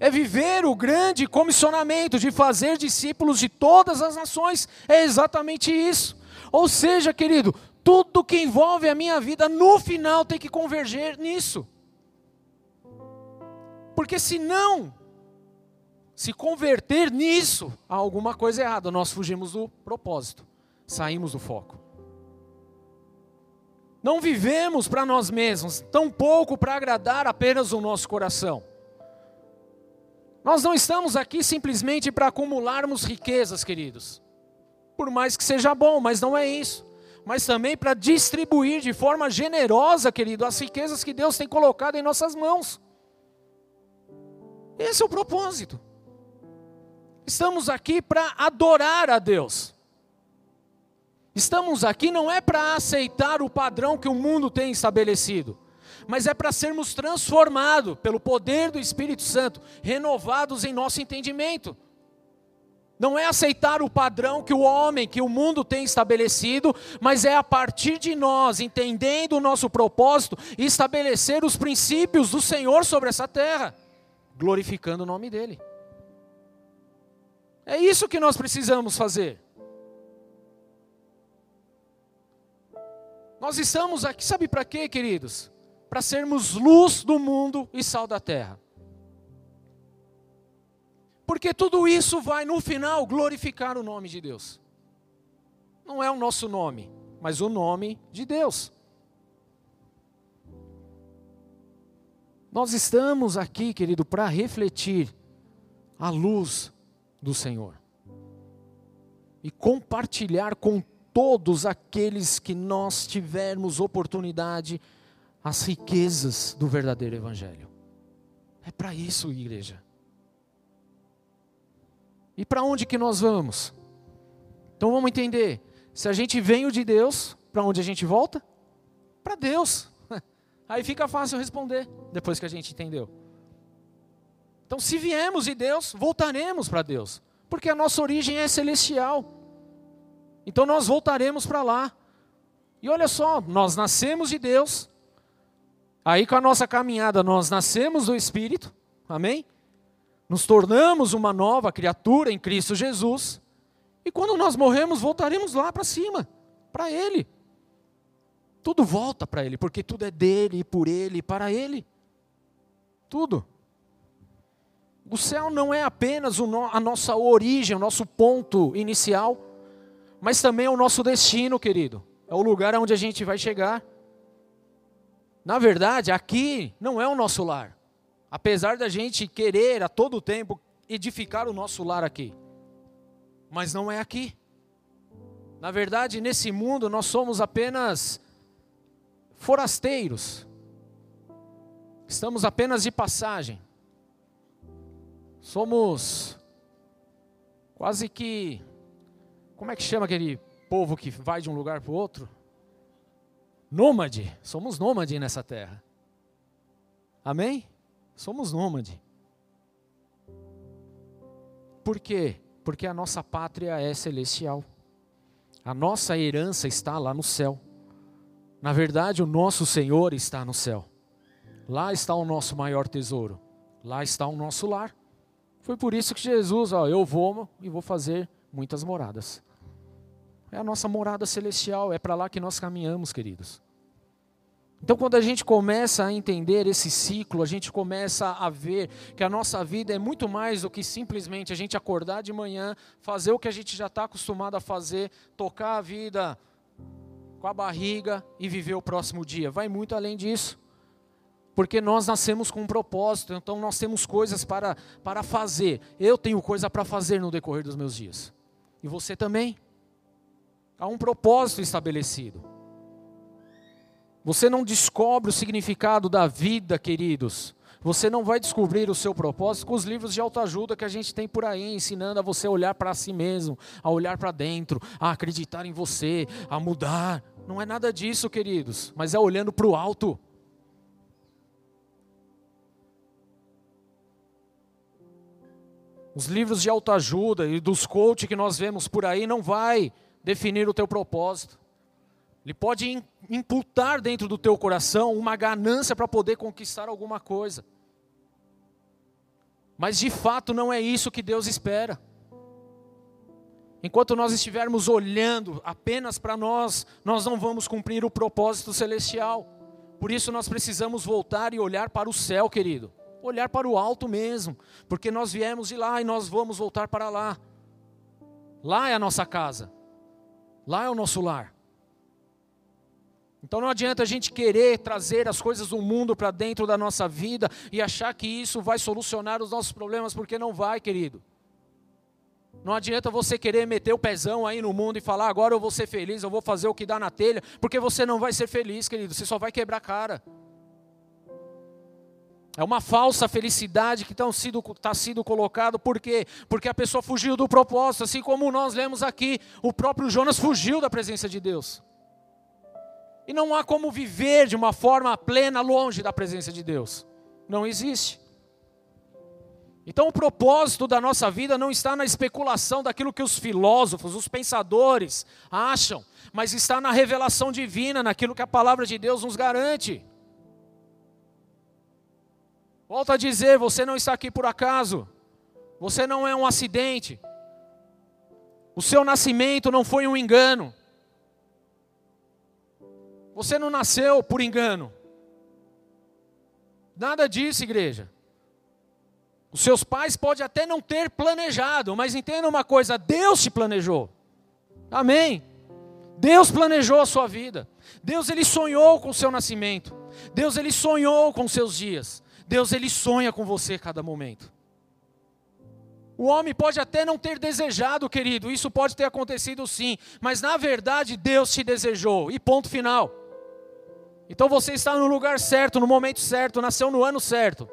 É 0.00 0.08
viver 0.08 0.64
o 0.64 0.74
grande 0.74 1.26
comissionamento 1.26 2.18
de 2.18 2.30
fazer 2.30 2.78
discípulos 2.78 3.38
de 3.38 3.50
todas 3.50 4.00
as 4.00 4.16
nações. 4.16 4.66
É 4.88 5.04
exatamente 5.04 5.70
isso. 5.70 6.16
Ou 6.50 6.66
seja, 6.68 7.12
querido, 7.12 7.54
tudo 7.86 8.24
que 8.24 8.42
envolve 8.42 8.88
a 8.88 8.96
minha 8.96 9.20
vida, 9.20 9.48
no 9.48 9.78
final 9.78 10.24
tem 10.24 10.40
que 10.40 10.48
converger 10.48 11.16
nisso. 11.16 11.64
Porque 13.94 14.18
se 14.18 14.40
não 14.40 14.92
se 16.12 16.32
converter 16.32 17.12
nisso, 17.12 17.72
há 17.88 17.94
alguma 17.94 18.34
coisa 18.34 18.62
errada, 18.62 18.90
nós 18.90 19.12
fugimos 19.12 19.52
do 19.52 19.68
propósito, 19.84 20.44
saímos 20.84 21.30
do 21.30 21.38
foco. 21.38 21.78
Não 24.02 24.20
vivemos 24.20 24.88
para 24.88 25.06
nós 25.06 25.30
mesmos, 25.30 25.78
tampouco 25.92 26.58
para 26.58 26.74
agradar 26.74 27.28
apenas 27.28 27.72
o 27.72 27.80
nosso 27.80 28.08
coração. 28.08 28.64
Nós 30.42 30.64
não 30.64 30.74
estamos 30.74 31.14
aqui 31.14 31.40
simplesmente 31.44 32.10
para 32.10 32.26
acumularmos 32.26 33.04
riquezas, 33.04 33.62
queridos. 33.62 34.20
Por 34.96 35.08
mais 35.08 35.36
que 35.36 35.44
seja 35.44 35.72
bom, 35.72 36.00
mas 36.00 36.20
não 36.20 36.36
é 36.36 36.48
isso 36.48 36.85
mas 37.26 37.44
também 37.44 37.76
para 37.76 37.92
distribuir 37.92 38.80
de 38.80 38.92
forma 38.92 39.28
generosa, 39.28 40.12
querido, 40.12 40.46
as 40.46 40.60
riquezas 40.60 41.02
que 41.02 41.12
Deus 41.12 41.36
tem 41.36 41.48
colocado 41.48 41.96
em 41.96 42.02
nossas 42.02 42.36
mãos. 42.36 42.80
Esse 44.78 45.02
é 45.02 45.04
o 45.04 45.08
propósito. 45.08 45.80
Estamos 47.26 47.68
aqui 47.68 48.00
para 48.00 48.32
adorar 48.38 49.10
a 49.10 49.18
Deus. 49.18 49.74
Estamos 51.34 51.84
aqui 51.84 52.12
não 52.12 52.30
é 52.30 52.40
para 52.40 52.76
aceitar 52.76 53.42
o 53.42 53.50
padrão 53.50 53.98
que 53.98 54.08
o 54.08 54.14
mundo 54.14 54.48
tem 54.48 54.70
estabelecido, 54.70 55.58
mas 56.06 56.28
é 56.28 56.32
para 56.32 56.52
sermos 56.52 56.94
transformados 56.94 57.98
pelo 57.98 58.20
poder 58.20 58.70
do 58.70 58.78
Espírito 58.78 59.22
Santo, 59.22 59.60
renovados 59.82 60.62
em 60.62 60.72
nosso 60.72 61.02
entendimento. 61.02 61.76
Não 62.98 63.18
é 63.18 63.26
aceitar 63.26 63.82
o 63.82 63.90
padrão 63.90 64.42
que 64.42 64.54
o 64.54 64.60
homem, 64.60 65.06
que 65.06 65.20
o 65.20 65.28
mundo 65.28 65.62
tem 65.62 65.84
estabelecido, 65.84 66.74
mas 67.00 67.24
é 67.24 67.36
a 67.36 67.44
partir 67.44 67.98
de 67.98 68.14
nós, 68.14 68.58
entendendo 68.58 69.34
o 69.34 69.40
nosso 69.40 69.68
propósito, 69.68 70.36
estabelecer 70.56 71.44
os 71.44 71.56
princípios 71.56 72.30
do 72.30 72.40
Senhor 72.40 72.84
sobre 72.84 73.10
essa 73.10 73.28
terra, 73.28 73.74
glorificando 74.36 75.02
o 75.02 75.06
nome 75.06 75.28
dEle. 75.28 75.60
É 77.66 77.76
isso 77.76 78.08
que 78.08 78.20
nós 78.20 78.36
precisamos 78.36 78.96
fazer. 78.96 79.40
Nós 83.38 83.58
estamos 83.58 84.04
aqui, 84.04 84.24
sabe 84.24 84.48
para 84.48 84.64
quê, 84.64 84.88
queridos? 84.88 85.52
Para 85.90 86.00
sermos 86.00 86.54
luz 86.54 87.04
do 87.04 87.18
mundo 87.18 87.68
e 87.72 87.84
sal 87.84 88.06
da 88.06 88.18
terra. 88.18 88.58
Porque 91.26 91.52
tudo 91.52 91.88
isso 91.88 92.20
vai, 92.20 92.44
no 92.44 92.60
final, 92.60 93.04
glorificar 93.06 93.76
o 93.76 93.82
nome 93.82 94.08
de 94.08 94.20
Deus. 94.20 94.60
Não 95.84 96.02
é 96.02 96.10
o 96.10 96.16
nosso 96.16 96.48
nome, 96.48 96.90
mas 97.20 97.40
o 97.40 97.48
nome 97.48 97.98
de 98.12 98.24
Deus. 98.24 98.72
Nós 102.52 102.72
estamos 102.72 103.36
aqui, 103.36 103.74
querido, 103.74 104.04
para 104.04 104.26
refletir 104.26 105.14
a 105.98 106.08
luz 106.10 106.72
do 107.20 107.34
Senhor 107.34 107.74
e 109.42 109.50
compartilhar 109.50 110.54
com 110.54 110.82
todos 111.12 111.66
aqueles 111.66 112.38
que 112.38 112.54
nós 112.54 113.06
tivermos 113.06 113.80
oportunidade 113.80 114.80
as 115.42 115.62
riquezas 115.62 116.56
do 116.58 116.66
verdadeiro 116.66 117.16
Evangelho. 117.16 117.68
É 118.64 118.72
para 118.72 118.94
isso, 118.94 119.30
igreja. 119.30 119.85
E 122.36 122.44
para 122.44 122.62
onde 122.62 122.84
que 122.84 122.98
nós 122.98 123.20
vamos? 123.20 123.72
Então 124.76 124.92
vamos 124.92 125.08
entender. 125.08 125.60
Se 125.94 126.08
a 126.08 126.12
gente 126.12 126.40
veio 126.40 126.70
de 126.70 126.84
Deus, 126.84 127.36
para 127.52 127.64
onde 127.64 127.80
a 127.80 127.84
gente 127.84 128.04
volta? 128.04 128.42
Para 129.24 129.34
Deus. 129.34 129.88
Aí 130.68 130.84
fica 130.84 131.08
fácil 131.08 131.38
responder, 131.38 131.88
depois 132.12 132.38
que 132.38 132.44
a 132.44 132.50
gente 132.50 132.72
entendeu. 132.72 133.08
Então, 134.66 134.78
se 134.78 134.98
viemos 134.98 135.44
de 135.44 135.54
Deus, 135.54 135.94
voltaremos 135.96 136.68
para 136.68 136.82
Deus, 136.82 137.22
porque 137.48 137.70
a 137.70 137.74
nossa 137.74 138.02
origem 138.02 138.36
é 138.36 138.48
celestial. 138.48 139.24
Então, 140.44 140.66
nós 140.66 140.88
voltaremos 140.88 141.46
para 141.46 141.62
lá. 141.62 141.92
E 142.82 142.90
olha 142.90 143.08
só, 143.08 143.40
nós 143.40 143.74
nascemos 143.74 144.28
de 144.28 144.38
Deus, 144.38 144.90
aí 146.04 146.26
com 146.26 146.34
a 146.34 146.40
nossa 146.40 146.68
caminhada, 146.68 147.22
nós 147.22 147.48
nascemos 147.48 148.06
do 148.06 148.14
Espírito, 148.14 148.74
amém? 149.08 149.46
Nos 150.28 150.46
tornamos 150.46 151.12
uma 151.12 151.32
nova 151.32 151.70
criatura 151.70 152.32
em 152.32 152.38
Cristo 152.38 152.74
Jesus, 152.74 153.40
e 154.04 154.10
quando 154.10 154.36
nós 154.36 154.56
morremos, 154.56 155.00
voltaremos 155.00 155.54
lá 155.54 155.72
para 155.72 155.84
cima, 155.84 156.28
para 156.72 156.90
Ele. 156.90 157.26
Tudo 158.62 158.84
volta 158.84 159.26
para 159.26 159.44
Ele, 159.44 159.56
porque 159.56 159.82
tudo 159.82 160.04
é 160.04 160.10
dele, 160.10 160.64
por 160.64 160.88
Ele 160.88 161.22
para 161.22 161.52
Ele. 161.52 161.84
Tudo. 163.08 163.46
O 165.08 165.16
céu 165.16 165.50
não 165.50 165.72
é 165.72 165.82
apenas 165.84 166.38
a 166.72 166.80
nossa 166.80 167.16
origem, 167.16 167.76
o 167.76 167.80
nosso 167.80 168.04
ponto 168.04 168.74
inicial, 168.74 169.36
mas 170.20 170.42
também 170.42 170.66
é 170.66 170.70
o 170.70 170.76
nosso 170.76 171.02
destino, 171.02 171.60
querido. 171.60 172.02
É 172.26 172.34
o 172.34 172.42
lugar 172.42 172.74
onde 172.74 172.92
a 172.92 172.96
gente 172.96 173.24
vai 173.24 173.38
chegar. 173.38 173.84
Na 175.44 175.60
verdade, 175.60 176.10
aqui 176.10 176.74
não 176.80 177.00
é 177.00 177.06
o 177.06 177.14
nosso 177.14 177.44
lar. 177.44 177.75
Apesar 178.36 178.76
da 178.76 178.86
gente 178.86 179.26
querer 179.26 179.82
a 179.82 179.88
todo 179.88 180.20
tempo 180.20 180.60
edificar 180.86 181.48
o 181.48 181.54
nosso 181.54 181.82
lar 181.82 182.04
aqui. 182.04 182.34
Mas 183.50 183.72
não 183.72 183.90
é 183.90 183.98
aqui. 183.98 184.36
Na 185.58 185.70
verdade, 185.70 186.20
nesse 186.20 186.52
mundo 186.52 186.90
nós 186.90 187.06
somos 187.06 187.40
apenas 187.40 188.20
forasteiros. 189.36 190.46
Estamos 192.06 192.44
apenas 192.44 192.82
de 192.82 192.90
passagem. 192.90 193.58
Somos 195.40 196.38
quase 197.74 198.06
que. 198.06 198.62
Como 199.56 199.70
é 199.70 199.76
que 199.76 199.82
chama 199.82 200.04
aquele 200.04 200.36
povo 200.68 200.94
que 200.94 201.08
vai 201.08 201.40
de 201.40 201.48
um 201.48 201.54
lugar 201.54 201.80
para 201.80 201.90
o 201.90 201.94
outro? 201.94 202.28
Nômade. 203.70 204.30
Somos 204.42 204.78
nômade 204.78 205.18
nessa 205.18 205.42
terra. 205.42 205.82
Amém? 207.24 207.66
Somos 208.16 208.52
nômade. 208.52 209.00
Por 211.84 212.00
quê? 212.00 212.40
Porque 212.64 212.86
a 212.86 212.94
nossa 212.94 213.22
pátria 213.22 213.78
é 213.78 213.94
celestial. 213.94 214.64
A 215.64 215.74
nossa 215.74 216.16
herança 216.18 216.66
está 216.66 216.98
lá 216.98 217.12
no 217.12 217.22
céu. 217.22 217.60
Na 218.60 218.72
verdade, 218.72 219.22
o 219.22 219.26
nosso 219.26 219.66
Senhor 219.66 220.14
está 220.14 220.44
no 220.44 220.54
céu. 220.54 220.84
Lá 221.68 221.92
está 221.92 222.14
o 222.14 222.24
nosso 222.24 222.56
maior 222.56 222.88
tesouro. 222.88 223.38
Lá 223.84 224.02
está 224.02 224.26
o 224.26 224.34
nosso 224.34 224.66
lar. 224.66 224.96
Foi 225.60 225.76
por 225.76 225.92
isso 225.92 226.14
que 226.14 226.20
Jesus, 226.22 226.72
ó, 226.72 226.88
eu 226.88 227.04
vou 227.04 227.48
e 227.60 227.68
vou 227.68 227.82
fazer 227.82 228.28
muitas 228.52 228.82
moradas. 228.82 229.42
É 230.50 230.56
a 230.56 230.64
nossa 230.64 230.88
morada 230.88 231.26
celestial, 231.26 231.92
é 231.92 231.98
para 231.98 232.14
lá 232.14 232.28
que 232.28 232.40
nós 232.40 232.58
caminhamos, 232.58 233.12
queridos. 233.12 233.60
Então, 234.82 234.96
quando 234.96 235.14
a 235.16 235.20
gente 235.20 235.44
começa 235.44 236.04
a 236.04 236.12
entender 236.12 236.66
esse 236.66 236.90
ciclo, 236.90 237.42
a 237.42 237.46
gente 237.46 237.72
começa 237.72 238.32
a 238.32 238.50
ver 238.50 238.88
que 239.16 239.24
a 239.24 239.28
nossa 239.28 239.64
vida 239.64 239.94
é 239.94 239.98
muito 239.98 240.28
mais 240.28 240.62
do 240.62 240.70
que 240.70 240.84
simplesmente 240.84 241.52
a 241.52 241.56
gente 241.56 241.76
acordar 241.76 242.22
de 242.22 242.32
manhã, 242.32 242.76
fazer 243.00 243.32
o 243.32 243.38
que 243.38 243.48
a 243.48 243.52
gente 243.52 243.76
já 243.76 243.86
está 243.86 244.04
acostumado 244.04 244.56
a 244.56 244.60
fazer, 244.60 245.10
tocar 245.36 245.78
a 245.78 245.80
vida 245.80 246.38
com 247.40 247.48
a 247.48 247.54
barriga 247.54 248.24
e 248.38 248.48
viver 248.48 248.74
o 248.74 248.82
próximo 248.82 249.24
dia. 249.24 249.50
Vai 249.50 249.68
muito 249.68 249.94
além 249.94 250.16
disso. 250.16 250.58
Porque 251.54 251.80
nós 251.80 252.06
nascemos 252.06 252.50
com 252.50 252.62
um 252.62 252.66
propósito, 252.66 253.32
então 253.32 253.58
nós 253.58 253.78
temos 253.78 254.04
coisas 254.04 254.44
para, 254.44 254.76
para 255.02 255.22
fazer. 255.22 255.80
Eu 255.98 256.18
tenho 256.18 256.40
coisa 256.42 256.68
para 256.68 256.84
fazer 256.84 257.18
no 257.18 257.30
decorrer 257.30 257.64
dos 257.64 257.76
meus 257.76 257.96
dias. 257.96 258.32
E 258.82 258.88
você 258.88 259.16
também. 259.16 259.56
Há 260.78 260.86
um 260.86 260.98
propósito 260.98 261.62
estabelecido. 261.62 262.55
Você 264.26 264.50
não 264.50 264.64
descobre 264.64 265.30
o 265.30 265.32
significado 265.32 266.08
da 266.08 266.26
vida, 266.26 266.76
queridos. 266.80 267.54
Você 267.80 268.10
não 268.10 268.24
vai 268.24 268.40
descobrir 268.40 268.90
o 268.90 268.94
seu 268.94 269.14
propósito 269.14 269.68
com 269.68 269.74
os 269.74 269.84
livros 269.84 270.12
de 270.12 270.20
autoajuda 270.20 270.74
que 270.74 270.84
a 270.84 270.88
gente 270.88 271.14
tem 271.14 271.28
por 271.28 271.44
aí, 271.44 271.72
ensinando 271.72 272.18
a 272.18 272.22
você 272.24 272.48
a 272.48 272.50
olhar 272.50 272.74
para 272.74 272.92
si 272.92 273.12
mesmo, 273.12 273.56
a 273.80 273.88
olhar 273.88 274.18
para 274.18 274.32
dentro, 274.32 274.80
a 274.98 275.12
acreditar 275.12 275.64
em 275.64 275.70
você, 275.70 276.26
a 276.50 276.58
mudar. 276.58 277.22
Não 277.46 277.62
é 277.62 277.64
nada 277.64 277.92
disso, 277.92 278.28
queridos, 278.28 278.92
mas 278.96 279.14
é 279.14 279.18
olhando 279.20 279.52
para 279.52 279.64
o 279.68 279.76
alto. 279.76 280.18
Os 286.16 286.26
livros 286.26 286.60
de 286.60 286.68
autoajuda 286.68 287.46
e 287.46 287.60
dos 287.60 287.86
coach 287.86 288.26
que 288.26 288.34
nós 288.34 288.58
vemos 288.58 288.88
por 288.88 289.04
aí 289.04 289.24
não 289.24 289.40
vai 289.40 289.92
definir 290.24 290.68
o 290.68 290.74
teu 290.74 290.88
propósito. 290.88 291.64
Ele 292.46 292.54
pode 292.54 293.02
imputar 293.28 294.00
dentro 294.00 294.28
do 294.28 294.38
teu 294.38 294.56
coração 294.56 295.12
uma 295.14 295.34
ganância 295.34 295.96
para 295.96 296.06
poder 296.06 296.36
conquistar 296.36 296.88
alguma 296.88 297.18
coisa. 297.18 297.64
Mas 299.76 299.98
de 299.98 300.08
fato 300.10 300.54
não 300.54 300.72
é 300.72 300.80
isso 300.80 301.10
que 301.10 301.22
Deus 301.22 301.48
espera. 301.48 302.00
Enquanto 303.82 304.14
nós 304.14 304.32
estivermos 304.32 304.86
olhando 304.86 305.60
apenas 305.64 306.20
para 306.20 306.36
nós, 306.36 306.86
nós 307.04 307.26
não 307.26 307.36
vamos 307.36 307.66
cumprir 307.66 308.04
o 308.04 308.10
propósito 308.10 308.72
celestial. 308.72 309.44
Por 309.98 310.12
isso 310.12 310.30
nós 310.30 310.48
precisamos 310.48 311.04
voltar 311.04 311.52
e 311.52 311.58
olhar 311.58 311.90
para 311.90 312.08
o 312.08 312.12
céu, 312.12 312.48
querido. 312.48 312.92
Olhar 313.24 313.48
para 313.48 313.66
o 313.66 313.76
alto 313.76 314.06
mesmo, 314.06 314.56
porque 314.88 315.10
nós 315.10 315.32
viemos 315.32 315.66
de 315.66 315.76
lá 315.76 316.00
e 316.00 316.04
nós 316.04 316.28
vamos 316.28 316.58
voltar 316.58 316.86
para 316.86 317.08
lá. 317.08 317.36
Lá 318.62 318.88
é 318.88 318.94
a 318.94 319.00
nossa 319.00 319.26
casa. 319.26 319.68
Lá 320.64 320.84
é 320.84 320.88
o 320.88 320.94
nosso 320.94 321.20
lar. 321.20 321.55
Então 323.42 323.60
não 323.60 323.68
adianta 323.68 324.02
a 324.02 324.06
gente 324.06 324.32
querer 324.32 324.78
trazer 324.78 325.28
as 325.28 325.40
coisas 325.40 325.68
do 325.68 325.80
mundo 325.80 326.16
para 326.16 326.30
dentro 326.30 326.66
da 326.66 326.76
nossa 326.76 327.06
vida 327.06 327.48
e 327.70 327.80
achar 327.80 328.12
que 328.14 328.26
isso 328.26 328.60
vai 328.60 328.78
solucionar 328.78 329.42
os 329.42 329.50
nossos 329.50 329.72
problemas, 329.72 330.14
porque 330.14 330.38
não 330.38 330.52
vai, 330.52 330.80
querido. 330.80 331.22
Não 332.64 332.74
adianta 332.74 333.10
você 333.10 333.38
querer 333.38 333.64
meter 333.66 333.92
o 333.92 333.98
pezão 333.98 334.44
aí 334.44 334.60
no 334.60 334.72
mundo 334.72 334.96
e 334.96 335.00
falar, 335.00 335.28
agora 335.28 335.54
eu 335.54 335.60
vou 335.60 335.70
ser 335.70 335.86
feliz, 335.86 336.22
eu 336.22 336.30
vou 336.30 336.42
fazer 336.42 336.66
o 336.66 336.74
que 336.74 336.84
dá 336.84 336.98
na 336.98 337.10
telha, 337.10 337.40
porque 337.60 337.78
você 337.78 338.04
não 338.04 338.18
vai 338.18 338.32
ser 338.32 338.48
feliz, 338.48 338.88
querido, 338.88 339.14
você 339.14 339.24
só 339.24 339.38
vai 339.38 339.52
quebrar 339.52 339.76
a 339.76 339.80
cara. 339.80 340.22
É 342.56 342.64
uma 342.64 342.80
falsa 342.80 343.28
felicidade 343.28 344.04
que 344.04 344.12
está 344.12 344.32
sido, 344.32 344.62
tá 344.80 344.94
sido 344.94 345.22
colocado, 345.22 345.78
por 345.78 346.00
quê? 346.00 346.26
Porque 346.48 346.68
a 346.68 346.74
pessoa 346.74 347.02
fugiu 347.02 347.36
do 347.36 347.46
propósito, 347.46 348.04
assim 348.04 348.22
como 348.22 348.50
nós 348.50 348.74
lemos 348.74 349.02
aqui, 349.02 349.38
o 349.62 349.72
próprio 349.72 350.08
Jonas 350.10 350.38
fugiu 350.38 350.80
da 350.80 350.90
presença 350.90 351.28
de 351.28 351.38
Deus. 351.38 351.82
E 353.26 353.32
não 353.32 353.54
há 353.54 353.64
como 353.64 353.90
viver 353.90 354.46
de 354.46 354.54
uma 354.54 354.72
forma 354.72 355.16
plena 355.16 355.60
longe 355.60 356.02
da 356.02 356.12
presença 356.12 356.52
de 356.52 356.62
Deus. 356.62 357.06
Não 357.48 357.66
existe. 357.66 358.20
Então 359.86 360.08
o 360.08 360.12
propósito 360.12 360.88
da 360.88 361.00
nossa 361.00 361.30
vida 361.30 361.56
não 361.56 361.70
está 361.70 361.94
na 361.94 362.04
especulação 362.04 362.82
daquilo 362.82 363.12
que 363.12 363.22
os 363.22 363.38
filósofos, 363.38 364.16
os 364.16 364.26
pensadores 364.26 365.24
acham, 365.48 366.04
mas 366.32 366.52
está 366.52 366.80
na 366.80 366.90
revelação 366.90 367.52
divina, 367.52 368.02
naquilo 368.02 368.34
que 368.34 368.42
a 368.42 368.46
palavra 368.48 368.84
de 368.84 368.98
Deus 368.98 369.22
nos 369.22 369.36
garante. 369.36 370.04
Volto 372.88 373.12
a 373.12 373.16
dizer, 373.16 373.58
você 373.58 373.86
não 373.86 373.96
está 373.96 374.12
aqui 374.12 374.30
por 374.30 374.46
acaso. 374.46 375.08
Você 375.78 376.06
não 376.06 376.26
é 376.26 376.34
um 376.34 376.46
acidente. 376.46 377.20
O 378.74 378.82
seu 378.82 379.04
nascimento 379.04 379.70
não 379.70 379.84
foi 379.84 380.06
um 380.06 380.16
engano. 380.16 380.74
Você 383.36 383.58
não 383.58 383.68
nasceu 383.68 384.22
por 384.22 384.40
engano. 384.40 384.90
Nada 386.96 387.28
disso, 387.28 387.62
igreja. 387.62 388.10
Os 389.52 389.60
seus 389.60 389.84
pais 389.84 390.16
podem 390.16 390.42
até 390.42 390.64
não 390.64 390.80
ter 390.80 391.10
planejado, 391.10 391.94
mas 391.94 392.14
entenda 392.14 392.48
uma 392.48 392.64
coisa: 392.64 392.96
Deus 392.96 393.42
te 393.42 393.50
planejou. 393.50 394.08
Amém. 394.90 395.42
Deus 396.16 396.50
planejou 396.50 396.98
a 396.98 397.04
sua 397.04 397.26
vida. 397.26 397.68
Deus 398.02 398.30
ele 398.30 398.42
sonhou 398.42 398.98
com 399.00 399.10
o 399.10 399.14
seu 399.14 399.30
nascimento. 399.30 399.94
Deus 400.32 400.56
ele 400.56 400.72
sonhou 400.72 401.30
com 401.30 401.46
seus 401.46 401.76
dias. 401.76 402.22
Deus 402.48 402.72
ele 402.72 402.88
sonha 402.88 403.30
com 403.34 403.44
você 403.44 403.78
cada 403.78 404.02
momento. 404.02 404.50
O 406.16 406.24
homem 406.24 406.54
pode 406.54 406.80
até 406.80 407.04
não 407.04 407.18
ter 407.18 407.38
desejado, 407.38 408.08
querido, 408.08 408.50
isso 408.50 408.70
pode 408.70 408.96
ter 408.96 409.04
acontecido 409.04 409.66
sim, 409.66 409.98
mas 410.22 410.40
na 410.40 410.56
verdade 410.56 411.14
Deus 411.14 411.52
te 411.52 411.62
desejou, 411.62 412.30
e 412.30 412.40
ponto 412.40 412.70
final. 412.70 413.25
Então 414.28 414.48
você 414.48 414.72
está 414.72 414.96
no 414.96 415.06
lugar 415.06 415.38
certo, 415.38 415.78
no 415.78 415.86
momento 415.86 416.20
certo, 416.20 416.60
nasceu 416.60 416.90
no 416.90 417.04
ano 417.04 417.20
certo, 417.20 417.68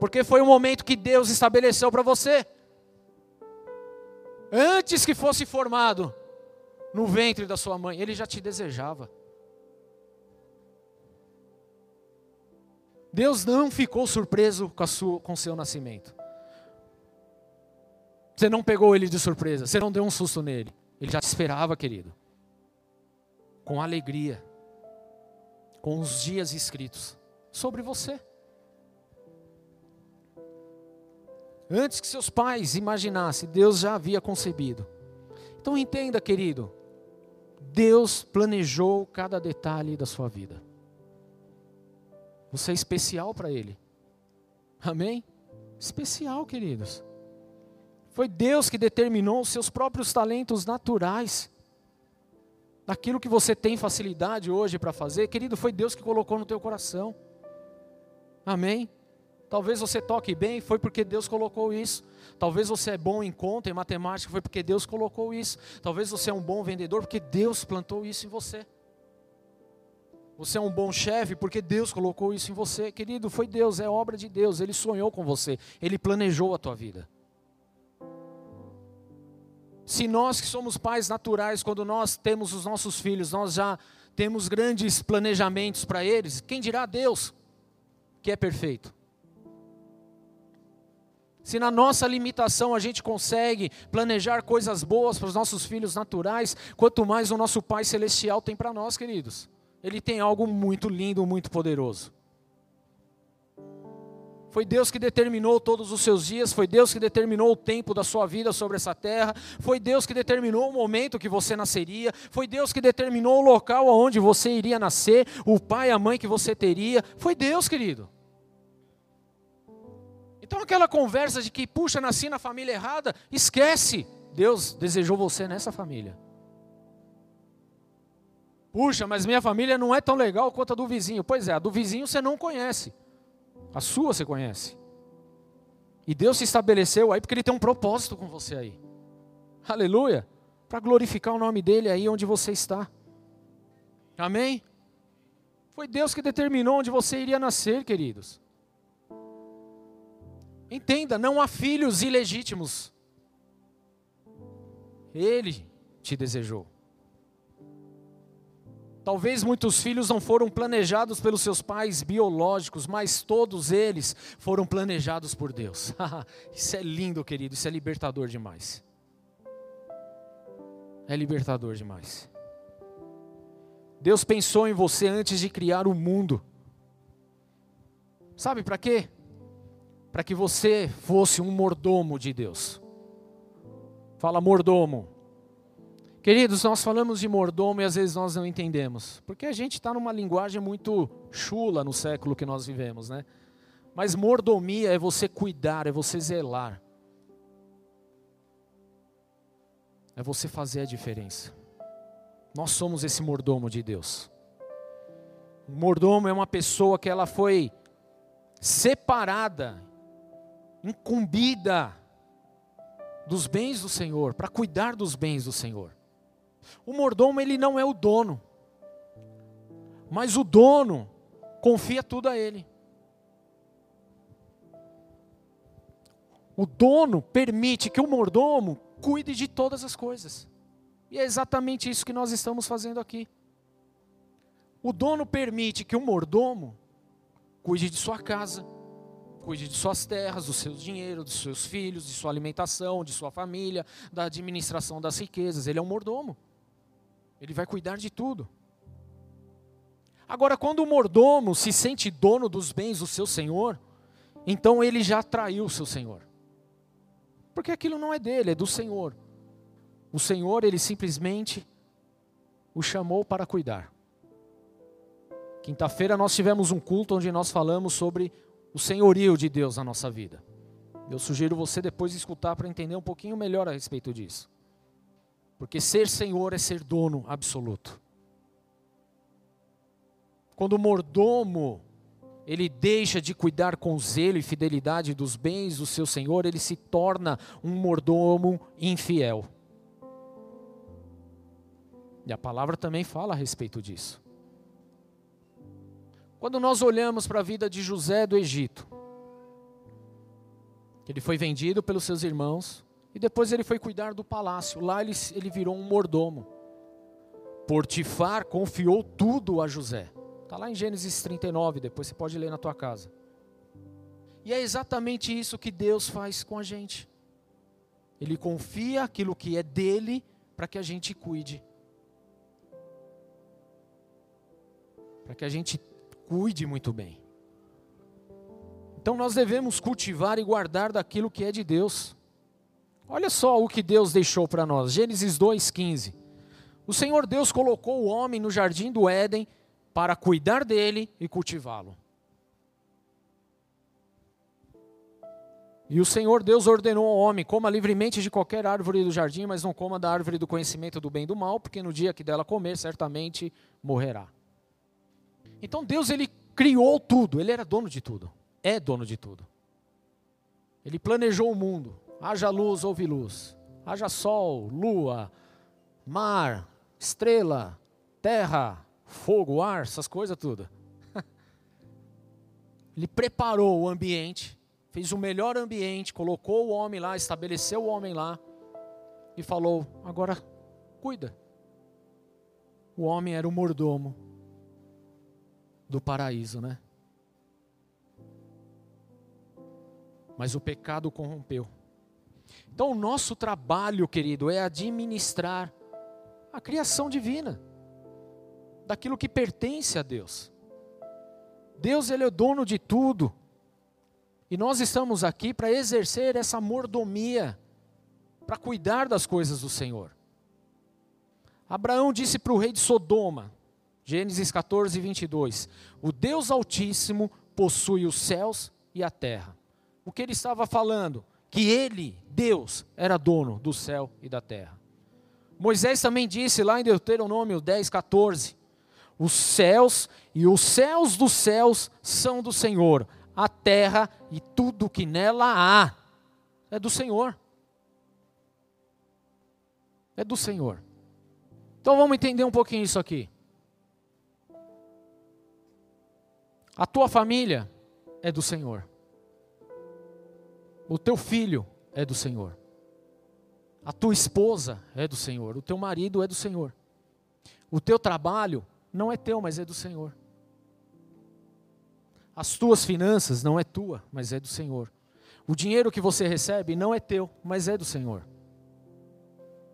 porque 0.00 0.24
foi 0.24 0.40
o 0.40 0.46
momento 0.46 0.84
que 0.84 0.96
Deus 0.96 1.30
estabeleceu 1.30 1.90
para 1.90 2.02
você. 2.02 2.44
Antes 4.50 5.06
que 5.06 5.14
fosse 5.14 5.46
formado 5.46 6.14
no 6.92 7.06
ventre 7.06 7.46
da 7.46 7.56
sua 7.56 7.78
mãe, 7.78 8.00
Ele 8.00 8.14
já 8.14 8.26
te 8.26 8.40
desejava. 8.40 9.08
Deus 13.12 13.44
não 13.44 13.70
ficou 13.70 14.06
surpreso 14.06 14.70
com 14.70 15.32
o 15.32 15.36
seu 15.36 15.54
nascimento. 15.54 16.14
Você 18.34 18.48
não 18.48 18.62
pegou 18.62 18.96
ele 18.96 19.08
de 19.08 19.18
surpresa, 19.18 19.66
você 19.66 19.78
não 19.78 19.92
deu 19.92 20.02
um 20.02 20.10
susto 20.10 20.42
nele. 20.42 20.74
Ele 21.00 21.10
já 21.10 21.20
te 21.20 21.26
esperava, 21.26 21.76
querido. 21.76 22.12
Com 23.64 23.82
alegria. 23.82 24.42
Com 25.82 26.00
os 26.00 26.22
dias 26.22 26.54
escritos 26.54 27.18
sobre 27.50 27.82
você. 27.82 28.18
Antes 31.68 32.00
que 32.00 32.06
seus 32.06 32.30
pais 32.30 32.74
imaginassem, 32.74 33.48
Deus 33.48 33.80
já 33.80 33.94
havia 33.94 34.20
concebido. 34.20 34.86
Então 35.60 35.76
entenda, 35.76 36.20
querido, 36.20 36.72
Deus 37.60 38.22
planejou 38.22 39.06
cada 39.06 39.38
detalhe 39.38 39.96
da 39.96 40.06
sua 40.06 40.28
vida. 40.28 40.62
Você 42.50 42.70
é 42.70 42.74
especial 42.74 43.34
para 43.34 43.50
Ele. 43.50 43.78
Amém? 44.80 45.24
Especial, 45.78 46.44
queridos. 46.44 47.02
Foi 48.10 48.28
Deus 48.28 48.68
que 48.68 48.76
determinou 48.76 49.40
os 49.40 49.48
seus 49.48 49.70
próprios 49.70 50.12
talentos 50.12 50.66
naturais. 50.66 51.50
Daquilo 52.86 53.20
que 53.20 53.28
você 53.28 53.54
tem 53.54 53.76
facilidade 53.76 54.50
hoje 54.50 54.78
para 54.78 54.92
fazer, 54.92 55.28
querido, 55.28 55.56
foi 55.56 55.72
Deus 55.72 55.94
que 55.94 56.02
colocou 56.02 56.38
no 56.38 56.44
teu 56.44 56.58
coração. 56.58 57.14
Amém? 58.44 58.88
Talvez 59.48 59.80
você 59.80 60.00
toque 60.00 60.34
bem, 60.34 60.60
foi 60.60 60.78
porque 60.78 61.04
Deus 61.04 61.28
colocou 61.28 61.72
isso. 61.72 62.02
Talvez 62.38 62.68
você 62.68 62.92
é 62.92 62.98
bom 62.98 63.22
em 63.22 63.30
conta, 63.30 63.68
em 63.68 63.72
matemática, 63.72 64.30
foi 64.30 64.40
porque 64.40 64.62
Deus 64.62 64.86
colocou 64.86 65.32
isso. 65.32 65.58
Talvez 65.82 66.10
você 66.10 66.30
é 66.30 66.32
um 66.34 66.40
bom 66.40 66.62
vendedor, 66.64 67.02
porque 67.02 67.20
Deus 67.20 67.64
plantou 67.64 68.04
isso 68.04 68.26
em 68.26 68.28
você. 68.28 68.66
Você 70.38 70.58
é 70.58 70.60
um 70.60 70.70
bom 70.70 70.90
chefe 70.90 71.36
porque 71.36 71.62
Deus 71.62 71.92
colocou 71.92 72.32
isso 72.34 72.50
em 72.50 72.54
você. 72.54 72.90
Querido, 72.90 73.28
foi 73.30 73.46
Deus, 73.46 73.78
é 73.78 73.88
obra 73.88 74.16
de 74.16 74.28
Deus. 74.28 74.60
Ele 74.60 74.72
sonhou 74.72 75.10
com 75.12 75.22
você, 75.22 75.58
ele 75.80 75.98
planejou 75.98 76.54
a 76.54 76.58
tua 76.58 76.74
vida. 76.74 77.08
Se 79.84 80.06
nós 80.06 80.40
que 80.40 80.46
somos 80.46 80.76
pais 80.76 81.08
naturais, 81.08 81.62
quando 81.62 81.84
nós 81.84 82.16
temos 82.16 82.52
os 82.52 82.64
nossos 82.64 83.00
filhos, 83.00 83.32
nós 83.32 83.54
já 83.54 83.78
temos 84.14 84.48
grandes 84.48 85.02
planejamentos 85.02 85.84
para 85.84 86.04
eles, 86.04 86.40
quem 86.40 86.60
dirá 86.60 86.86
Deus, 86.86 87.34
que 88.20 88.30
é 88.30 88.36
perfeito? 88.36 88.94
Se 91.42 91.58
na 91.58 91.70
nossa 91.70 92.06
limitação 92.06 92.74
a 92.74 92.78
gente 92.78 93.02
consegue 93.02 93.70
planejar 93.90 94.42
coisas 94.42 94.84
boas 94.84 95.18
para 95.18 95.28
os 95.28 95.34
nossos 95.34 95.66
filhos 95.66 95.94
naturais, 95.94 96.56
quanto 96.76 97.04
mais 97.04 97.30
o 97.32 97.36
nosso 97.36 97.60
Pai 97.60 97.84
Celestial 97.84 98.40
tem 98.40 98.54
para 98.54 98.72
nós, 98.72 98.96
queridos. 98.96 99.50
Ele 99.82 100.00
tem 100.00 100.20
algo 100.20 100.46
muito 100.46 100.88
lindo, 100.88 101.26
muito 101.26 101.50
poderoso. 101.50 102.12
Foi 104.52 104.66
Deus 104.66 104.90
que 104.90 104.98
determinou 104.98 105.58
todos 105.58 105.90
os 105.90 106.02
seus 106.02 106.26
dias, 106.26 106.52
foi 106.52 106.66
Deus 106.66 106.92
que 106.92 107.00
determinou 107.00 107.50
o 107.50 107.56
tempo 107.56 107.94
da 107.94 108.04
sua 108.04 108.26
vida 108.26 108.52
sobre 108.52 108.76
essa 108.76 108.94
terra, 108.94 109.34
foi 109.58 109.80
Deus 109.80 110.04
que 110.04 110.12
determinou 110.12 110.68
o 110.68 110.72
momento 110.74 111.18
que 111.18 111.26
você 111.26 111.56
nasceria, 111.56 112.12
foi 112.30 112.46
Deus 112.46 112.70
que 112.70 112.78
determinou 112.78 113.38
o 113.38 113.40
local 113.40 113.86
onde 113.88 114.20
você 114.20 114.50
iria 114.50 114.78
nascer, 114.78 115.26
o 115.46 115.58
pai 115.58 115.88
e 115.88 115.90
a 115.90 115.98
mãe 115.98 116.18
que 116.18 116.26
você 116.26 116.54
teria. 116.54 117.02
Foi 117.16 117.34
Deus, 117.34 117.66
querido. 117.66 118.10
Então 120.42 120.60
aquela 120.60 120.86
conversa 120.86 121.40
de 121.40 121.50
que, 121.50 121.66
puxa, 121.66 121.98
nasci 121.98 122.28
na 122.28 122.38
família 122.38 122.72
errada, 122.72 123.14
esquece. 123.30 124.06
Deus 124.34 124.74
desejou 124.74 125.16
você 125.16 125.48
nessa 125.48 125.72
família. 125.72 126.14
Puxa, 128.70 129.06
mas 129.06 129.24
minha 129.24 129.40
família 129.40 129.78
não 129.78 129.94
é 129.94 130.00
tão 130.02 130.14
legal 130.14 130.52
quanto 130.52 130.74
a 130.74 130.76
do 130.76 130.86
vizinho. 130.86 131.24
Pois 131.24 131.48
é, 131.48 131.54
a 131.54 131.58
do 131.58 131.70
vizinho 131.70 132.06
você 132.06 132.20
não 132.20 132.36
conhece. 132.36 132.92
A 133.74 133.80
sua 133.80 134.12
você 134.12 134.24
conhece. 134.24 134.76
E 136.06 136.14
Deus 136.14 136.38
se 136.38 136.44
estabeleceu 136.44 137.12
aí 137.12 137.20
porque 137.20 137.34
Ele 137.34 137.42
tem 137.42 137.54
um 137.54 137.58
propósito 137.58 138.16
com 138.16 138.26
você 138.28 138.56
aí. 138.56 138.80
Aleluia. 139.66 140.26
Para 140.68 140.80
glorificar 140.80 141.34
o 141.34 141.38
nome 141.38 141.62
dEle 141.62 141.88
aí 141.88 142.08
onde 142.08 142.26
você 142.26 142.52
está. 142.52 142.90
Amém? 144.18 144.62
Foi 145.70 145.88
Deus 145.88 146.14
que 146.14 146.22
determinou 146.22 146.78
onde 146.78 146.90
você 146.90 147.18
iria 147.18 147.38
nascer, 147.38 147.84
queridos. 147.84 148.40
Entenda, 150.70 151.18
não 151.18 151.40
há 151.40 151.46
filhos 151.46 152.02
ilegítimos. 152.02 152.92
Ele 155.14 155.66
te 156.02 156.16
desejou. 156.16 156.66
Talvez 159.04 159.42
muitos 159.42 159.82
filhos 159.82 160.08
não 160.08 160.20
foram 160.20 160.48
planejados 160.48 161.20
pelos 161.20 161.40
seus 161.40 161.60
pais 161.60 162.02
biológicos, 162.02 162.86
mas 162.86 163.22
todos 163.22 163.72
eles 163.72 164.14
foram 164.38 164.64
planejados 164.64 165.34
por 165.34 165.52
Deus. 165.52 165.92
isso 166.54 166.76
é 166.76 166.82
lindo, 166.82 167.24
querido, 167.24 167.54
isso 167.54 167.66
é 167.66 167.70
libertador 167.70 168.28
demais. 168.28 168.82
É 171.08 171.16
libertador 171.16 171.74
demais. 171.74 172.30
Deus 174.00 174.22
pensou 174.22 174.68
em 174.68 174.72
você 174.72 175.08
antes 175.08 175.40
de 175.40 175.50
criar 175.50 175.86
o 175.86 175.94
mundo. 175.94 176.40
Sabe 178.36 178.62
para 178.62 178.78
quê? 178.78 179.08
Para 180.12 180.22
que 180.22 180.34
você 180.34 180.88
fosse 181.02 181.42
um 181.42 181.50
mordomo 181.50 182.18
de 182.18 182.32
Deus. 182.32 182.80
Fala 184.18 184.40
mordomo. 184.40 185.11
Queridos, 186.22 186.62
nós 186.62 186.84
falamos 186.84 187.18
de 187.18 187.26
mordomo 187.26 187.80
e 187.80 187.84
às 187.84 187.96
vezes 187.96 188.14
nós 188.14 188.36
não 188.36 188.46
entendemos, 188.46 189.20
porque 189.26 189.44
a 189.44 189.50
gente 189.50 189.72
está 189.72 189.92
numa 189.92 190.12
linguagem 190.12 190.60
muito 190.60 191.10
chula 191.32 191.82
no 191.82 191.92
século 191.92 192.36
que 192.36 192.46
nós 192.46 192.64
vivemos, 192.64 193.08
né? 193.08 193.24
Mas 193.92 194.14
mordomia 194.14 194.92
é 194.92 194.96
você 194.96 195.28
cuidar, 195.28 195.88
é 195.88 195.90
você 195.90 196.20
zelar, 196.20 196.80
é 200.14 200.22
você 200.22 200.46
fazer 200.46 200.82
a 200.82 200.84
diferença. 200.84 201.52
Nós 202.54 202.70
somos 202.70 203.02
esse 203.02 203.20
mordomo 203.20 203.68
de 203.68 203.82
Deus. 203.82 204.30
O 205.66 205.72
mordomo 205.72 206.28
é 206.28 206.32
uma 206.32 206.46
pessoa 206.46 207.00
que 207.00 207.10
ela 207.10 207.26
foi 207.26 207.72
separada, 208.60 209.82
incumbida 210.84 211.92
dos 213.26 213.48
bens 213.48 213.82
do 213.82 213.88
Senhor, 213.88 214.34
para 214.34 214.46
cuidar 214.46 214.94
dos 214.94 215.16
bens 215.16 215.46
do 215.46 215.52
Senhor. 215.52 215.92
O 216.84 216.92
mordomo 216.92 217.40
ele 217.40 217.58
não 217.58 217.78
é 217.78 217.84
o 217.84 217.92
dono. 217.92 218.40
Mas 220.10 220.36
o 220.36 220.44
dono 220.44 221.08
confia 221.60 222.02
tudo 222.02 222.28
a 222.28 222.36
ele. 222.36 222.66
O 226.56 226.66
dono 226.66 227.22
permite 227.22 227.88
que 227.88 228.00
o 228.00 228.06
mordomo 228.06 228.78
cuide 229.00 229.34
de 229.34 229.48
todas 229.48 229.84
as 229.84 229.96
coisas. 229.96 230.46
E 231.10 231.18
é 231.18 231.24
exatamente 231.24 231.90
isso 231.90 232.06
que 232.06 232.12
nós 232.12 232.30
estamos 232.30 232.66
fazendo 232.66 233.00
aqui. 233.00 233.26
O 234.82 234.92
dono 234.92 235.24
permite 235.24 235.84
que 235.84 235.96
o 235.96 236.00
mordomo 236.00 236.76
cuide 237.62 237.88
de 237.88 237.96
sua 237.96 238.18
casa, 238.18 238.66
cuide 239.42 239.68
de 239.68 239.74
suas 239.74 240.04
terras, 240.04 240.46
do 240.46 240.52
seu 240.52 240.74
dinheiro, 240.74 241.22
dos 241.24 241.40
seus 241.40 241.64
filhos, 241.64 242.06
de 242.06 242.12
sua 242.12 242.30
alimentação, 242.30 243.04
de 243.04 243.12
sua 243.12 243.30
família, 243.30 243.86
da 244.12 244.24
administração 244.24 245.00
das 245.00 245.18
riquezas. 245.18 245.66
Ele 245.66 245.78
é 245.78 245.82
um 245.82 245.86
mordomo. 245.86 246.36
Ele 247.42 247.52
vai 247.52 247.66
cuidar 247.66 247.98
de 247.98 248.08
tudo. 248.08 248.48
Agora, 250.28 250.56
quando 250.56 250.78
o 250.78 250.86
mordomo 250.86 251.56
se 251.56 251.72
sente 251.72 252.08
dono 252.08 252.48
dos 252.48 252.70
bens 252.70 253.00
do 253.00 253.06
seu 253.06 253.26
senhor, 253.26 253.80
então 254.46 254.82
ele 254.82 255.02
já 255.02 255.24
traiu 255.24 255.64
o 255.64 255.68
seu 255.68 255.84
senhor. 255.84 256.22
Porque 257.52 257.72
aquilo 257.72 257.98
não 257.98 258.14
é 258.14 258.18
dele, 258.20 258.52
é 258.52 258.54
do 258.54 258.66
senhor. 258.66 259.16
o 260.12 260.20
Senhor, 260.20 260.62
ele 260.62 260.78
simplesmente 260.78 261.66
o 262.72 262.80
chamou 262.80 263.24
para 263.24 263.44
cuidar. 263.44 263.92
Quinta-feira 265.62 266.16
nós 266.16 266.34
tivemos 266.36 266.70
um 266.70 266.78
culto 266.78 267.16
onde 267.16 267.32
nós 267.32 267.50
falamos 267.50 267.92
sobre 267.92 268.32
o 268.72 268.78
senhorio 268.78 269.36
de 269.36 269.48
Deus 269.48 269.78
na 269.78 269.84
nossa 269.84 270.08
vida. 270.08 270.40
Eu 271.10 271.18
sugiro 271.18 271.56
você 271.56 271.82
depois 271.82 272.14
escutar 272.14 272.54
para 272.54 272.68
entender 272.68 272.94
um 272.94 273.02
pouquinho 273.02 273.36
melhor 273.36 273.68
a 273.68 273.72
respeito 273.72 274.14
disso. 274.14 274.48
Porque 275.62 275.80
ser 275.80 276.08
senhor 276.08 276.52
é 276.52 276.58
ser 276.58 276.82
dono 276.82 277.24
absoluto. 277.28 278.00
Quando 280.56 280.72
o 280.72 280.78
mordomo 280.78 281.80
ele 282.44 282.68
deixa 282.68 283.20
de 283.20 283.32
cuidar 283.32 283.76
com 283.76 283.96
zelo 283.96 284.38
e 284.38 284.42
fidelidade 284.42 285.14
dos 285.14 285.36
bens 285.36 285.78
do 285.78 285.86
seu 285.86 286.04
senhor, 286.04 286.46
ele 286.46 286.58
se 286.58 286.74
torna 286.74 287.38
um 287.62 287.70
mordomo 287.70 288.60
infiel. 288.76 289.44
E 292.26 292.32
a 292.32 292.36
palavra 292.36 292.76
também 292.76 293.04
fala 293.04 293.32
a 293.32 293.36
respeito 293.36 293.80
disso. 293.80 294.20
Quando 296.40 296.58
nós 296.58 296.82
olhamos 296.82 297.28
para 297.28 297.38
a 297.38 297.44
vida 297.44 297.70
de 297.70 297.82
José 297.82 298.26
do 298.26 298.36
Egito, 298.36 298.84
ele 301.08 301.20
foi 301.20 301.38
vendido 301.38 301.84
pelos 301.84 302.02
seus 302.02 302.24
irmãos 302.24 302.84
e 303.14 303.18
depois 303.18 303.52
ele 303.52 303.64
foi 303.64 303.78
cuidar 303.78 304.14
do 304.14 304.24
palácio. 304.24 304.80
Lá 304.80 305.02
ele, 305.02 305.12
ele 305.34 305.50
virou 305.50 305.74
um 305.76 305.82
mordomo. 305.82 306.46
Portifar 307.66 308.46
confiou 308.46 309.02
tudo 309.02 309.60
a 309.60 309.68
José. 309.68 310.10
Está 310.42 310.56
lá 310.56 310.70
em 310.70 310.74
Gênesis 310.74 311.22
39, 311.22 311.80
depois 311.80 312.08
você 312.08 312.14
pode 312.14 312.38
ler 312.38 312.50
na 312.50 312.58
tua 312.58 312.74
casa. 312.74 313.10
E 314.44 314.52
é 314.52 314.60
exatamente 314.60 315.38
isso 315.38 315.58
que 315.58 315.70
Deus 315.70 316.08
faz 316.08 316.42
com 316.42 316.58
a 316.58 316.62
gente. 316.62 317.08
Ele 318.20 318.36
confia 318.36 319.04
aquilo 319.04 319.34
que 319.34 319.56
é 319.56 319.62
dele 319.62 320.24
para 320.56 320.66
que 320.66 320.78
a 320.78 320.82
gente 320.82 321.14
cuide. 321.14 321.62
Para 325.24 325.34
que 325.34 325.44
a 325.44 325.48
gente 325.48 325.80
cuide 326.26 326.66
muito 326.66 326.92
bem. 326.92 327.20
Então 329.00 329.16
nós 329.16 329.34
devemos 329.34 329.80
cultivar 329.80 330.38
e 330.38 330.44
guardar 330.44 330.92
daquilo 330.92 331.30
que 331.30 331.44
é 331.44 331.50
de 331.50 331.64
Deus. 331.64 332.16
Olha 333.14 333.28
só 333.28 333.62
o 333.62 333.68
que 333.68 333.82
Deus 333.82 334.10
deixou 334.10 334.48
para 334.48 334.64
nós. 334.64 334.90
Gênesis 334.90 335.36
2:15. 335.36 336.14
O 336.86 336.94
Senhor 336.94 337.26
Deus 337.26 337.52
colocou 337.52 338.00
o 338.00 338.06
homem 338.06 338.40
no 338.40 338.50
jardim 338.50 338.90
do 338.90 339.06
Éden 339.06 339.46
para 339.92 340.16
cuidar 340.16 340.64
dele 340.64 341.10
e 341.20 341.28
cultivá-lo. 341.28 341.94
E 345.90 346.00
o 346.00 346.06
Senhor 346.06 346.42
Deus 346.42 346.66
ordenou 346.66 347.04
ao 347.06 347.18
homem: 347.18 347.44
coma 347.44 347.68
livremente 347.68 348.22
de 348.22 348.30
qualquer 348.30 348.66
árvore 348.66 349.04
do 349.04 349.12
jardim, 349.12 349.44
mas 349.44 349.62
não 349.62 349.74
coma 349.74 349.98
da 349.98 350.10
árvore 350.10 350.38
do 350.38 350.46
conhecimento 350.46 350.98
do 350.98 351.10
bem 351.10 351.24
e 351.24 351.26
do 351.26 351.36
mal, 351.36 351.60
porque 351.60 351.82
no 351.82 351.92
dia 351.92 352.14
que 352.14 352.24
dela 352.24 352.46
comer, 352.46 352.78
certamente 352.78 353.52
morrerá. 353.82 354.26
Então 355.60 355.84
Deus 355.84 356.08
ele 356.08 356.30
criou 356.56 356.98
tudo, 356.98 357.42
ele 357.42 357.52
era 357.52 357.62
dono 357.62 357.90
de 357.90 358.00
tudo, 358.00 358.32
é 358.62 358.80
dono 358.80 359.04
de 359.04 359.18
tudo. 359.18 359.46
Ele 360.82 360.98
planejou 360.98 361.52
o 361.52 361.54
mundo. 361.54 361.94
Haja 362.22 362.48
luz, 362.50 362.84
houve 362.84 363.04
luz. 363.04 363.56
Haja 363.84 364.08
sol, 364.08 364.68
lua, 364.68 365.30
mar, 366.06 366.68
estrela, 366.96 367.76
terra, 368.22 368.86
fogo, 369.04 369.60
ar, 369.60 369.82
essas 369.82 370.06
coisas 370.06 370.36
tudo. 370.36 370.68
Ele 372.96 373.08
preparou 373.08 373.80
o 373.80 373.88
ambiente, 373.88 374.56
fez 374.90 375.10
o 375.10 375.18
melhor 375.18 375.56
ambiente, 375.56 376.14
colocou 376.14 376.68
o 376.68 376.70
homem 376.70 377.00
lá, 377.00 377.16
estabeleceu 377.16 377.82
o 377.82 377.88
homem 377.88 378.14
lá 378.14 378.38
e 379.36 379.42
falou: 379.42 379.84
agora 380.04 380.36
cuida. 381.00 381.36
O 382.96 383.02
homem 383.02 383.34
era 383.34 383.48
o 383.48 383.50
mordomo 383.50 384.14
do 385.88 386.00
paraíso, 386.00 386.60
né? 386.60 386.78
Mas 390.38 390.54
o 390.54 390.60
pecado 390.60 391.10
corrompeu. 391.10 391.66
Então, 392.74 392.90
o 392.90 392.94
nosso 392.94 393.36
trabalho, 393.36 394.08
querido, 394.08 394.50
é 394.50 394.60
administrar 394.60 395.72
a 396.52 396.60
criação 396.60 397.10
divina 397.10 397.60
daquilo 398.86 399.16
que 399.16 399.28
pertence 399.28 399.98
a 399.98 400.02
Deus. 400.02 400.50
Deus 401.78 402.10
ele 402.10 402.24
é 402.24 402.26
o 402.26 402.30
dono 402.30 402.64
de 402.64 402.78
tudo. 402.78 403.32
E 404.50 404.56
nós 404.56 404.80
estamos 404.80 405.22
aqui 405.22 405.52
para 405.52 405.70
exercer 405.70 406.36
essa 406.36 406.60
mordomia, 406.60 407.58
para 408.46 408.56
cuidar 408.56 409.08
das 409.08 409.26
coisas 409.26 409.60
do 409.60 409.68
Senhor. 409.68 410.14
Abraão 411.68 412.12
disse 412.12 412.38
para 412.38 412.52
o 412.52 412.58
rei 412.58 412.72
de 412.72 412.80
Sodoma, 412.80 413.52
Gênesis 414.04 414.50
14, 414.50 414.98
22: 414.98 415.68
O 416.00 416.10
Deus 416.10 416.50
Altíssimo 416.50 417.30
possui 417.54 418.06
os 418.06 418.14
céus 418.14 418.72
e 418.94 419.02
a 419.02 419.10
terra. 419.10 419.56
O 420.04 420.12
que 420.12 420.22
ele 420.22 420.32
estava 420.32 420.66
falando? 420.66 421.24
Que 421.52 421.68
ele, 421.68 422.18
Deus, 422.30 422.86
era 422.96 423.18
dono 423.18 423.58
do 423.58 423.74
céu 423.74 424.10
e 424.22 424.28
da 424.28 424.40
terra. 424.40 424.80
Moisés 425.58 426.00
também 426.00 426.26
disse 426.26 426.64
lá 426.64 426.80
em 426.80 426.82
Deuteronômio 426.82 427.60
10, 427.60 427.90
14: 427.90 428.56
os 429.18 429.32
céus 429.32 430.08
e 430.34 430.46
os 430.46 430.62
céus 430.62 431.14
dos 431.14 431.30
céus 431.30 431.90
são 432.00 432.42
do 432.42 432.54
Senhor, 432.54 433.06
a 433.36 433.50
terra 433.50 434.08
e 434.30 434.40
tudo 434.40 434.88
que 434.88 435.04
nela 435.04 435.52
há 435.54 435.94
é 436.70 436.78
do 436.78 436.88
Senhor. 436.88 437.38
É 440.16 440.24
do 440.24 440.38
Senhor. 440.38 440.82
Então 441.82 441.98
vamos 441.98 442.14
entender 442.14 442.44
um 442.44 442.50
pouquinho 442.50 442.82
isso 442.82 442.98
aqui. 442.98 443.28
A 446.74 446.86
tua 446.86 447.08
família 447.08 447.70
é 448.22 448.32
do 448.32 448.40
Senhor. 448.40 448.88
O 450.92 450.98
teu 450.98 451.16
filho 451.16 451.66
é 451.94 452.04
do 452.04 452.14
Senhor. 452.14 452.54
A 453.82 453.94
tua 453.94 454.12
esposa 454.12 454.78
é 454.94 455.08
do 455.08 455.16
Senhor. 455.16 455.56
O 455.56 455.62
teu 455.62 455.78
marido 455.78 456.22
é 456.22 456.26
do 456.26 456.34
Senhor. 456.34 456.74
O 457.70 457.80
teu 457.80 457.98
trabalho 457.98 458.62
não 458.92 459.10
é 459.10 459.16
teu, 459.16 459.40
mas 459.40 459.58
é 459.58 459.64
do 459.64 459.72
Senhor. 459.72 460.14
As 462.36 462.58
tuas 462.58 462.84
finanças 462.84 463.42
não 463.42 463.58
é 463.58 463.64
tua, 463.64 464.04
mas 464.12 464.34
é 464.34 464.38
do 464.38 464.46
Senhor. 464.46 464.92
O 465.46 465.56
dinheiro 465.56 465.90
que 465.90 465.98
você 465.98 466.28
recebe 466.28 466.76
não 466.76 466.94
é 466.94 467.00
teu, 467.00 467.30
mas 467.42 467.68
é 467.68 467.78
do 467.78 467.86
Senhor. 467.86 468.22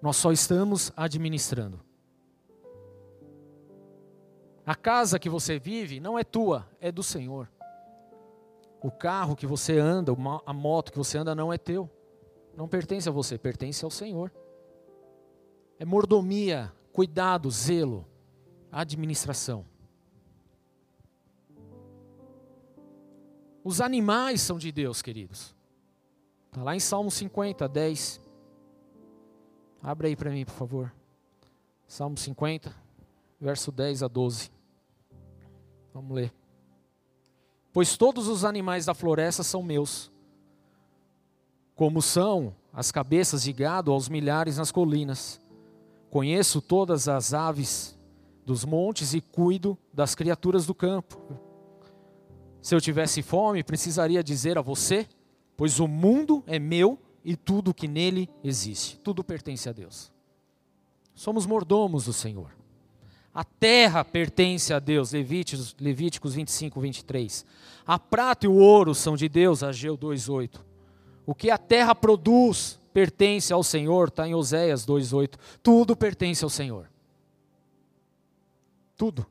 Nós 0.01 0.17
só 0.19 0.31
estamos 0.31 0.93
administrando. 0.97 1.81
A 4.65 4.77
casa 4.77 5.19
que 5.19 5.29
você 5.29 5.59
vive 5.59 5.99
não 5.99 6.17
é 6.17 6.23
tua, 6.23 6.65
é 6.81 6.93
do 6.93 7.03
Senhor. 7.03 7.51
O 8.81 8.91
carro 8.91 9.35
que 9.35 9.47
você 9.47 9.79
anda, 9.79 10.13
a 10.47 10.53
moto 10.53 10.93
que 10.93 10.99
você 10.99 11.19
anda 11.19 11.35
não 11.35 11.53
é 11.53 11.59
teu. 11.59 11.91
Não 12.57 12.69
pertence 12.69 13.09
a 13.09 13.13
você, 13.13 13.37
pertence 13.39 13.85
ao 13.85 13.91
Senhor. 13.91 14.33
É 15.79 15.85
mordomia, 15.85 16.73
cuidado, 16.93 17.51
zelo 17.51 18.07
administração. 18.71 19.65
Os 23.65 23.81
animais 23.81 24.41
são 24.41 24.59
de 24.59 24.73
Deus, 24.73 25.03
queridos. 25.03 25.55
Está 26.47 26.63
lá 26.63 26.75
em 26.75 26.81
Salmo 26.81 27.11
50, 27.11 27.69
10. 27.69 28.21
Abre 29.83 30.09
aí 30.09 30.17
para 30.17 30.31
mim, 30.31 30.45
por 30.45 30.55
favor. 30.55 30.95
Salmo 31.87 32.17
50, 32.17 32.75
verso 33.41 33.71
10 33.71 34.03
a 34.03 34.09
12. 34.09 34.51
Vamos 35.93 36.15
ler. 36.15 36.38
Pois 37.73 37.97
todos 37.97 38.29
os 38.29 38.45
animais 38.45 38.87
da 38.87 38.95
floresta 38.95 39.43
são 39.43 39.63
meus, 39.63 40.11
como 41.75 42.03
são 42.03 42.55
as 42.73 42.91
cabeças 42.91 43.43
de 43.43 43.53
gado 43.53 43.93
aos 43.93 44.09
milhares 44.09 44.57
nas 44.57 44.73
colinas. 44.73 45.41
Conheço 46.11 46.61
todas 46.61 47.09
as 47.09 47.35
aves 47.35 47.99
dos 48.45 48.65
montes 48.65 49.13
e 49.15 49.21
cuido 49.21 49.77
das 49.93 50.15
criaturas 50.15 50.65
do 50.65 50.75
campo. 50.75 51.21
Se 52.61 52.75
eu 52.75 52.81
tivesse 52.81 53.23
fome, 53.23 53.63
precisaria 53.63 54.25
dizer 54.25 54.59
a 54.59 54.63
você, 54.63 55.07
pois 55.57 55.79
o 55.79 55.87
mundo 55.87 56.43
é 56.47 56.59
meu 56.59 56.99
e 57.25 57.37
tudo 57.37 57.75
que 57.75 57.87
nele 57.87 58.29
existe, 58.43 58.99
tudo 59.01 59.23
pertence 59.23 59.69
a 59.69 59.73
Deus. 59.73 60.11
Somos 61.15 61.47
mordomos 61.47 62.07
do 62.07 62.13
Senhor. 62.13 62.58
A 63.35 63.45
terra 63.45 64.05
pertence 64.05 64.73
a 64.73 64.79
Deus, 64.79 65.13
Levíticos, 65.13 65.77
Levíticos 65.81 66.35
25, 66.35 66.81
23. 66.81 67.47
A 67.87 67.99
prata 67.99 68.47
e 68.47 68.49
o 68.49 68.55
ouro 68.55 68.95
são 68.95 69.17
de 69.17 69.29
Deus, 69.29 69.63
Ageu 69.63 69.97
2,8. 69.97 70.61
O 71.25 71.35
que 71.35 71.51
a 71.51 71.59
terra 71.59 71.95
produz 71.95 72.79
pertence 72.93 73.53
ao 73.53 73.63
Senhor, 73.63 74.09
está 74.09 74.27
em 74.27 74.35
Oséias 74.35 74.85
2,8. 74.85 75.35
Tudo 75.63 75.97
pertence 75.97 76.43
ao 76.43 76.51
Senhor. 76.51 76.91
Tudo. 78.97 79.27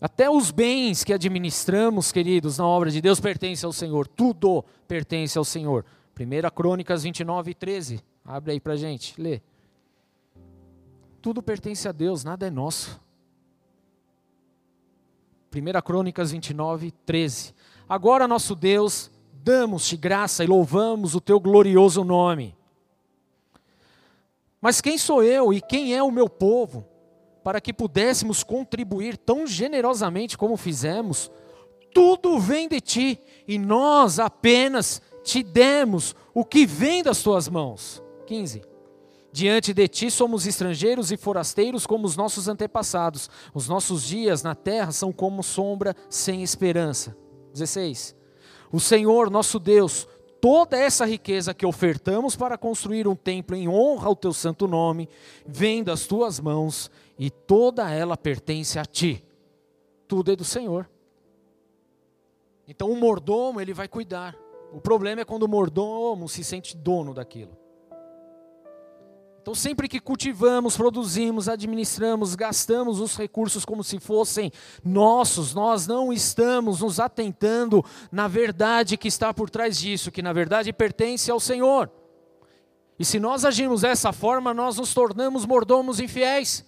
Até 0.00 0.30
os 0.30 0.50
bens 0.50 1.02
que 1.02 1.12
administramos, 1.12 2.12
queridos, 2.12 2.58
na 2.58 2.66
obra 2.66 2.90
de 2.90 3.00
Deus 3.00 3.18
pertence 3.18 3.64
ao 3.64 3.72
Senhor. 3.72 4.06
Tudo 4.06 4.64
pertence 4.86 5.38
ao 5.38 5.44
Senhor. 5.44 5.84
1 6.18 6.50
Crônicas 6.54 7.02
29 7.02 7.50
e 7.50 7.54
13. 7.54 8.04
Abre 8.24 8.52
aí 8.52 8.60
para 8.60 8.76
gente, 8.76 9.20
lê. 9.20 9.40
Tudo 11.20 11.42
pertence 11.42 11.88
a 11.88 11.92
Deus, 11.92 12.22
nada 12.22 12.46
é 12.46 12.50
nosso. 12.50 13.00
1 15.54 15.80
Crônicas 15.82 16.30
29, 16.30 16.90
13. 17.04 17.54
Agora, 17.88 18.28
nosso 18.28 18.54
Deus, 18.54 19.10
damos-te 19.32 19.96
graça 19.96 20.44
e 20.44 20.46
louvamos 20.46 21.14
o 21.14 21.20
teu 21.20 21.40
glorioso 21.40 22.04
nome. 22.04 22.56
Mas 24.60 24.80
quem 24.80 24.98
sou 24.98 25.22
eu 25.22 25.52
e 25.52 25.60
quem 25.60 25.94
é 25.94 26.02
o 26.02 26.10
meu 26.10 26.28
povo 26.28 26.86
para 27.42 27.60
que 27.60 27.72
pudéssemos 27.72 28.42
contribuir 28.44 29.16
tão 29.16 29.46
generosamente 29.46 30.36
como 30.36 30.56
fizemos? 30.56 31.30
Tudo 31.94 32.38
vem 32.38 32.68
de 32.68 32.80
ti 32.80 33.20
e 33.46 33.58
nós 33.58 34.18
apenas 34.18 35.00
te 35.24 35.42
demos 35.42 36.14
o 36.34 36.44
que 36.44 36.66
vem 36.66 37.02
das 37.02 37.22
tuas 37.22 37.48
mãos. 37.48 38.02
15. 38.26 38.62
Diante 39.30 39.74
de 39.74 39.86
ti 39.86 40.10
somos 40.10 40.46
estrangeiros 40.46 41.12
e 41.12 41.16
forasteiros 41.16 41.86
como 41.86 42.06
os 42.06 42.16
nossos 42.16 42.48
antepassados. 42.48 43.28
Os 43.54 43.68
nossos 43.68 44.02
dias 44.02 44.42
na 44.42 44.54
terra 44.54 44.90
são 44.90 45.12
como 45.12 45.42
sombra 45.42 45.94
sem 46.08 46.42
esperança. 46.42 47.16
16. 47.52 48.16
O 48.72 48.80
Senhor, 48.80 49.30
nosso 49.30 49.58
Deus, 49.58 50.08
toda 50.40 50.76
essa 50.78 51.04
riqueza 51.04 51.52
que 51.52 51.66
ofertamos 51.66 52.36
para 52.36 52.56
construir 52.56 53.06
um 53.06 53.14
templo 53.14 53.54
em 53.54 53.68
honra 53.68 54.08
ao 54.08 54.16
teu 54.16 54.32
santo 54.32 54.66
nome, 54.66 55.08
vem 55.46 55.84
das 55.84 56.06
tuas 56.06 56.40
mãos 56.40 56.90
e 57.18 57.30
toda 57.30 57.90
ela 57.90 58.16
pertence 58.16 58.78
a 58.78 58.84
ti. 58.84 59.24
Tudo 60.06 60.32
é 60.32 60.36
do 60.36 60.44
Senhor. 60.44 60.88
Então 62.66 62.90
o 62.90 62.96
mordomo, 62.96 63.60
ele 63.60 63.74
vai 63.74 63.88
cuidar. 63.88 64.36
O 64.72 64.80
problema 64.80 65.22
é 65.22 65.24
quando 65.24 65.42
o 65.44 65.48
mordomo 65.48 66.28
se 66.28 66.44
sente 66.44 66.76
dono 66.76 67.14
daquilo. 67.14 67.67
Então, 69.48 69.54
sempre 69.54 69.88
que 69.88 69.98
cultivamos, 69.98 70.76
produzimos, 70.76 71.48
administramos, 71.48 72.34
gastamos 72.34 73.00
os 73.00 73.16
recursos 73.16 73.64
como 73.64 73.82
se 73.82 73.98
fossem 73.98 74.52
nossos, 74.84 75.54
nós 75.54 75.86
não 75.86 76.12
estamos 76.12 76.82
nos 76.82 77.00
atentando 77.00 77.82
na 78.12 78.28
verdade 78.28 78.98
que 78.98 79.08
está 79.08 79.32
por 79.32 79.48
trás 79.48 79.78
disso, 79.78 80.12
que 80.12 80.20
na 80.20 80.34
verdade 80.34 80.70
pertence 80.70 81.30
ao 81.30 81.40
Senhor. 81.40 81.90
E 82.98 83.06
se 83.06 83.18
nós 83.18 83.42
agirmos 83.42 83.80
dessa 83.80 84.12
forma, 84.12 84.52
nós 84.52 84.76
nos 84.76 84.92
tornamos 84.92 85.46
mordomos 85.46 85.98
infiéis. 85.98 86.62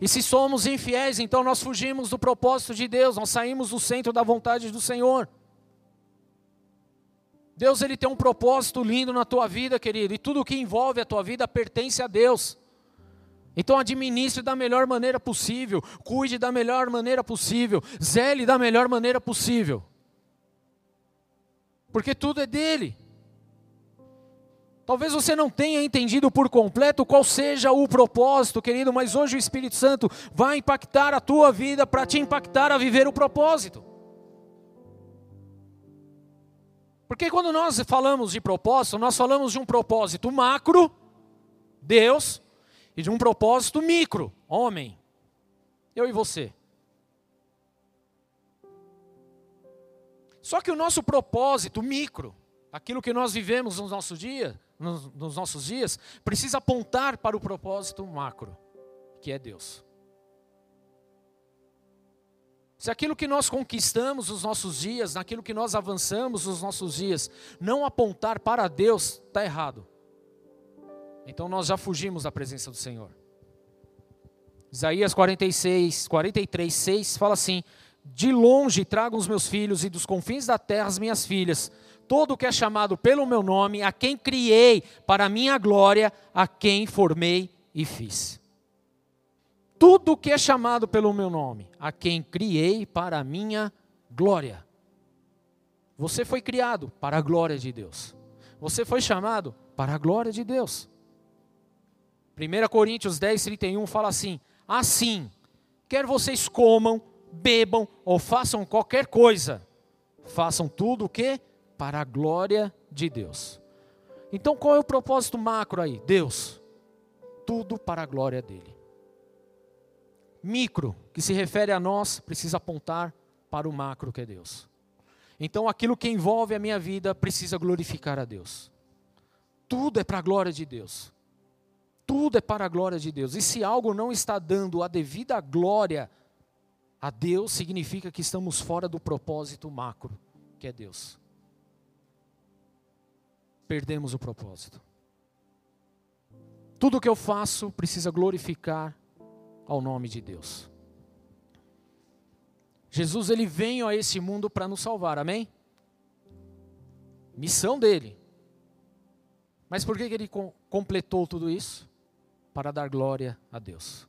E 0.00 0.08
se 0.08 0.24
somos 0.24 0.66
infiéis, 0.66 1.20
então 1.20 1.44
nós 1.44 1.62
fugimos 1.62 2.10
do 2.10 2.18
propósito 2.18 2.74
de 2.74 2.88
Deus, 2.88 3.14
nós 3.14 3.30
saímos 3.30 3.70
do 3.70 3.78
centro 3.78 4.12
da 4.12 4.24
vontade 4.24 4.72
do 4.72 4.80
Senhor. 4.80 5.28
Deus 7.56 7.80
ele 7.80 7.96
tem 7.96 8.08
um 8.08 8.14
propósito 8.14 8.82
lindo 8.84 9.12
na 9.12 9.24
tua 9.24 9.48
vida, 9.48 9.78
querido, 9.78 10.12
e 10.12 10.18
tudo 10.18 10.44
que 10.44 10.56
envolve 10.56 11.00
a 11.00 11.06
tua 11.06 11.22
vida 11.22 11.48
pertence 11.48 12.02
a 12.02 12.06
Deus. 12.06 12.58
Então 13.56 13.78
administre 13.78 14.42
da 14.42 14.54
melhor 14.54 14.86
maneira 14.86 15.18
possível, 15.18 15.82
cuide 16.04 16.36
da 16.36 16.52
melhor 16.52 16.90
maneira 16.90 17.24
possível, 17.24 17.82
zele 18.02 18.44
da 18.44 18.58
melhor 18.58 18.86
maneira 18.88 19.18
possível. 19.18 19.82
Porque 21.90 22.14
tudo 22.14 22.42
é 22.42 22.46
dele. 22.46 22.94
Talvez 24.84 25.14
você 25.14 25.34
não 25.34 25.48
tenha 25.48 25.82
entendido 25.82 26.30
por 26.30 26.50
completo 26.50 27.06
qual 27.06 27.24
seja 27.24 27.72
o 27.72 27.88
propósito, 27.88 28.60
querido, 28.60 28.92
mas 28.92 29.14
hoje 29.14 29.34
o 29.34 29.38
Espírito 29.38 29.74
Santo 29.74 30.10
vai 30.32 30.58
impactar 30.58 31.14
a 31.14 31.20
tua 31.20 31.50
vida 31.50 31.86
para 31.86 32.04
te 32.04 32.18
impactar 32.18 32.70
a 32.70 32.76
viver 32.76 33.08
o 33.08 33.12
propósito. 33.12 33.82
Porque 37.08 37.30
quando 37.30 37.52
nós 37.52 37.80
falamos 37.86 38.32
de 38.32 38.40
propósito, 38.40 38.98
nós 38.98 39.16
falamos 39.16 39.52
de 39.52 39.58
um 39.58 39.64
propósito 39.64 40.30
macro, 40.32 40.90
Deus, 41.80 42.42
e 42.96 43.02
de 43.02 43.10
um 43.10 43.16
propósito 43.16 43.80
micro, 43.80 44.32
homem. 44.48 44.98
Eu 45.94 46.08
e 46.08 46.12
você. 46.12 46.52
Só 50.42 50.60
que 50.60 50.70
o 50.70 50.76
nosso 50.76 51.02
propósito 51.02 51.82
micro, 51.82 52.34
aquilo 52.72 53.02
que 53.02 53.12
nós 53.12 53.32
vivemos 53.32 53.78
nos 53.78 53.90
nossos 53.90 54.18
dias, 54.18 54.54
nos, 54.78 55.12
nos 55.12 55.36
nossos 55.36 55.64
dias, 55.64 55.98
precisa 56.24 56.58
apontar 56.58 57.18
para 57.18 57.36
o 57.36 57.40
propósito 57.40 58.06
macro, 58.06 58.56
que 59.20 59.30
é 59.30 59.38
Deus. 59.38 59.85
Se 62.78 62.90
aquilo 62.90 63.16
que 63.16 63.26
nós 63.26 63.48
conquistamos 63.48 64.28
nos 64.28 64.42
nossos 64.42 64.80
dias, 64.80 65.14
naquilo 65.14 65.42
que 65.42 65.54
nós 65.54 65.74
avançamos 65.74 66.46
nos 66.46 66.60
nossos 66.60 66.96
dias, 66.96 67.30
não 67.58 67.86
apontar 67.86 68.38
para 68.38 68.68
Deus, 68.68 69.22
está 69.26 69.44
errado. 69.44 69.86
Então 71.26 71.48
nós 71.48 71.66
já 71.66 71.76
fugimos 71.76 72.24
da 72.24 72.32
presença 72.32 72.70
do 72.70 72.76
Senhor. 72.76 73.10
Isaías 74.70 75.14
46, 75.14 76.06
43, 76.06 76.74
6 76.74 77.16
fala 77.16 77.32
assim: 77.32 77.64
De 78.04 78.30
longe 78.30 78.84
trago 78.84 79.16
os 79.16 79.26
meus 79.26 79.48
filhos 79.48 79.82
e 79.82 79.88
dos 79.88 80.04
confins 80.04 80.46
da 80.46 80.58
terra 80.58 80.86
as 80.86 80.98
minhas 80.98 81.24
filhas, 81.24 81.72
todo 82.06 82.32
o 82.32 82.36
que 82.36 82.44
é 82.44 82.52
chamado 82.52 82.96
pelo 82.96 83.24
meu 83.24 83.42
nome, 83.42 83.82
a 83.82 83.90
quem 83.90 84.18
criei 84.18 84.82
para 85.06 85.24
a 85.24 85.30
minha 85.30 85.56
glória, 85.56 86.12
a 86.34 86.46
quem 86.46 86.86
formei 86.86 87.50
e 87.74 87.86
fiz 87.86 88.38
tudo 89.78 90.16
que 90.16 90.30
é 90.30 90.38
chamado 90.38 90.88
pelo 90.88 91.12
meu 91.12 91.30
nome, 91.30 91.68
a 91.78 91.92
quem 91.92 92.22
criei 92.22 92.86
para 92.86 93.18
a 93.18 93.24
minha 93.24 93.72
glória. 94.10 94.64
Você 95.98 96.24
foi 96.24 96.40
criado 96.40 96.90
para 97.00 97.18
a 97.18 97.20
glória 97.20 97.58
de 97.58 97.72
Deus. 97.72 98.14
Você 98.60 98.84
foi 98.84 99.00
chamado 99.00 99.54
para 99.74 99.94
a 99.94 99.98
glória 99.98 100.32
de 100.32 100.44
Deus. 100.44 100.88
1 102.38 102.68
Coríntios 102.68 103.18
10, 103.18 103.44
31 103.44 103.86
fala 103.86 104.08
assim: 104.08 104.40
Assim, 104.66 105.30
quer 105.88 106.06
vocês 106.06 106.48
comam, 106.48 107.00
bebam 107.32 107.88
ou 108.04 108.18
façam 108.18 108.64
qualquer 108.64 109.06
coisa, 109.06 109.66
façam 110.24 110.68
tudo 110.68 111.06
o 111.06 111.08
que? 111.08 111.40
Para 111.78 112.00
a 112.00 112.04
glória 112.04 112.72
de 112.90 113.08
Deus. 113.08 113.60
Então 114.32 114.56
qual 114.56 114.74
é 114.76 114.78
o 114.78 114.84
propósito 114.84 115.38
macro 115.38 115.80
aí? 115.80 116.02
Deus. 116.06 116.62
Tudo 117.46 117.78
para 117.78 118.02
a 118.02 118.06
glória 118.06 118.42
dele 118.42 118.75
micro, 120.46 120.94
que 121.12 121.20
se 121.20 121.32
refere 121.32 121.72
a 121.72 121.80
nós, 121.80 122.20
precisa 122.20 122.56
apontar 122.56 123.12
para 123.50 123.68
o 123.68 123.72
macro 123.72 124.12
que 124.12 124.20
é 124.20 124.26
Deus. 124.26 124.68
Então 125.38 125.68
aquilo 125.68 125.96
que 125.96 126.08
envolve 126.08 126.54
a 126.54 126.58
minha 126.58 126.78
vida 126.78 127.14
precisa 127.14 127.58
glorificar 127.58 128.18
a 128.18 128.24
Deus. 128.24 128.70
Tudo 129.68 130.00
é 130.00 130.04
para 130.04 130.18
a 130.18 130.22
glória 130.22 130.52
de 130.52 130.64
Deus. 130.64 131.12
Tudo 132.06 132.38
é 132.38 132.40
para 132.40 132.64
a 132.64 132.68
glória 132.68 132.98
de 132.98 133.10
Deus. 133.10 133.34
E 133.34 133.42
se 133.42 133.64
algo 133.64 133.92
não 133.92 134.12
está 134.12 134.38
dando 134.38 134.82
a 134.82 134.88
devida 134.88 135.40
glória 135.40 136.08
a 137.00 137.10
Deus, 137.10 137.52
significa 137.52 138.12
que 138.12 138.20
estamos 138.20 138.60
fora 138.60 138.88
do 138.88 139.00
propósito 139.00 139.70
macro, 139.70 140.16
que 140.58 140.68
é 140.68 140.72
Deus. 140.72 141.18
Perdemos 143.66 144.14
o 144.14 144.18
propósito. 144.18 144.80
Tudo 146.78 147.00
que 147.00 147.08
eu 147.08 147.16
faço 147.16 147.70
precisa 147.72 148.10
glorificar 148.10 148.96
ao 149.66 149.80
nome 149.80 150.08
de 150.08 150.20
Deus. 150.20 150.70
Jesus 152.90 153.28
ele 153.28 153.44
veio 153.44 153.86
a 153.86 153.94
esse 153.94 154.18
mundo 154.20 154.48
para 154.48 154.66
nos 154.66 154.80
salvar, 154.80 155.18
amém? 155.18 155.48
Missão 157.36 157.78
dele. 157.78 158.16
Mas 159.68 159.84
por 159.84 159.98
que 159.98 160.04
ele 160.04 160.30
completou 160.70 161.26
tudo 161.26 161.50
isso? 161.50 161.88
Para 162.54 162.70
dar 162.70 162.88
glória 162.88 163.38
a 163.52 163.58
Deus. 163.58 164.08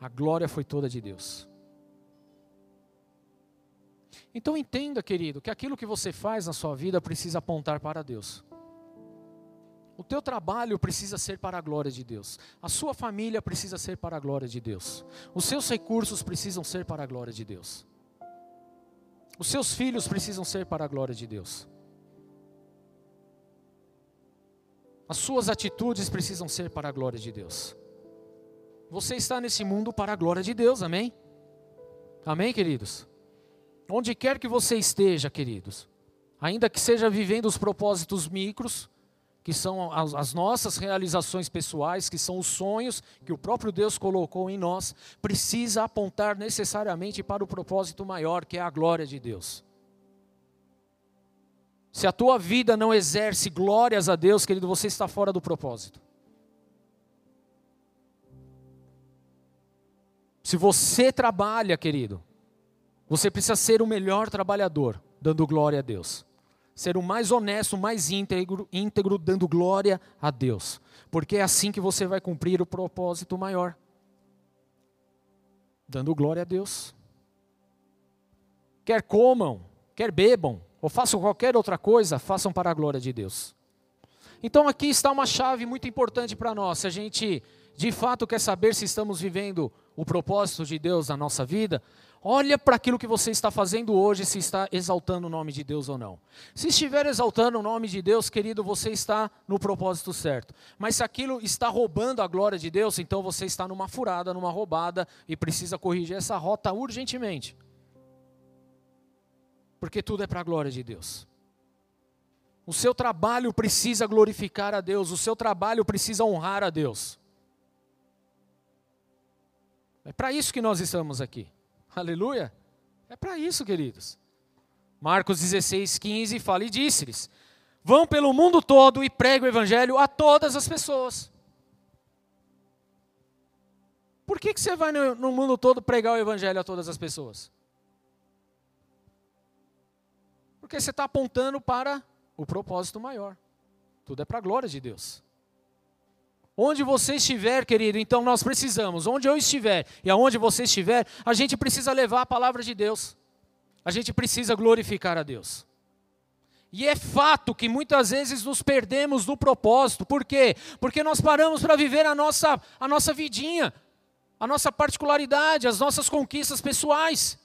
A 0.00 0.08
glória 0.08 0.48
foi 0.48 0.64
toda 0.64 0.88
de 0.88 1.00
Deus. 1.00 1.48
Então 4.34 4.56
entenda, 4.56 5.02
querido, 5.02 5.40
que 5.40 5.50
aquilo 5.50 5.76
que 5.76 5.86
você 5.86 6.12
faz 6.12 6.46
na 6.46 6.52
sua 6.52 6.74
vida 6.74 7.00
precisa 7.00 7.38
apontar 7.38 7.80
para 7.80 8.02
Deus. 8.02 8.44
O 9.98 10.04
teu 10.04 10.22
trabalho 10.22 10.78
precisa 10.78 11.18
ser 11.18 11.40
para 11.40 11.58
a 11.58 11.60
glória 11.60 11.90
de 11.90 12.04
Deus. 12.04 12.38
A 12.62 12.68
sua 12.68 12.94
família 12.94 13.42
precisa 13.42 13.76
ser 13.76 13.96
para 13.96 14.16
a 14.16 14.20
glória 14.20 14.46
de 14.46 14.60
Deus. 14.60 15.04
Os 15.34 15.44
seus 15.44 15.68
recursos 15.68 16.22
precisam 16.22 16.62
ser 16.62 16.84
para 16.84 17.02
a 17.02 17.06
glória 17.06 17.32
de 17.32 17.44
Deus. 17.44 17.84
Os 19.40 19.48
seus 19.48 19.74
filhos 19.74 20.06
precisam 20.06 20.44
ser 20.44 20.66
para 20.66 20.84
a 20.84 20.88
glória 20.88 21.12
de 21.12 21.26
Deus. 21.26 21.66
As 25.08 25.16
suas 25.16 25.48
atitudes 25.48 26.08
precisam 26.08 26.48
ser 26.48 26.70
para 26.70 26.88
a 26.88 26.92
glória 26.92 27.18
de 27.18 27.32
Deus. 27.32 27.76
Você 28.88 29.16
está 29.16 29.40
nesse 29.40 29.64
mundo 29.64 29.92
para 29.92 30.12
a 30.12 30.16
glória 30.16 30.44
de 30.44 30.54
Deus, 30.54 30.80
amém? 30.80 31.12
Amém, 32.24 32.52
queridos? 32.52 33.04
Onde 33.90 34.14
quer 34.14 34.38
que 34.38 34.46
você 34.46 34.76
esteja, 34.76 35.28
queridos, 35.28 35.88
ainda 36.40 36.70
que 36.70 36.78
seja 36.78 37.10
vivendo 37.10 37.46
os 37.46 37.58
propósitos 37.58 38.28
micros, 38.28 38.88
que 39.48 39.54
são 39.54 39.90
as, 39.90 40.12
as, 40.12 40.34
nossas 40.34 40.76
realizações 40.76 41.48
pessoais, 41.48 42.10
que 42.10 42.18
são 42.18 42.38
os 42.38 42.46
sonhos 42.46 43.02
que 43.24 43.32
o 43.32 43.38
próprio 43.38 43.72
Deus 43.72 43.96
colocou 43.96 44.50
em 44.50 44.58
nós, 44.58 44.94
precisa 45.22 45.84
apontar 45.84 46.36
necessariamente 46.36 47.22
para 47.22 47.42
o 47.42 47.46
propósito 47.46 48.04
maior, 48.04 48.44
que 48.44 48.58
é 48.58 48.60
a 48.60 48.68
glória 48.68 49.06
de 49.06 49.18
Deus. 49.18 49.64
Se 51.90 52.06
a 52.06 52.12
tua 52.12 52.38
vida 52.38 52.76
não 52.76 52.92
exerce 52.92 53.48
glórias 53.48 54.10
a 54.10 54.16
Deus, 54.16 54.44
querido, 54.44 54.68
você 54.68 54.86
está 54.86 55.08
fora 55.08 55.32
do 55.32 55.40
propósito. 55.40 55.98
Se 60.42 60.58
você 60.58 61.10
trabalha, 61.10 61.78
querido, 61.78 62.22
você 63.08 63.30
precisa 63.30 63.56
ser 63.56 63.80
o 63.80 63.86
melhor 63.86 64.28
trabalhador, 64.28 65.02
dando 65.18 65.46
glória 65.46 65.78
a 65.78 65.82
Deus. 65.82 66.27
Ser 66.78 66.96
o 66.96 67.02
mais 67.02 67.32
honesto, 67.32 67.72
o 67.72 67.76
mais 67.76 68.08
íntegro, 68.08 68.68
íntegro, 68.72 69.18
dando 69.18 69.48
glória 69.48 70.00
a 70.22 70.30
Deus. 70.30 70.80
Porque 71.10 71.38
é 71.38 71.42
assim 71.42 71.72
que 71.72 71.80
você 71.80 72.06
vai 72.06 72.20
cumprir 72.20 72.62
o 72.62 72.66
propósito 72.66 73.36
maior. 73.36 73.74
Dando 75.88 76.14
glória 76.14 76.42
a 76.42 76.44
Deus. 76.44 76.94
Quer 78.84 79.02
comam, 79.02 79.60
quer 79.92 80.12
bebam, 80.12 80.62
ou 80.80 80.88
façam 80.88 81.20
qualquer 81.20 81.56
outra 81.56 81.76
coisa, 81.76 82.16
façam 82.16 82.52
para 82.52 82.70
a 82.70 82.74
glória 82.74 83.00
de 83.00 83.12
Deus. 83.12 83.56
Então 84.40 84.68
aqui 84.68 84.86
está 84.86 85.10
uma 85.10 85.26
chave 85.26 85.66
muito 85.66 85.88
importante 85.88 86.36
para 86.36 86.54
nós. 86.54 86.78
Se 86.78 86.86
a 86.86 86.90
gente 86.90 87.42
de 87.76 87.90
fato 87.90 88.24
quer 88.24 88.38
saber 88.38 88.72
se 88.72 88.84
estamos 88.84 89.20
vivendo 89.20 89.72
o 89.96 90.04
propósito 90.04 90.64
de 90.64 90.78
Deus 90.78 91.08
na 91.08 91.16
nossa 91.16 91.44
vida, 91.44 91.82
olha 92.22 92.58
para 92.58 92.76
aquilo 92.76 92.98
que 92.98 93.06
você 93.06 93.30
está 93.30 93.50
fazendo 93.50 93.92
hoje, 93.94 94.24
se 94.24 94.38
está 94.38 94.68
exaltando 94.72 95.26
o 95.26 95.30
nome 95.30 95.52
de 95.52 95.62
Deus 95.62 95.88
ou 95.88 95.98
não. 95.98 96.18
Se 96.54 96.68
estiver 96.68 97.06
exaltando 97.06 97.58
o 97.58 97.62
nome 97.62 97.88
de 97.88 98.02
Deus, 98.02 98.28
querido, 98.30 98.62
você 98.62 98.90
está 98.90 99.30
no 99.46 99.58
propósito 99.58 100.12
certo. 100.12 100.54
Mas 100.78 100.96
se 100.96 101.04
aquilo 101.04 101.40
está 101.40 101.68
roubando 101.68 102.22
a 102.22 102.26
glória 102.26 102.58
de 102.58 102.70
Deus, 102.70 102.98
então 102.98 103.22
você 103.22 103.46
está 103.46 103.66
numa 103.68 103.88
furada, 103.88 104.34
numa 104.34 104.50
roubada 104.50 105.06
e 105.28 105.36
precisa 105.36 105.78
corrigir 105.78 106.16
essa 106.16 106.36
rota 106.36 106.72
urgentemente 106.72 107.56
porque 109.78 110.02
tudo 110.02 110.22
é 110.22 110.26
para 110.26 110.40
a 110.40 110.44
glória 110.44 110.70
de 110.70 110.82
Deus. 110.82 111.26
O 112.66 112.72
seu 112.72 112.94
trabalho 112.94 113.52
precisa 113.52 114.06
glorificar 114.06 114.74
a 114.74 114.80
Deus, 114.80 115.10
o 115.10 115.16
seu 115.16 115.34
trabalho 115.34 115.84
precisa 115.84 116.24
honrar 116.24 116.62
a 116.62 116.70
Deus. 116.70 117.18
É 120.04 120.12
para 120.12 120.32
isso 120.32 120.52
que 120.52 120.60
nós 120.60 120.80
estamos 120.80 121.20
aqui. 121.20 121.48
Aleluia. 121.94 122.52
É 123.08 123.16
para 123.16 123.38
isso, 123.38 123.64
queridos. 123.64 124.18
Marcos 125.00 125.40
16, 125.40 125.98
15 125.98 126.38
fala 126.38 126.64
e 126.64 126.70
disse-lhes: 126.70 127.30
Vão 127.82 128.06
pelo 128.06 128.32
mundo 128.32 128.60
todo 128.60 129.02
e 129.02 129.08
pregue 129.08 129.44
o 129.44 129.48
evangelho 129.48 129.96
a 129.96 130.06
todas 130.06 130.56
as 130.56 130.68
pessoas. 130.68 131.30
Por 134.26 134.38
que, 134.38 134.52
que 134.52 134.60
você 134.60 134.76
vai 134.76 134.92
no, 134.92 135.14
no 135.14 135.32
mundo 135.32 135.56
todo 135.56 135.80
pregar 135.80 136.12
o 136.12 136.18
evangelho 136.18 136.60
a 136.60 136.64
todas 136.64 136.88
as 136.88 136.98
pessoas? 136.98 137.50
Porque 140.60 140.78
você 140.78 140.90
está 140.90 141.04
apontando 141.04 141.58
para 141.60 142.02
o 142.36 142.44
propósito 142.44 143.00
maior. 143.00 143.36
Tudo 144.04 144.20
é 144.20 144.24
para 144.26 144.36
a 144.36 144.40
glória 144.42 144.68
de 144.68 144.80
Deus. 144.80 145.22
Onde 146.60 146.82
você 146.82 147.14
estiver, 147.14 147.64
querido, 147.64 147.98
então 147.98 148.20
nós 148.20 148.42
precisamos, 148.42 149.06
onde 149.06 149.28
eu 149.28 149.36
estiver 149.36 149.86
e 150.02 150.10
aonde 150.10 150.36
você 150.36 150.64
estiver, 150.64 151.06
a 151.24 151.32
gente 151.32 151.56
precisa 151.56 151.92
levar 151.92 152.22
a 152.22 152.26
palavra 152.26 152.64
de 152.64 152.74
Deus. 152.74 153.16
A 153.84 153.92
gente 153.92 154.12
precisa 154.12 154.56
glorificar 154.56 155.16
a 155.16 155.22
Deus. 155.22 155.64
E 156.72 156.84
é 156.88 156.96
fato 156.96 157.54
que 157.54 157.68
muitas 157.68 158.10
vezes 158.10 158.42
nos 158.42 158.60
perdemos 158.60 159.24
do 159.24 159.36
propósito. 159.36 160.04
Por 160.04 160.24
quê? 160.24 160.56
Porque 160.80 161.00
nós 161.04 161.20
paramos 161.20 161.62
para 161.62 161.76
viver 161.76 162.04
a 162.04 162.12
nossa, 162.12 162.60
a 162.80 162.88
nossa 162.88 163.12
vidinha, 163.12 163.72
a 164.40 164.44
nossa 164.44 164.72
particularidade, 164.72 165.68
as 165.68 165.78
nossas 165.78 166.08
conquistas 166.08 166.60
pessoais. 166.60 167.38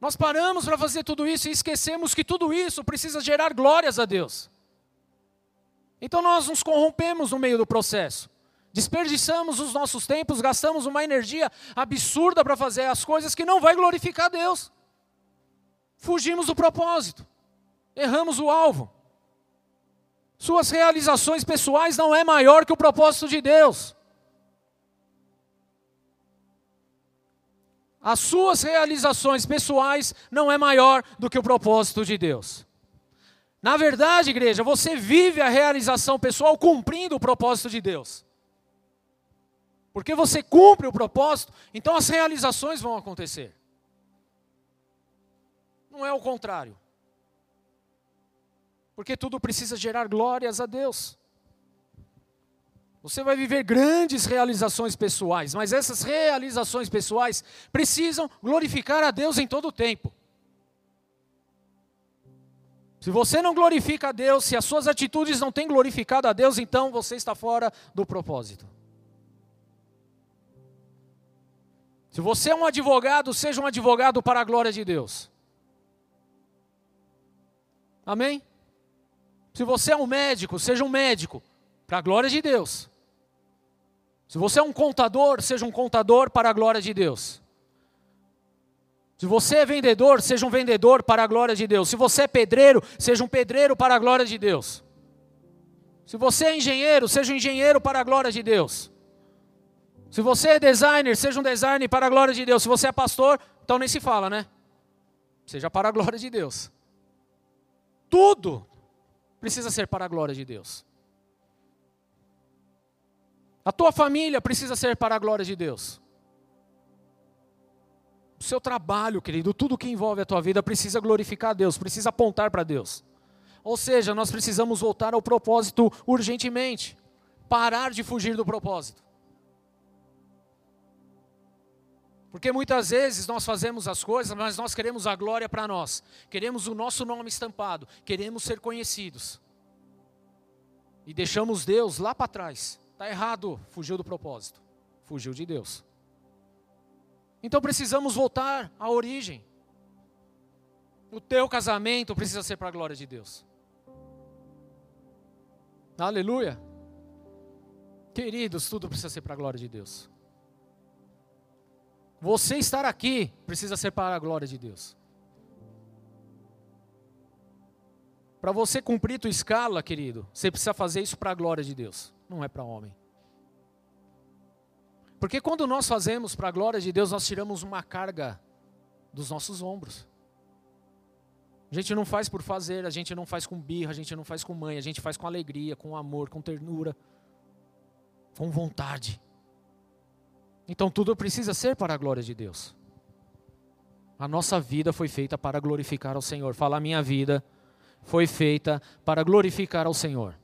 Nós 0.00 0.14
paramos 0.14 0.66
para 0.66 0.78
fazer 0.78 1.02
tudo 1.02 1.26
isso 1.26 1.48
e 1.48 1.50
esquecemos 1.50 2.14
que 2.14 2.22
tudo 2.22 2.54
isso 2.54 2.84
precisa 2.84 3.20
gerar 3.20 3.52
glórias 3.52 3.98
a 3.98 4.04
Deus. 4.04 4.48
Então 6.00 6.22
nós 6.22 6.48
nos 6.48 6.62
corrompemos 6.62 7.30
no 7.32 7.38
meio 7.38 7.58
do 7.58 7.66
processo. 7.66 8.30
Desperdiçamos 8.72 9.58
os 9.58 9.72
nossos 9.72 10.06
tempos, 10.06 10.40
gastamos 10.40 10.86
uma 10.86 11.02
energia 11.02 11.50
absurda 11.74 12.44
para 12.44 12.56
fazer 12.56 12.84
as 12.84 13.04
coisas 13.04 13.34
que 13.34 13.44
não 13.44 13.60
vai 13.60 13.74
glorificar 13.74 14.26
a 14.26 14.30
Deus. 14.30 14.72
Fugimos 15.96 16.46
do 16.46 16.54
propósito. 16.54 17.26
Erramos 17.94 18.38
o 18.38 18.48
alvo. 18.48 18.90
Suas 20.38 20.70
realizações 20.70 21.44
pessoais 21.44 21.96
não 21.96 22.14
é 22.14 22.24
maior 22.24 22.64
que 22.64 22.72
o 22.72 22.76
propósito 22.76 23.28
de 23.28 23.40
Deus. 23.42 23.94
as 28.00 28.18
suas 28.18 28.62
realizações 28.62 29.44
pessoais 29.44 30.14
não 30.30 30.50
é 30.50 30.56
maior 30.56 31.02
do 31.18 31.28
que 31.28 31.38
o 31.38 31.42
propósito 31.42 32.04
de 32.04 32.16
Deus. 32.16 32.66
Na 33.62 33.76
verdade, 33.76 34.30
igreja, 34.30 34.62
você 34.62 34.96
vive 34.96 35.40
a 35.40 35.48
realização 35.48 36.18
pessoal 36.18 36.56
cumprindo 36.56 37.16
o 37.16 37.20
propósito 37.20 37.68
de 37.68 37.80
Deus. 37.80 38.24
Porque 39.92 40.14
você 40.14 40.42
cumpre 40.42 40.86
o 40.86 40.92
propósito, 40.92 41.52
então 41.74 41.96
as 41.96 42.08
realizações 42.08 42.80
vão 42.80 42.96
acontecer. 42.96 43.54
Não 45.90 46.06
é 46.06 46.12
o 46.12 46.20
contrário. 46.20 46.78
Porque 48.94 49.16
tudo 49.16 49.40
precisa 49.40 49.76
gerar 49.76 50.08
glórias 50.08 50.60
a 50.60 50.66
Deus. 50.66 51.18
Você 53.02 53.22
vai 53.22 53.34
viver 53.34 53.62
grandes 53.62 54.26
realizações 54.26 54.94
pessoais, 54.94 55.54
mas 55.54 55.72
essas 55.72 56.02
realizações 56.02 56.88
pessoais 56.88 57.42
precisam 57.72 58.30
glorificar 58.42 59.02
a 59.02 59.10
Deus 59.10 59.38
em 59.38 59.46
todo 59.46 59.68
o 59.68 59.72
tempo. 59.72 60.12
Se 63.00 63.10
você 63.10 63.40
não 63.40 63.54
glorifica 63.54 64.08
a 64.08 64.12
Deus, 64.12 64.44
se 64.44 64.54
as 64.54 64.64
suas 64.64 64.86
atitudes 64.86 65.40
não 65.40 65.50
têm 65.50 65.66
glorificado 65.66 66.28
a 66.28 66.34
Deus, 66.34 66.58
então 66.58 66.92
você 66.92 67.16
está 67.16 67.34
fora 67.34 67.72
do 67.94 68.04
propósito. 68.04 68.66
Se 72.10 72.20
você 72.20 72.50
é 72.50 72.54
um 72.54 72.66
advogado, 72.66 73.32
seja 73.32 73.60
um 73.60 73.66
advogado 73.66 74.22
para 74.22 74.40
a 74.40 74.44
glória 74.44 74.70
de 74.70 74.84
Deus. 74.84 75.30
Amém? 78.04 78.42
Se 79.54 79.64
você 79.64 79.92
é 79.92 79.96
um 79.96 80.06
médico, 80.06 80.58
seja 80.58 80.84
um 80.84 80.88
médico 80.88 81.42
para 81.86 81.98
a 81.98 82.02
glória 82.02 82.28
de 82.28 82.42
Deus. 82.42 82.90
Se 84.28 84.36
você 84.36 84.60
é 84.60 84.62
um 84.62 84.72
contador, 84.72 85.40
seja 85.40 85.64
um 85.64 85.72
contador 85.72 86.30
para 86.30 86.50
a 86.50 86.52
glória 86.52 86.82
de 86.82 86.92
Deus. 86.92 87.40
Se 89.20 89.26
você 89.26 89.56
é 89.56 89.66
vendedor, 89.66 90.22
seja 90.22 90.46
um 90.46 90.48
vendedor 90.48 91.02
para 91.02 91.22
a 91.22 91.26
glória 91.26 91.54
de 91.54 91.66
Deus. 91.66 91.90
Se 91.90 91.94
você 91.94 92.22
é 92.22 92.26
pedreiro, 92.26 92.82
seja 92.98 93.22
um 93.22 93.28
pedreiro 93.28 93.76
para 93.76 93.94
a 93.94 93.98
glória 93.98 94.24
de 94.24 94.38
Deus. 94.38 94.82
Se 96.06 96.16
você 96.16 96.46
é 96.46 96.56
engenheiro, 96.56 97.06
seja 97.06 97.30
um 97.30 97.36
engenheiro 97.36 97.82
para 97.82 98.00
a 98.00 98.02
glória 98.02 98.32
de 98.32 98.42
Deus. 98.42 98.90
Se 100.10 100.22
você 100.22 100.52
é 100.52 100.58
designer, 100.58 101.14
seja 101.18 101.38
um 101.38 101.42
designer 101.42 101.86
para 101.86 102.06
a 102.06 102.08
glória 102.08 102.32
de 102.32 102.46
Deus. 102.46 102.62
Se 102.62 102.68
você 102.70 102.88
é 102.88 102.92
pastor, 102.92 103.38
então 103.62 103.78
nem 103.78 103.86
se 103.86 104.00
fala, 104.00 104.30
né? 104.30 104.46
Seja 105.44 105.70
para 105.70 105.90
a 105.90 105.92
glória 105.92 106.18
de 106.18 106.30
Deus. 106.30 106.72
Tudo 108.08 108.66
precisa 109.38 109.70
ser 109.70 109.86
para 109.86 110.06
a 110.06 110.08
glória 110.08 110.34
de 110.34 110.46
Deus. 110.46 110.82
A 113.62 113.70
tua 113.70 113.92
família 113.92 114.40
precisa 114.40 114.74
ser 114.74 114.96
para 114.96 115.14
a 115.14 115.18
glória 115.18 115.44
de 115.44 115.54
Deus. 115.54 115.99
Seu 118.40 118.58
trabalho, 118.58 119.20
querido, 119.20 119.52
tudo 119.52 119.76
que 119.76 119.88
envolve 119.88 120.22
a 120.22 120.24
tua 120.24 120.40
vida 120.40 120.62
precisa 120.62 120.98
glorificar 120.98 121.50
a 121.50 121.54
Deus, 121.54 121.76
precisa 121.76 122.08
apontar 122.08 122.50
para 122.50 122.62
Deus. 122.62 123.04
Ou 123.62 123.76
seja, 123.76 124.14
nós 124.14 124.30
precisamos 124.30 124.80
voltar 124.80 125.12
ao 125.12 125.20
propósito 125.20 125.92
urgentemente, 126.06 126.96
parar 127.50 127.90
de 127.90 128.02
fugir 128.02 128.34
do 128.34 128.44
propósito. 128.44 129.04
Porque 132.30 132.50
muitas 132.50 132.90
vezes 132.90 133.26
nós 133.26 133.44
fazemos 133.44 133.86
as 133.86 134.02
coisas, 134.02 134.34
mas 134.34 134.56
nós 134.56 134.74
queremos 134.74 135.06
a 135.06 135.14
glória 135.14 135.48
para 135.48 135.68
nós, 135.68 136.02
queremos 136.30 136.66
o 136.66 136.74
nosso 136.74 137.04
nome 137.04 137.28
estampado, 137.28 137.86
queremos 138.06 138.42
ser 138.44 138.58
conhecidos. 138.58 139.38
E 141.04 141.12
deixamos 141.12 141.66
Deus 141.66 141.98
lá 141.98 142.14
para 142.14 142.28
trás. 142.28 142.80
Está 142.92 143.08
errado, 143.08 143.60
fugiu 143.68 143.98
do 143.98 144.04
propósito, 144.04 144.62
fugiu 145.04 145.34
de 145.34 145.44
Deus. 145.44 145.84
Então 147.42 147.60
precisamos 147.60 148.14
voltar 148.14 148.72
à 148.78 148.90
origem. 148.90 149.44
O 151.10 151.20
teu 151.20 151.48
casamento 151.48 152.14
precisa 152.14 152.42
ser 152.42 152.56
para 152.56 152.68
a 152.68 152.70
glória 152.70 152.94
de 152.94 153.06
Deus. 153.06 153.44
Aleluia. 155.98 156.60
Queridos, 158.14 158.68
tudo 158.68 158.88
precisa 158.88 159.08
ser 159.08 159.20
para 159.20 159.34
a 159.34 159.36
glória 159.36 159.58
de 159.58 159.68
Deus. 159.68 160.10
Você 162.20 162.56
estar 162.56 162.84
aqui 162.84 163.32
precisa 163.46 163.76
ser 163.76 163.90
para 163.90 164.14
a 164.14 164.18
glória 164.18 164.46
de 164.46 164.58
Deus. 164.58 164.96
Para 168.40 168.52
você 168.52 168.80
cumprir 168.80 169.18
tua 169.18 169.30
escala, 169.30 169.82
querido, 169.82 170.26
você 170.32 170.50
precisa 170.50 170.72
fazer 170.72 171.00
isso 171.02 171.18
para 171.18 171.30
a 171.30 171.34
glória 171.34 171.62
de 171.62 171.74
Deus 171.74 172.14
não 172.30 172.44
é 172.44 172.48
para 172.48 172.62
homem. 172.62 172.94
Porque 175.20 175.38
quando 175.38 175.66
nós 175.66 175.86
fazemos 175.86 176.34
para 176.34 176.48
a 176.48 176.50
glória 176.50 176.80
de 176.80 176.90
Deus, 176.90 177.12
nós 177.12 177.26
tiramos 177.26 177.62
uma 177.62 177.82
carga 177.82 178.40
dos 179.12 179.30
nossos 179.30 179.60
ombros. 179.60 180.08
A 181.70 181.74
gente 181.74 181.94
não 181.94 182.06
faz 182.06 182.28
por 182.28 182.42
fazer, 182.42 182.86
a 182.86 182.90
gente 182.90 183.14
não 183.14 183.26
faz 183.26 183.46
com 183.46 183.60
birra, 183.60 183.90
a 183.90 183.94
gente 183.94 184.16
não 184.16 184.24
faz 184.24 184.42
com 184.42 184.54
mãe, 184.54 184.78
a 184.78 184.80
gente 184.80 185.00
faz 185.00 185.18
com 185.18 185.26
alegria, 185.26 185.76
com 185.76 185.94
amor, 185.94 186.30
com 186.30 186.40
ternura, 186.40 186.96
com 188.36 188.50
vontade. 188.50 189.20
Então 190.66 190.90
tudo 190.90 191.14
precisa 191.14 191.52
ser 191.52 191.76
para 191.76 191.92
a 191.92 191.96
glória 191.98 192.22
de 192.22 192.34
Deus. 192.34 192.74
A 194.18 194.26
nossa 194.26 194.58
vida 194.58 194.92
foi 194.92 195.06
feita 195.06 195.36
para 195.36 195.60
glorificar 195.60 196.16
ao 196.16 196.22
Senhor. 196.22 196.54
Fala, 196.54 196.78
a 196.78 196.80
minha 196.80 197.02
vida 197.02 197.44
foi 198.02 198.26
feita 198.26 198.80
para 199.04 199.22
glorificar 199.22 199.86
ao 199.86 199.94
Senhor. 199.94 200.34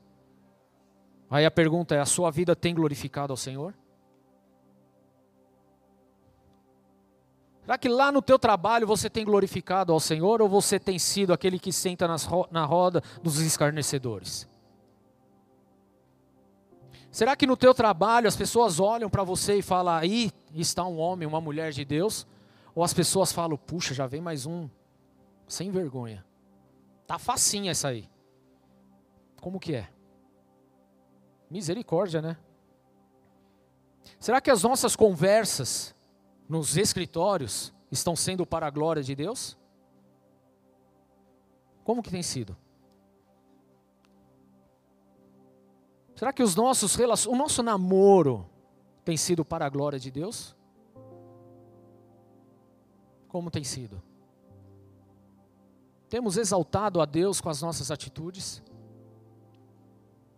Aí 1.30 1.46
a 1.46 1.50
pergunta 1.50 1.94
é: 1.94 1.98
a 1.98 2.06
sua 2.06 2.30
vida 2.30 2.54
tem 2.54 2.74
glorificado 2.74 3.32
ao 3.32 3.36
Senhor? 3.36 3.74
Será 7.66 7.76
que 7.76 7.88
lá 7.88 8.12
no 8.12 8.22
teu 8.22 8.38
trabalho 8.38 8.86
você 8.86 9.10
tem 9.10 9.24
glorificado 9.24 9.92
ao 9.92 9.98
Senhor 9.98 10.40
ou 10.40 10.48
você 10.48 10.78
tem 10.78 11.00
sido 11.00 11.32
aquele 11.32 11.58
que 11.58 11.72
senta 11.72 12.06
na 12.48 12.64
roda 12.64 13.02
dos 13.20 13.40
escarnecedores? 13.40 14.46
Será 17.10 17.34
que 17.34 17.44
no 17.44 17.56
teu 17.56 17.74
trabalho 17.74 18.28
as 18.28 18.36
pessoas 18.36 18.78
olham 18.78 19.10
para 19.10 19.24
você 19.24 19.56
e 19.56 19.62
falam, 19.62 19.94
aí 19.94 20.30
está 20.54 20.84
um 20.84 21.00
homem, 21.00 21.26
uma 21.26 21.40
mulher 21.40 21.72
de 21.72 21.84
Deus? 21.84 22.24
Ou 22.72 22.84
as 22.84 22.94
pessoas 22.94 23.32
falam, 23.32 23.56
puxa, 23.56 23.92
já 23.92 24.06
vem 24.06 24.20
mais 24.20 24.46
um, 24.46 24.68
sem 25.48 25.68
vergonha. 25.72 26.24
Tá 27.04 27.18
facinha 27.18 27.72
essa 27.72 27.88
aí. 27.88 28.08
Como 29.40 29.58
que 29.58 29.74
é? 29.74 29.88
Misericórdia, 31.50 32.22
né? 32.22 32.36
Será 34.20 34.40
que 34.40 34.52
as 34.52 34.62
nossas 34.62 34.94
conversas 34.94 35.95
nos 36.48 36.76
escritórios 36.76 37.72
estão 37.90 38.14
sendo 38.14 38.46
para 38.46 38.66
a 38.66 38.70
glória 38.70 39.02
de 39.02 39.14
Deus? 39.14 39.56
Como 41.84 42.02
que 42.02 42.10
tem 42.10 42.22
sido? 42.22 42.56
Será 46.14 46.32
que 46.32 46.42
os 46.42 46.56
nossos 46.56 46.96
o 47.26 47.36
nosso 47.36 47.62
namoro 47.62 48.48
tem 49.04 49.16
sido 49.16 49.44
para 49.44 49.66
a 49.66 49.68
glória 49.68 49.98
de 49.98 50.10
Deus? 50.10 50.56
Como 53.28 53.50
tem 53.50 53.62
sido? 53.62 54.02
Temos 56.08 56.36
exaltado 56.36 57.00
a 57.00 57.04
Deus 57.04 57.40
com 57.40 57.50
as 57.50 57.60
nossas 57.60 57.90
atitudes? 57.90 58.62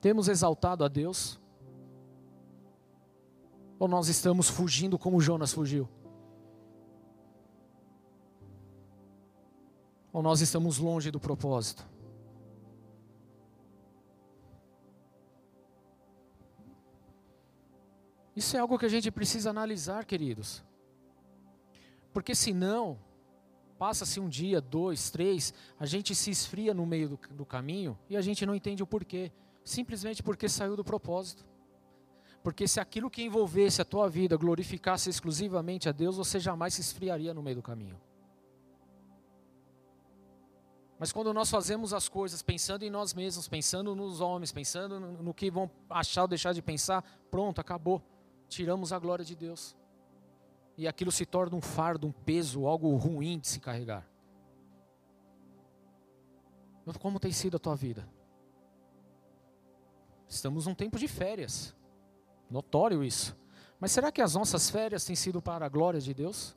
Temos 0.00 0.28
exaltado 0.28 0.84
a 0.84 0.88
Deus? 0.88 1.40
Ou 3.78 3.86
nós 3.86 4.08
estamos 4.08 4.48
fugindo 4.48 4.98
como 4.98 5.20
Jonas 5.20 5.52
fugiu? 5.52 5.88
Ou 10.18 10.22
nós 10.22 10.40
estamos 10.40 10.78
longe 10.78 11.12
do 11.12 11.20
propósito? 11.20 11.86
Isso 18.34 18.56
é 18.56 18.58
algo 18.58 18.76
que 18.76 18.84
a 18.84 18.88
gente 18.88 19.12
precisa 19.12 19.50
analisar, 19.50 20.04
queridos. 20.04 20.64
Porque 22.12 22.34
senão, 22.34 22.98
passa-se 23.78 24.18
um 24.18 24.28
dia, 24.28 24.60
dois, 24.60 25.08
três, 25.08 25.54
a 25.78 25.86
gente 25.86 26.16
se 26.16 26.32
esfria 26.32 26.74
no 26.74 26.84
meio 26.84 27.10
do, 27.10 27.20
do 27.30 27.46
caminho 27.46 27.96
e 28.10 28.16
a 28.16 28.20
gente 28.20 28.44
não 28.44 28.56
entende 28.56 28.82
o 28.82 28.88
porquê. 28.88 29.30
Simplesmente 29.62 30.20
porque 30.20 30.48
saiu 30.48 30.74
do 30.74 30.82
propósito. 30.82 31.46
Porque 32.42 32.66
se 32.66 32.80
aquilo 32.80 33.08
que 33.08 33.22
envolvesse 33.22 33.80
a 33.80 33.84
tua 33.84 34.08
vida 34.08 34.36
glorificasse 34.36 35.08
exclusivamente 35.08 35.88
a 35.88 35.92
Deus, 35.92 36.16
você 36.16 36.40
jamais 36.40 36.74
se 36.74 36.80
esfriaria 36.80 37.32
no 37.32 37.40
meio 37.40 37.54
do 37.54 37.62
caminho. 37.62 38.00
Mas 40.98 41.12
quando 41.12 41.32
nós 41.32 41.48
fazemos 41.48 41.94
as 41.94 42.08
coisas 42.08 42.42
pensando 42.42 42.82
em 42.82 42.90
nós 42.90 43.14
mesmos, 43.14 43.46
pensando 43.46 43.94
nos 43.94 44.20
homens, 44.20 44.50
pensando 44.50 44.98
no 44.98 45.32
que 45.32 45.50
vão 45.50 45.70
achar 45.88 46.22
ou 46.22 46.28
deixar 46.28 46.52
de 46.52 46.60
pensar, 46.60 47.04
pronto, 47.30 47.60
acabou. 47.60 48.02
Tiramos 48.48 48.92
a 48.92 48.98
glória 48.98 49.24
de 49.24 49.36
Deus. 49.36 49.76
E 50.76 50.88
aquilo 50.88 51.12
se 51.12 51.24
torna 51.24 51.56
um 51.56 51.60
fardo, 51.60 52.06
um 52.06 52.12
peso, 52.12 52.66
algo 52.66 52.94
ruim 52.96 53.38
de 53.38 53.46
se 53.46 53.60
carregar. 53.60 54.08
Como 57.00 57.20
tem 57.20 57.30
sido 57.30 57.58
a 57.58 57.60
tua 57.60 57.76
vida? 57.76 58.08
Estamos 60.26 60.66
num 60.66 60.74
tempo 60.74 60.98
de 60.98 61.06
férias. 61.06 61.74
Notório 62.50 63.04
isso. 63.04 63.36
Mas 63.78 63.92
será 63.92 64.10
que 64.10 64.20
as 64.20 64.34
nossas 64.34 64.68
férias 64.68 65.04
têm 65.04 65.14
sido 65.14 65.40
para 65.40 65.66
a 65.66 65.68
glória 65.68 66.00
de 66.00 66.12
Deus? 66.12 66.56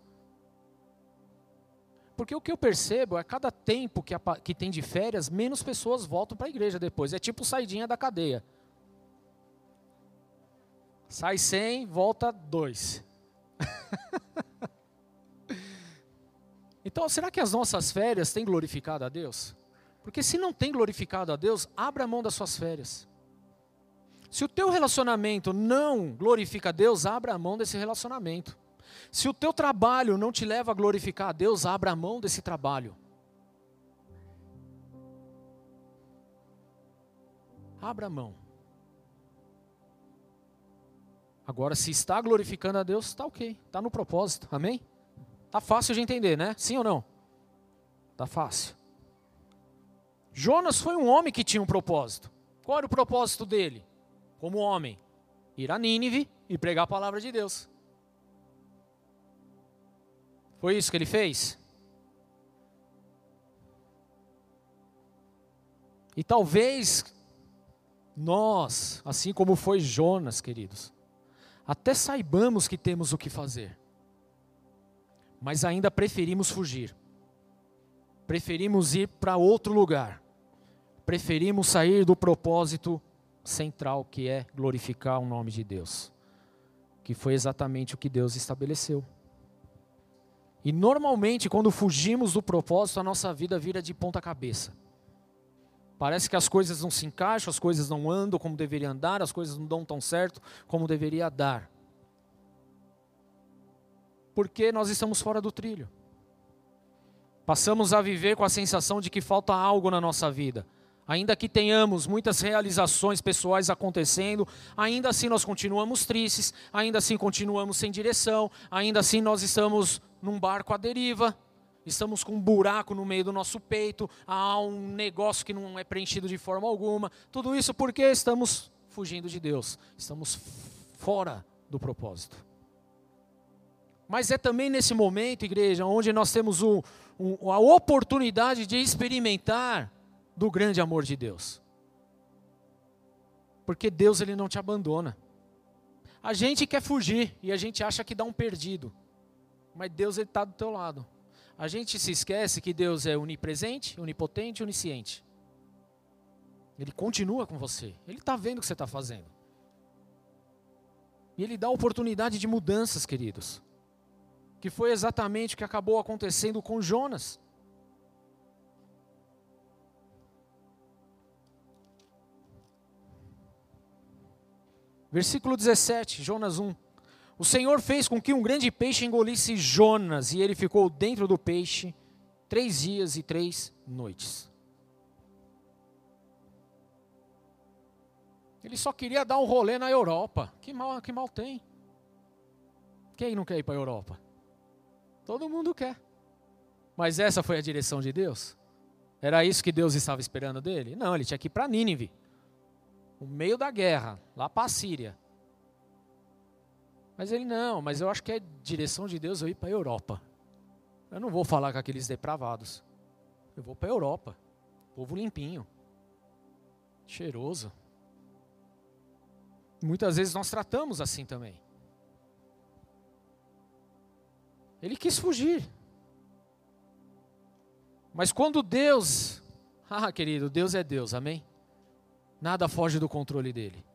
Porque 2.15 2.35
o 2.35 2.41
que 2.41 2.51
eu 2.51 2.57
percebo 2.57 3.17
é 3.17 3.23
cada 3.23 3.51
tempo 3.51 4.03
que, 4.03 4.13
a, 4.13 4.19
que 4.43 4.53
tem 4.53 4.69
de 4.69 4.81
férias, 4.81 5.29
menos 5.29 5.63
pessoas 5.63 6.05
voltam 6.05 6.37
para 6.37 6.47
a 6.47 6.49
igreja 6.49 6.77
depois. 6.77 7.13
É 7.13 7.19
tipo 7.19 7.43
saidinha 7.43 7.87
da 7.87 7.97
cadeia. 7.97 8.43
Sai 11.07 11.37
100, 11.37 11.87
volta 11.87 12.31
2. 12.31 13.03
então, 16.85 17.09
será 17.09 17.29
que 17.29 17.39
as 17.39 17.51
nossas 17.51 17.91
férias 17.91 18.31
têm 18.31 18.45
glorificado 18.45 19.03
a 19.03 19.09
Deus? 19.09 19.55
Porque 20.03 20.23
se 20.23 20.37
não 20.37 20.53
tem 20.53 20.71
glorificado 20.71 21.31
a 21.31 21.35
Deus, 21.35 21.67
abra 21.75 22.05
a 22.05 22.07
mão 22.07 22.23
das 22.23 22.33
suas 22.33 22.57
férias. 22.57 23.07
Se 24.29 24.45
o 24.45 24.47
teu 24.47 24.69
relacionamento 24.69 25.51
não 25.51 26.13
glorifica 26.13 26.69
a 26.69 26.71
Deus, 26.71 27.05
abra 27.05 27.33
a 27.33 27.37
mão 27.37 27.57
desse 27.57 27.77
relacionamento. 27.77 28.57
Se 29.11 29.27
o 29.27 29.33
teu 29.33 29.53
trabalho 29.53 30.17
não 30.17 30.31
te 30.31 30.45
leva 30.45 30.71
a 30.71 30.73
glorificar 30.73 31.29
a 31.29 31.33
Deus, 31.33 31.65
abra 31.65 31.91
a 31.91 31.95
mão 31.95 32.19
desse 32.19 32.41
trabalho. 32.41 32.95
Abra 37.81 38.05
a 38.05 38.09
mão. 38.09 38.35
Agora, 41.45 41.75
se 41.75 41.91
está 41.91 42.21
glorificando 42.21 42.77
a 42.77 42.83
Deus, 42.83 43.07
está 43.07 43.25
ok, 43.25 43.57
está 43.65 43.81
no 43.81 43.91
propósito, 43.91 44.47
amém? 44.51 44.79
Está 45.47 45.59
fácil 45.59 45.95
de 45.95 46.01
entender, 46.01 46.37
né? 46.37 46.53
Sim 46.57 46.77
ou 46.77 46.83
não? 46.83 47.03
Está 48.11 48.25
fácil. 48.25 48.75
Jonas 50.31 50.79
foi 50.79 50.95
um 50.95 51.07
homem 51.07 51.33
que 51.33 51.43
tinha 51.43 51.61
um 51.61 51.65
propósito. 51.65 52.31
Qual 52.63 52.77
era 52.77 52.85
o 52.85 52.89
propósito 52.89 53.45
dele? 53.45 53.83
Como 54.39 54.59
homem, 54.59 54.97
ir 55.57 55.71
a 55.71 55.77
Nínive 55.77 56.29
e 56.47 56.57
pregar 56.57 56.83
a 56.83 56.87
palavra 56.87 57.19
de 57.19 57.31
Deus. 57.31 57.69
Foi 60.61 60.77
isso 60.77 60.91
que 60.91 60.97
ele 60.97 61.07
fez? 61.07 61.57
E 66.15 66.23
talvez 66.23 67.03
nós, 68.15 69.01
assim 69.03 69.33
como 69.33 69.55
foi 69.55 69.79
Jonas, 69.79 70.39
queridos, 70.39 70.93
até 71.65 71.95
saibamos 71.95 72.67
que 72.67 72.77
temos 72.77 73.11
o 73.11 73.17
que 73.17 73.27
fazer, 73.27 73.75
mas 75.41 75.65
ainda 75.65 75.89
preferimos 75.89 76.51
fugir, 76.51 76.95
preferimos 78.27 78.93
ir 78.93 79.07
para 79.07 79.37
outro 79.37 79.73
lugar, 79.73 80.21
preferimos 81.07 81.69
sair 81.69 82.05
do 82.05 82.15
propósito 82.15 83.01
central 83.43 84.05
que 84.05 84.27
é 84.27 84.45
glorificar 84.53 85.19
o 85.19 85.25
nome 85.25 85.49
de 85.49 85.63
Deus, 85.63 86.13
que 87.03 87.15
foi 87.15 87.33
exatamente 87.33 87.95
o 87.95 87.97
que 87.97 88.09
Deus 88.09 88.35
estabeleceu. 88.35 89.03
E 90.63 90.71
normalmente, 90.71 91.49
quando 91.49 91.71
fugimos 91.71 92.33
do 92.33 92.41
propósito, 92.41 92.99
a 92.99 93.03
nossa 93.03 93.33
vida 93.33 93.57
vira 93.57 93.81
de 93.81 93.93
ponta 93.93 94.21
cabeça. 94.21 94.73
Parece 95.97 96.29
que 96.29 96.35
as 96.35 96.49
coisas 96.49 96.81
não 96.81 96.89
se 96.89 97.05
encaixam, 97.05 97.49
as 97.51 97.59
coisas 97.59 97.89
não 97.89 98.09
andam 98.09 98.39
como 98.39 98.55
deveriam 98.55 98.91
andar, 98.91 99.21
as 99.21 99.31
coisas 99.31 99.57
não 99.57 99.65
dão 99.65 99.85
tão 99.85 100.01
certo 100.01 100.41
como 100.67 100.87
deveria 100.87 101.29
dar. 101.29 101.69
Porque 104.33 104.71
nós 104.71 104.89
estamos 104.89 105.21
fora 105.21 105.41
do 105.41 105.51
trilho. 105.51 105.89
Passamos 107.45 107.93
a 107.93 108.01
viver 108.01 108.35
com 108.35 108.43
a 108.43 108.49
sensação 108.49 109.01
de 109.01 109.09
que 109.09 109.21
falta 109.21 109.53
algo 109.53 109.91
na 109.91 109.99
nossa 109.99 110.31
vida. 110.31 110.65
Ainda 111.07 111.35
que 111.35 111.49
tenhamos 111.49 112.07
muitas 112.07 112.39
realizações 112.39 113.21
pessoais 113.21 113.69
acontecendo, 113.69 114.47
ainda 114.77 115.09
assim 115.09 115.27
nós 115.27 115.43
continuamos 115.43 116.05
tristes, 116.05 116.53
ainda 116.71 116.99
assim 116.99 117.17
continuamos 117.17 117.77
sem 117.77 117.91
direção, 117.91 118.49
ainda 118.69 119.01
assim 119.01 119.21
nós 119.21 119.41
estamos 119.41 120.01
num 120.21 120.39
barco 120.39 120.73
à 120.73 120.77
deriva, 120.77 121.37
estamos 121.85 122.23
com 122.23 122.33
um 122.33 122.41
buraco 122.41 122.93
no 122.93 123.05
meio 123.05 123.23
do 123.23 123.31
nosso 123.31 123.59
peito, 123.59 124.09
há 124.25 124.59
um 124.59 124.89
negócio 124.89 125.45
que 125.45 125.53
não 125.53 125.77
é 125.79 125.83
preenchido 125.83 126.27
de 126.27 126.37
forma 126.37 126.67
alguma. 126.67 127.11
Tudo 127.31 127.55
isso 127.55 127.73
porque 127.73 128.03
estamos 128.03 128.71
fugindo 128.89 129.27
de 129.27 129.39
Deus, 129.39 129.79
estamos 129.97 130.39
fora 130.97 131.45
do 131.69 131.79
propósito. 131.79 132.35
Mas 134.07 134.29
é 134.29 134.37
também 134.37 134.69
nesse 134.69 134.93
momento, 134.93 135.45
igreja, 135.45 135.85
onde 135.85 136.11
nós 136.11 136.31
temos 136.31 136.61
a 136.61 137.59
oportunidade 137.59 138.67
de 138.67 138.77
experimentar 138.77 139.91
do 140.35 140.51
grande 140.51 140.81
amor 140.81 141.03
de 141.03 141.15
Deus. 141.15 141.61
Porque 143.65 143.89
Deus 143.89 144.19
ele 144.19 144.35
não 144.35 144.49
te 144.49 144.59
abandona. 144.59 145.17
A 146.21 146.33
gente 146.33 146.67
quer 146.67 146.81
fugir 146.81 147.33
e 147.41 147.51
a 147.51 147.57
gente 147.57 147.83
acha 147.83 148.03
que 148.03 148.13
dá 148.13 148.23
um 148.23 148.33
perdido. 148.33 148.93
Mas 149.75 149.91
Deus 149.91 150.17
está 150.17 150.43
do 150.43 150.53
teu 150.53 150.69
lado. 150.69 151.05
a 151.57 151.67
gente 151.67 151.99
se 151.99 152.11
esquece 152.11 152.59
que 152.59 152.73
Deus 152.73 153.05
é 153.05 153.15
onipresente, 153.15 153.99
onipotente, 153.99 154.63
onisciente. 154.63 155.23
Ele 156.79 156.91
continua 156.91 157.45
com 157.45 157.57
você. 157.57 157.95
Ele 158.07 158.17
está 158.17 158.35
vendo 158.35 158.57
o 158.57 158.61
que 158.61 158.67
você 158.67 158.73
está 158.73 158.87
fazendo. 158.87 159.29
E 161.37 161.43
Ele 161.43 161.57
dá 161.57 161.69
oportunidade 161.69 162.39
de 162.39 162.47
mudanças, 162.47 163.05
queridos. 163.05 163.61
Que 164.59 164.69
foi 164.69 164.91
exatamente 164.91 165.53
o 165.53 165.57
que 165.57 165.63
acabou 165.63 165.99
acontecendo 165.99 166.61
com 166.61 166.81
Jonas. 166.81 167.39
Versículo 175.11 175.57
17, 175.57 176.23
Jonas 176.23 176.57
1. 176.57 176.73
O 177.41 177.43
Senhor 177.43 177.81
fez 177.81 178.07
com 178.07 178.21
que 178.21 178.35
um 178.35 178.43
grande 178.43 178.69
peixe 178.69 179.03
engolisse 179.03 179.57
Jonas, 179.57 180.31
e 180.31 180.39
ele 180.39 180.53
ficou 180.53 180.87
dentro 180.91 181.27
do 181.27 181.39
peixe 181.39 181.91
três 182.47 182.81
dias 182.81 183.17
e 183.17 183.23
três 183.23 183.73
noites. 183.87 184.47
Ele 188.63 188.77
só 188.77 188.93
queria 188.93 189.25
dar 189.25 189.39
um 189.39 189.45
rolê 189.45 189.79
na 189.79 189.89
Europa. 189.89 190.53
Que 190.61 190.71
mal, 190.71 191.01
que 191.01 191.11
mal 191.11 191.27
tem? 191.27 191.59
Quem 193.17 193.35
não 193.35 193.43
quer 193.43 193.57
ir 193.57 193.63
para 193.63 193.73
a 193.73 193.77
Europa? 193.77 194.21
Todo 195.25 195.49
mundo 195.49 195.73
quer. 195.73 195.99
Mas 196.95 197.17
essa 197.17 197.41
foi 197.41 197.57
a 197.57 197.61
direção 197.61 198.01
de 198.01 198.13
Deus? 198.13 198.55
Era 199.19 199.43
isso 199.43 199.63
que 199.63 199.71
Deus 199.71 199.95
estava 199.95 200.21
esperando 200.21 200.61
dele? 200.61 200.95
Não, 200.95 201.15
ele 201.15 201.25
tinha 201.25 201.39
que 201.39 201.47
ir 201.47 201.49
para 201.49 201.67
Nínive 201.67 202.11
no 203.19 203.25
meio 203.25 203.57
da 203.57 203.71
guerra, 203.71 204.21
lá 204.35 204.47
para 204.47 204.65
a 204.65 204.69
Síria. 204.69 205.17
Mas 207.21 207.31
ele 207.31 207.45
não, 207.45 207.83
mas 207.83 208.01
eu 208.01 208.09
acho 208.09 208.23
que 208.23 208.31
é 208.31 208.41
direção 208.63 209.05
de 209.05 209.19
Deus 209.19 209.43
eu 209.43 209.47
ir 209.47 209.53
para 209.53 209.69
a 209.69 209.71
Europa. 209.71 210.19
Eu 211.11 211.19
não 211.19 211.29
vou 211.29 211.45
falar 211.45 211.71
com 211.71 211.77
aqueles 211.77 212.07
depravados. 212.07 212.83
Eu 213.55 213.61
vou 213.61 213.75
para 213.75 213.89
a 213.89 213.91
Europa. 213.91 214.35
Povo 214.95 215.15
limpinho. 215.15 215.67
Cheiroso. 217.05 217.71
Muitas 219.83 220.17
vezes 220.17 220.33
nós 220.33 220.49
tratamos 220.49 220.99
assim 220.99 221.23
também. 221.23 221.61
Ele 224.81 224.97
quis 224.97 225.19
fugir. 225.19 225.63
Mas 228.15 228.31
quando 228.31 228.63
Deus, 228.63 229.43
ah, 229.87 230.11
querido, 230.11 230.49
Deus 230.49 230.73
é 230.73 230.83
Deus, 230.83 231.13
amém? 231.13 231.45
Nada 232.41 232.67
foge 232.67 232.97
do 232.97 233.07
controle 233.07 233.53
dele. 233.53 233.90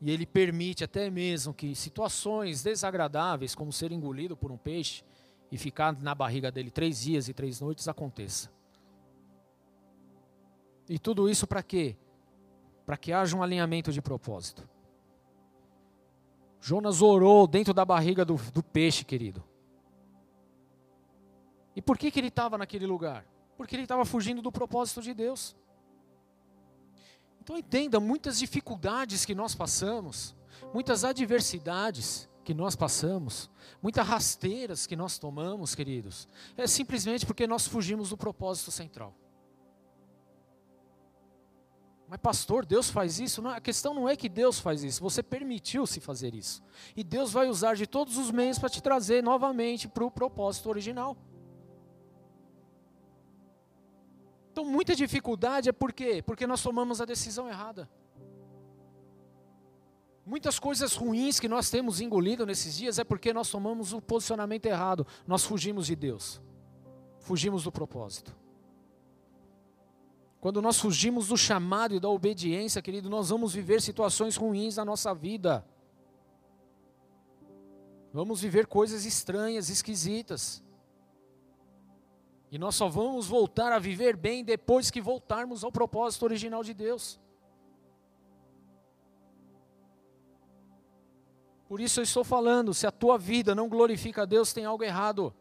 E 0.00 0.10
ele 0.10 0.26
permite 0.26 0.84
até 0.84 1.08
mesmo 1.08 1.54
que 1.54 1.74
situações 1.74 2.62
desagradáveis, 2.62 3.54
como 3.54 3.72
ser 3.72 3.92
engolido 3.92 4.36
por 4.36 4.52
um 4.52 4.58
peixe 4.58 5.02
e 5.50 5.56
ficar 5.56 5.98
na 6.00 6.14
barriga 6.14 6.50
dele 6.50 6.70
três 6.70 7.00
dias 7.00 7.28
e 7.28 7.34
três 7.34 7.60
noites, 7.60 7.88
aconteça. 7.88 8.50
E 10.88 10.98
tudo 10.98 11.28
isso 11.28 11.46
para 11.46 11.62
quê? 11.62 11.96
Para 12.84 12.96
que 12.96 13.12
haja 13.12 13.36
um 13.36 13.42
alinhamento 13.42 13.90
de 13.90 14.02
propósito. 14.02 14.68
Jonas 16.60 17.00
orou 17.00 17.46
dentro 17.46 17.72
da 17.72 17.84
barriga 17.84 18.24
do, 18.24 18.34
do 18.52 18.62
peixe, 18.62 19.04
querido. 19.04 19.42
E 21.74 21.82
por 21.82 21.98
que, 21.98 22.10
que 22.10 22.18
ele 22.18 22.28
estava 22.28 22.56
naquele 22.56 22.86
lugar? 22.86 23.26
Porque 23.56 23.76
ele 23.76 23.82
estava 23.82 24.04
fugindo 24.04 24.42
do 24.42 24.52
propósito 24.52 25.02
de 25.02 25.14
Deus. 25.14 25.56
Então 27.46 27.56
entenda, 27.56 28.00
muitas 28.00 28.40
dificuldades 28.40 29.24
que 29.24 29.32
nós 29.32 29.54
passamos, 29.54 30.34
muitas 30.74 31.04
adversidades 31.04 32.28
que 32.42 32.52
nós 32.52 32.74
passamos, 32.74 33.48
muitas 33.80 34.04
rasteiras 34.04 34.84
que 34.84 34.96
nós 34.96 35.16
tomamos, 35.16 35.72
queridos, 35.72 36.26
é 36.56 36.66
simplesmente 36.66 37.24
porque 37.24 37.46
nós 37.46 37.64
fugimos 37.64 38.08
do 38.08 38.16
propósito 38.16 38.72
central. 38.72 39.14
Mas 42.08 42.18
pastor, 42.18 42.66
Deus 42.66 42.90
faz 42.90 43.20
isso? 43.20 43.40
Não, 43.40 43.50
a 43.50 43.60
questão 43.60 43.94
não 43.94 44.08
é 44.08 44.16
que 44.16 44.28
Deus 44.28 44.58
faz 44.58 44.82
isso, 44.82 45.00
você 45.00 45.22
permitiu-se 45.22 46.00
fazer 46.00 46.34
isso. 46.34 46.60
E 46.96 47.04
Deus 47.04 47.30
vai 47.30 47.48
usar 47.48 47.76
de 47.76 47.86
todos 47.86 48.18
os 48.18 48.32
meios 48.32 48.58
para 48.58 48.70
te 48.70 48.82
trazer 48.82 49.22
novamente 49.22 49.86
para 49.86 50.04
o 50.04 50.10
propósito 50.10 50.68
original. 50.68 51.16
Então, 54.56 54.64
muita 54.64 54.96
dificuldade 54.96 55.68
é 55.68 55.72
por 55.72 55.92
quê? 55.92 56.22
Porque 56.22 56.46
nós 56.46 56.62
tomamos 56.62 57.02
a 57.02 57.04
decisão 57.04 57.46
errada. 57.46 57.86
Muitas 60.24 60.58
coisas 60.58 60.94
ruins 60.94 61.38
que 61.38 61.46
nós 61.46 61.68
temos 61.68 62.00
engolido 62.00 62.46
nesses 62.46 62.74
dias 62.74 62.98
é 62.98 63.04
porque 63.04 63.34
nós 63.34 63.50
tomamos 63.50 63.92
o 63.92 64.00
posicionamento 64.00 64.64
errado. 64.64 65.06
Nós 65.26 65.44
fugimos 65.44 65.88
de 65.88 65.94
Deus. 65.94 66.40
Fugimos 67.18 67.64
do 67.64 67.70
propósito. 67.70 68.34
Quando 70.40 70.62
nós 70.62 70.80
fugimos 70.80 71.28
do 71.28 71.36
chamado 71.36 71.94
e 71.94 72.00
da 72.00 72.08
obediência, 72.08 72.80
querido, 72.80 73.10
nós 73.10 73.28
vamos 73.28 73.52
viver 73.52 73.82
situações 73.82 74.36
ruins 74.36 74.76
na 74.76 74.86
nossa 74.86 75.14
vida. 75.14 75.66
Vamos 78.10 78.40
viver 78.40 78.66
coisas 78.66 79.04
estranhas, 79.04 79.68
esquisitas. 79.68 80.64
E 82.56 82.58
nós 82.58 82.74
só 82.74 82.88
vamos 82.88 83.26
voltar 83.26 83.70
a 83.70 83.78
viver 83.78 84.16
bem 84.16 84.42
depois 84.42 84.90
que 84.90 84.98
voltarmos 84.98 85.62
ao 85.62 85.70
propósito 85.70 86.22
original 86.22 86.64
de 86.64 86.72
Deus. 86.72 87.20
Por 91.68 91.82
isso 91.82 92.00
eu 92.00 92.04
estou 92.04 92.24
falando, 92.24 92.72
se 92.72 92.86
a 92.86 92.90
tua 92.90 93.18
vida 93.18 93.54
não 93.54 93.68
glorifica 93.68 94.22
a 94.22 94.24
Deus, 94.24 94.54
tem 94.54 94.64
algo 94.64 94.82
errado. 94.82 95.34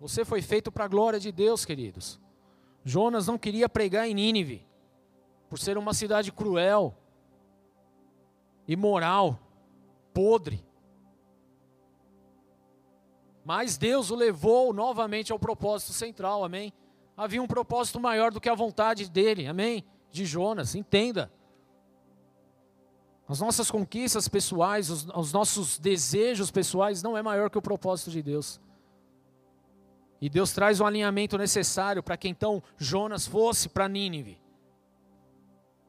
Você 0.00 0.24
foi 0.24 0.40
feito 0.40 0.70
para 0.70 0.84
a 0.84 0.88
glória 0.88 1.18
de 1.18 1.32
Deus, 1.32 1.64
queridos. 1.64 2.20
Jonas 2.84 3.26
não 3.26 3.36
queria 3.36 3.68
pregar 3.68 4.06
em 4.06 4.14
Nínive, 4.14 4.64
por 5.48 5.58
ser 5.58 5.76
uma 5.76 5.92
cidade 5.92 6.30
cruel, 6.30 6.96
imoral, 8.68 9.40
podre. 10.14 10.64
Mas 13.46 13.78
Deus 13.78 14.10
o 14.10 14.16
levou 14.16 14.72
novamente 14.72 15.30
ao 15.30 15.38
propósito 15.38 15.92
central, 15.92 16.42
amém? 16.42 16.72
Havia 17.16 17.40
um 17.40 17.46
propósito 17.46 18.00
maior 18.00 18.32
do 18.32 18.40
que 18.40 18.48
a 18.48 18.56
vontade 18.56 19.08
dele, 19.08 19.46
amém? 19.46 19.84
De 20.10 20.26
Jonas, 20.26 20.74
entenda. 20.74 21.30
As 23.28 23.38
nossas 23.38 23.70
conquistas 23.70 24.26
pessoais, 24.26 24.90
os, 24.90 25.06
os 25.14 25.32
nossos 25.32 25.78
desejos 25.78 26.50
pessoais 26.50 27.04
não 27.04 27.16
é 27.16 27.22
maior 27.22 27.48
que 27.48 27.56
o 27.56 27.62
propósito 27.62 28.10
de 28.10 28.20
Deus. 28.20 28.60
E 30.20 30.28
Deus 30.28 30.52
traz 30.52 30.80
o 30.80 30.84
alinhamento 30.84 31.38
necessário 31.38 32.02
para 32.02 32.16
que 32.16 32.26
então 32.26 32.60
Jonas 32.76 33.28
fosse 33.28 33.68
para 33.68 33.88
Nínive. 33.88 34.40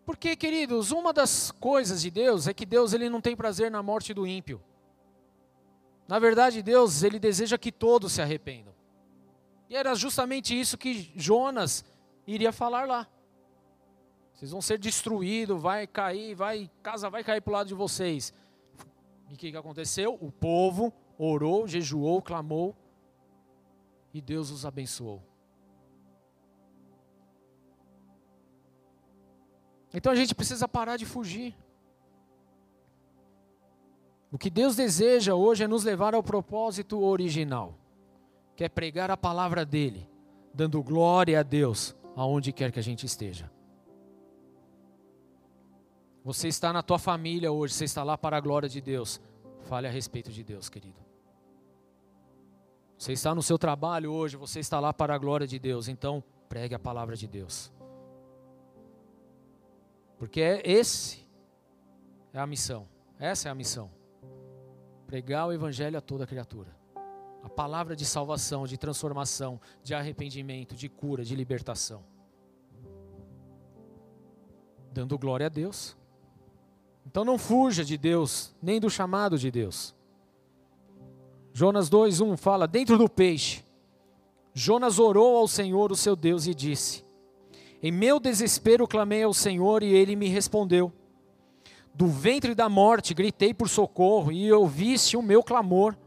Porque, 0.05 0.35
queridos, 0.35 0.91
uma 0.91 1.11
das 1.11 1.49
coisas 1.49 2.03
de 2.03 2.11
Deus 2.11 2.47
é 2.47 2.53
que 2.53 2.67
Deus 2.67 2.93
ele 2.93 3.09
não 3.09 3.19
tem 3.19 3.35
prazer 3.35 3.71
na 3.71 3.81
morte 3.81 4.13
do 4.13 4.27
ímpio. 4.27 4.61
Na 6.07 6.19
verdade, 6.19 6.63
Deus, 6.63 7.03
ele 7.03 7.19
deseja 7.19 7.57
que 7.57 7.71
todos 7.71 8.13
se 8.13 8.21
arrependam. 8.21 8.73
E 9.69 9.75
era 9.75 9.93
justamente 9.93 10.57
isso 10.57 10.77
que 10.77 11.11
Jonas 11.15 11.83
iria 12.25 12.53
falar 12.53 12.87
lá. 12.87 13.07
Vocês 14.33 14.51
vão 14.51 14.61
ser 14.61 14.77
destruídos, 14.77 15.61
vai 15.61 15.85
cair, 15.85 16.35
vai, 16.35 16.69
casa 16.81 17.09
vai 17.09 17.23
cair 17.23 17.41
para 17.41 17.51
o 17.51 17.53
lado 17.53 17.67
de 17.67 17.73
vocês. 17.73 18.33
E 19.29 19.33
o 19.33 19.37
que, 19.37 19.51
que 19.51 19.57
aconteceu? 19.57 20.17
O 20.21 20.31
povo 20.31 20.93
orou, 21.17 21.67
jejuou, 21.67 22.21
clamou, 22.21 22.75
e 24.13 24.21
Deus 24.21 24.49
os 24.49 24.65
abençoou. 24.65 25.21
Então 29.93 30.11
a 30.11 30.15
gente 30.15 30.35
precisa 30.35 30.67
parar 30.67 30.97
de 30.97 31.05
fugir. 31.05 31.55
O 34.31 34.37
que 34.37 34.49
Deus 34.49 34.75
deseja 34.75 35.35
hoje 35.35 35.63
é 35.63 35.67
nos 35.67 35.83
levar 35.83 36.13
ao 36.13 36.21
propósito 36.21 37.01
original, 37.01 37.75
que 38.55 38.63
é 38.63 38.69
pregar 38.69 39.09
a 39.09 39.17
palavra 39.17 39.65
dele, 39.65 40.09
dando 40.53 40.83
glória 40.83 41.39
a 41.39 41.43
Deus 41.43 41.95
aonde 42.15 42.51
quer 42.51 42.71
que 42.71 42.79
a 42.79 42.83
gente 42.83 43.05
esteja. 43.05 43.49
Você 46.23 46.49
está 46.49 46.73
na 46.73 46.83
tua 46.83 46.99
família 46.99 47.51
hoje, 47.51 47.73
você 47.73 47.85
está 47.85 48.03
lá 48.03 48.17
para 48.17 48.35
a 48.35 48.41
glória 48.41 48.67
de 48.67 48.81
Deus. 48.81 49.21
Fale 49.61 49.87
a 49.87 49.91
respeito 49.91 50.29
de 50.29 50.43
Deus, 50.43 50.67
querido. 50.67 50.99
Você 52.97 53.13
está 53.13 53.33
no 53.33 53.41
seu 53.41 53.57
trabalho 53.57 54.11
hoje, 54.11 54.35
você 54.35 54.59
está 54.59 54.79
lá 54.79 54.91
para 54.91 55.15
a 55.15 55.17
glória 55.17 55.47
de 55.47 55.57
Deus, 55.57 55.87
então 55.87 56.21
pregue 56.49 56.75
a 56.75 56.79
palavra 56.79 57.15
de 57.15 57.27
Deus. 57.27 57.71
Porque 60.17 60.41
é 60.41 60.61
esse 60.69 61.25
é 62.33 62.39
a 62.39 62.47
missão. 62.47 62.87
Essa 63.19 63.47
é 63.47 63.51
a 63.51 63.55
missão. 63.55 63.96
Pregar 65.07 65.47
o 65.47 65.53
evangelho 65.53 65.97
a 65.97 66.01
toda 66.01 66.27
criatura. 66.27 66.69
A 67.41 67.49
palavra 67.49 67.95
de 67.95 68.05
salvação, 68.05 68.67
de 68.67 68.77
transformação, 68.77 69.59
de 69.83 69.93
arrependimento, 69.93 70.75
de 70.75 70.87
cura, 70.87 71.23
de 71.23 71.35
libertação. 71.35 72.03
Dando 74.91 75.17
glória 75.17 75.47
a 75.47 75.49
Deus. 75.49 75.97
Então 77.05 77.23
não 77.23 77.37
fuja 77.37 77.83
de 77.83 77.97
Deus, 77.97 78.53
nem 78.61 78.79
do 78.79 78.89
chamado 78.89 79.37
de 79.37 79.49
Deus. 79.49 79.95
Jonas 81.53 81.89
2:1 81.89 82.37
fala: 82.37 82.67
"Dentro 82.67 82.97
do 82.97 83.09
peixe 83.09 83.65
Jonas 84.57 84.97
orou 84.97 85.37
ao 85.37 85.47
Senhor, 85.47 85.91
o 85.91 85.95
seu 85.95 86.15
Deus, 86.15 86.47
e 86.47 86.55
disse: 86.55 87.05
Em 87.79 87.91
meu 87.91 88.19
desespero 88.19 88.87
clamei 88.87 89.21
ao 89.21 89.31
Senhor 89.31 89.83
e 89.83 89.93
ele 89.93 90.15
me 90.15 90.27
respondeu. 90.27 90.91
Do 91.97 92.07
ventre 92.07 92.53
da 92.53 92.69
morte 92.69 93.13
gritei 93.13 93.53
por 93.53 93.67
socorro 93.67 94.31
e 94.31 94.51
ouviste 94.53 95.17
o 95.17 95.21
meu 95.21 95.41
clamor. 95.41 95.97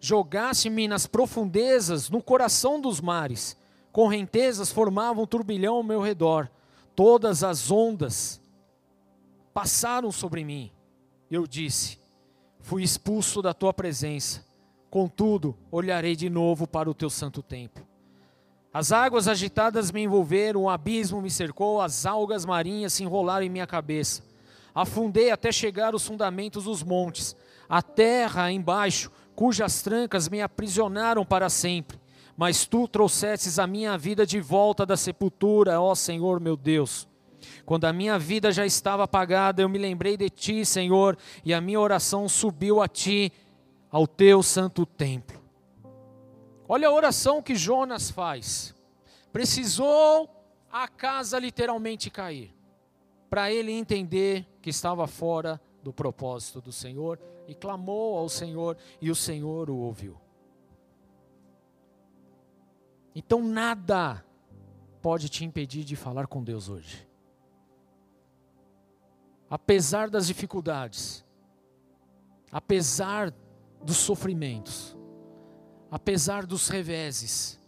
Jogaste-me 0.00 0.88
nas 0.88 1.06
profundezas, 1.06 2.10
no 2.10 2.20
coração 2.20 2.80
dos 2.80 3.00
mares. 3.00 3.56
Correntezas 3.92 4.72
formavam 4.72 5.22
um 5.22 5.26
turbilhão 5.26 5.76
ao 5.76 5.82
meu 5.82 6.02
redor. 6.02 6.50
Todas 6.94 7.44
as 7.44 7.70
ondas 7.70 8.40
passaram 9.54 10.10
sobre 10.10 10.44
mim. 10.44 10.72
Eu 11.30 11.46
disse: 11.46 11.98
Fui 12.60 12.82
expulso 12.82 13.40
da 13.40 13.54
tua 13.54 13.72
presença 13.72 14.44
Contudo, 14.96 15.54
olharei 15.70 16.16
de 16.16 16.30
novo 16.30 16.66
para 16.66 16.88
o 16.88 16.94
teu 16.94 17.10
santo 17.10 17.42
templo. 17.42 17.86
As 18.72 18.92
águas 18.92 19.28
agitadas 19.28 19.90
me 19.90 20.02
envolveram, 20.02 20.62
o 20.62 20.70
abismo 20.70 21.20
me 21.20 21.30
cercou, 21.30 21.82
as 21.82 22.06
algas 22.06 22.46
marinhas 22.46 22.94
se 22.94 23.02
enrolaram 23.02 23.44
em 23.44 23.50
minha 23.50 23.66
cabeça. 23.66 24.22
Afundei 24.76 25.30
até 25.30 25.50
chegar 25.50 25.94
aos 25.94 26.06
fundamentos 26.06 26.64
dos 26.64 26.82
montes, 26.82 27.34
a 27.66 27.80
terra 27.80 28.52
embaixo, 28.52 29.10
cujas 29.34 29.80
trancas 29.80 30.28
me 30.28 30.42
aprisionaram 30.42 31.24
para 31.24 31.48
sempre. 31.48 31.98
Mas 32.36 32.66
tu 32.66 32.86
trouxestes 32.86 33.58
a 33.58 33.66
minha 33.66 33.96
vida 33.96 34.26
de 34.26 34.38
volta 34.38 34.84
da 34.84 34.94
sepultura, 34.94 35.80
ó 35.80 35.94
Senhor 35.94 36.38
meu 36.38 36.58
Deus. 36.58 37.08
Quando 37.64 37.86
a 37.86 37.92
minha 37.92 38.18
vida 38.18 38.52
já 38.52 38.66
estava 38.66 39.04
apagada, 39.04 39.62
eu 39.62 39.68
me 39.68 39.78
lembrei 39.78 40.14
de 40.14 40.28
ti, 40.28 40.62
Senhor, 40.62 41.16
e 41.42 41.54
a 41.54 41.60
minha 41.60 41.80
oração 41.80 42.28
subiu 42.28 42.82
a 42.82 42.86
ti 42.86 43.32
ao 43.90 44.06
teu 44.06 44.42
santo 44.42 44.84
templo. 44.84 45.40
Olha 46.68 46.88
a 46.88 46.92
oração 46.92 47.40
que 47.40 47.54
Jonas 47.54 48.10
faz. 48.10 48.74
Precisou 49.32 50.28
a 50.70 50.86
casa 50.86 51.38
literalmente 51.38 52.10
cair, 52.10 52.54
para 53.36 53.52
ele 53.52 53.70
entender 53.70 54.48
que 54.62 54.70
estava 54.70 55.06
fora 55.06 55.60
do 55.82 55.92
propósito 55.92 56.58
do 56.58 56.72
Senhor 56.72 57.20
e 57.46 57.54
clamou 57.54 58.16
ao 58.16 58.30
Senhor 58.30 58.78
e 58.98 59.10
o 59.10 59.14
Senhor 59.14 59.68
o 59.68 59.76
ouviu. 59.76 60.18
Então 63.14 63.46
nada 63.46 64.24
pode 65.02 65.28
te 65.28 65.44
impedir 65.44 65.84
de 65.84 65.94
falar 65.96 66.26
com 66.26 66.42
Deus 66.42 66.70
hoje. 66.70 67.06
Apesar 69.50 70.08
das 70.08 70.26
dificuldades, 70.26 71.22
apesar 72.50 73.34
dos 73.82 73.98
sofrimentos, 73.98 74.96
apesar 75.90 76.46
dos 76.46 76.70
reveses, 76.70 77.60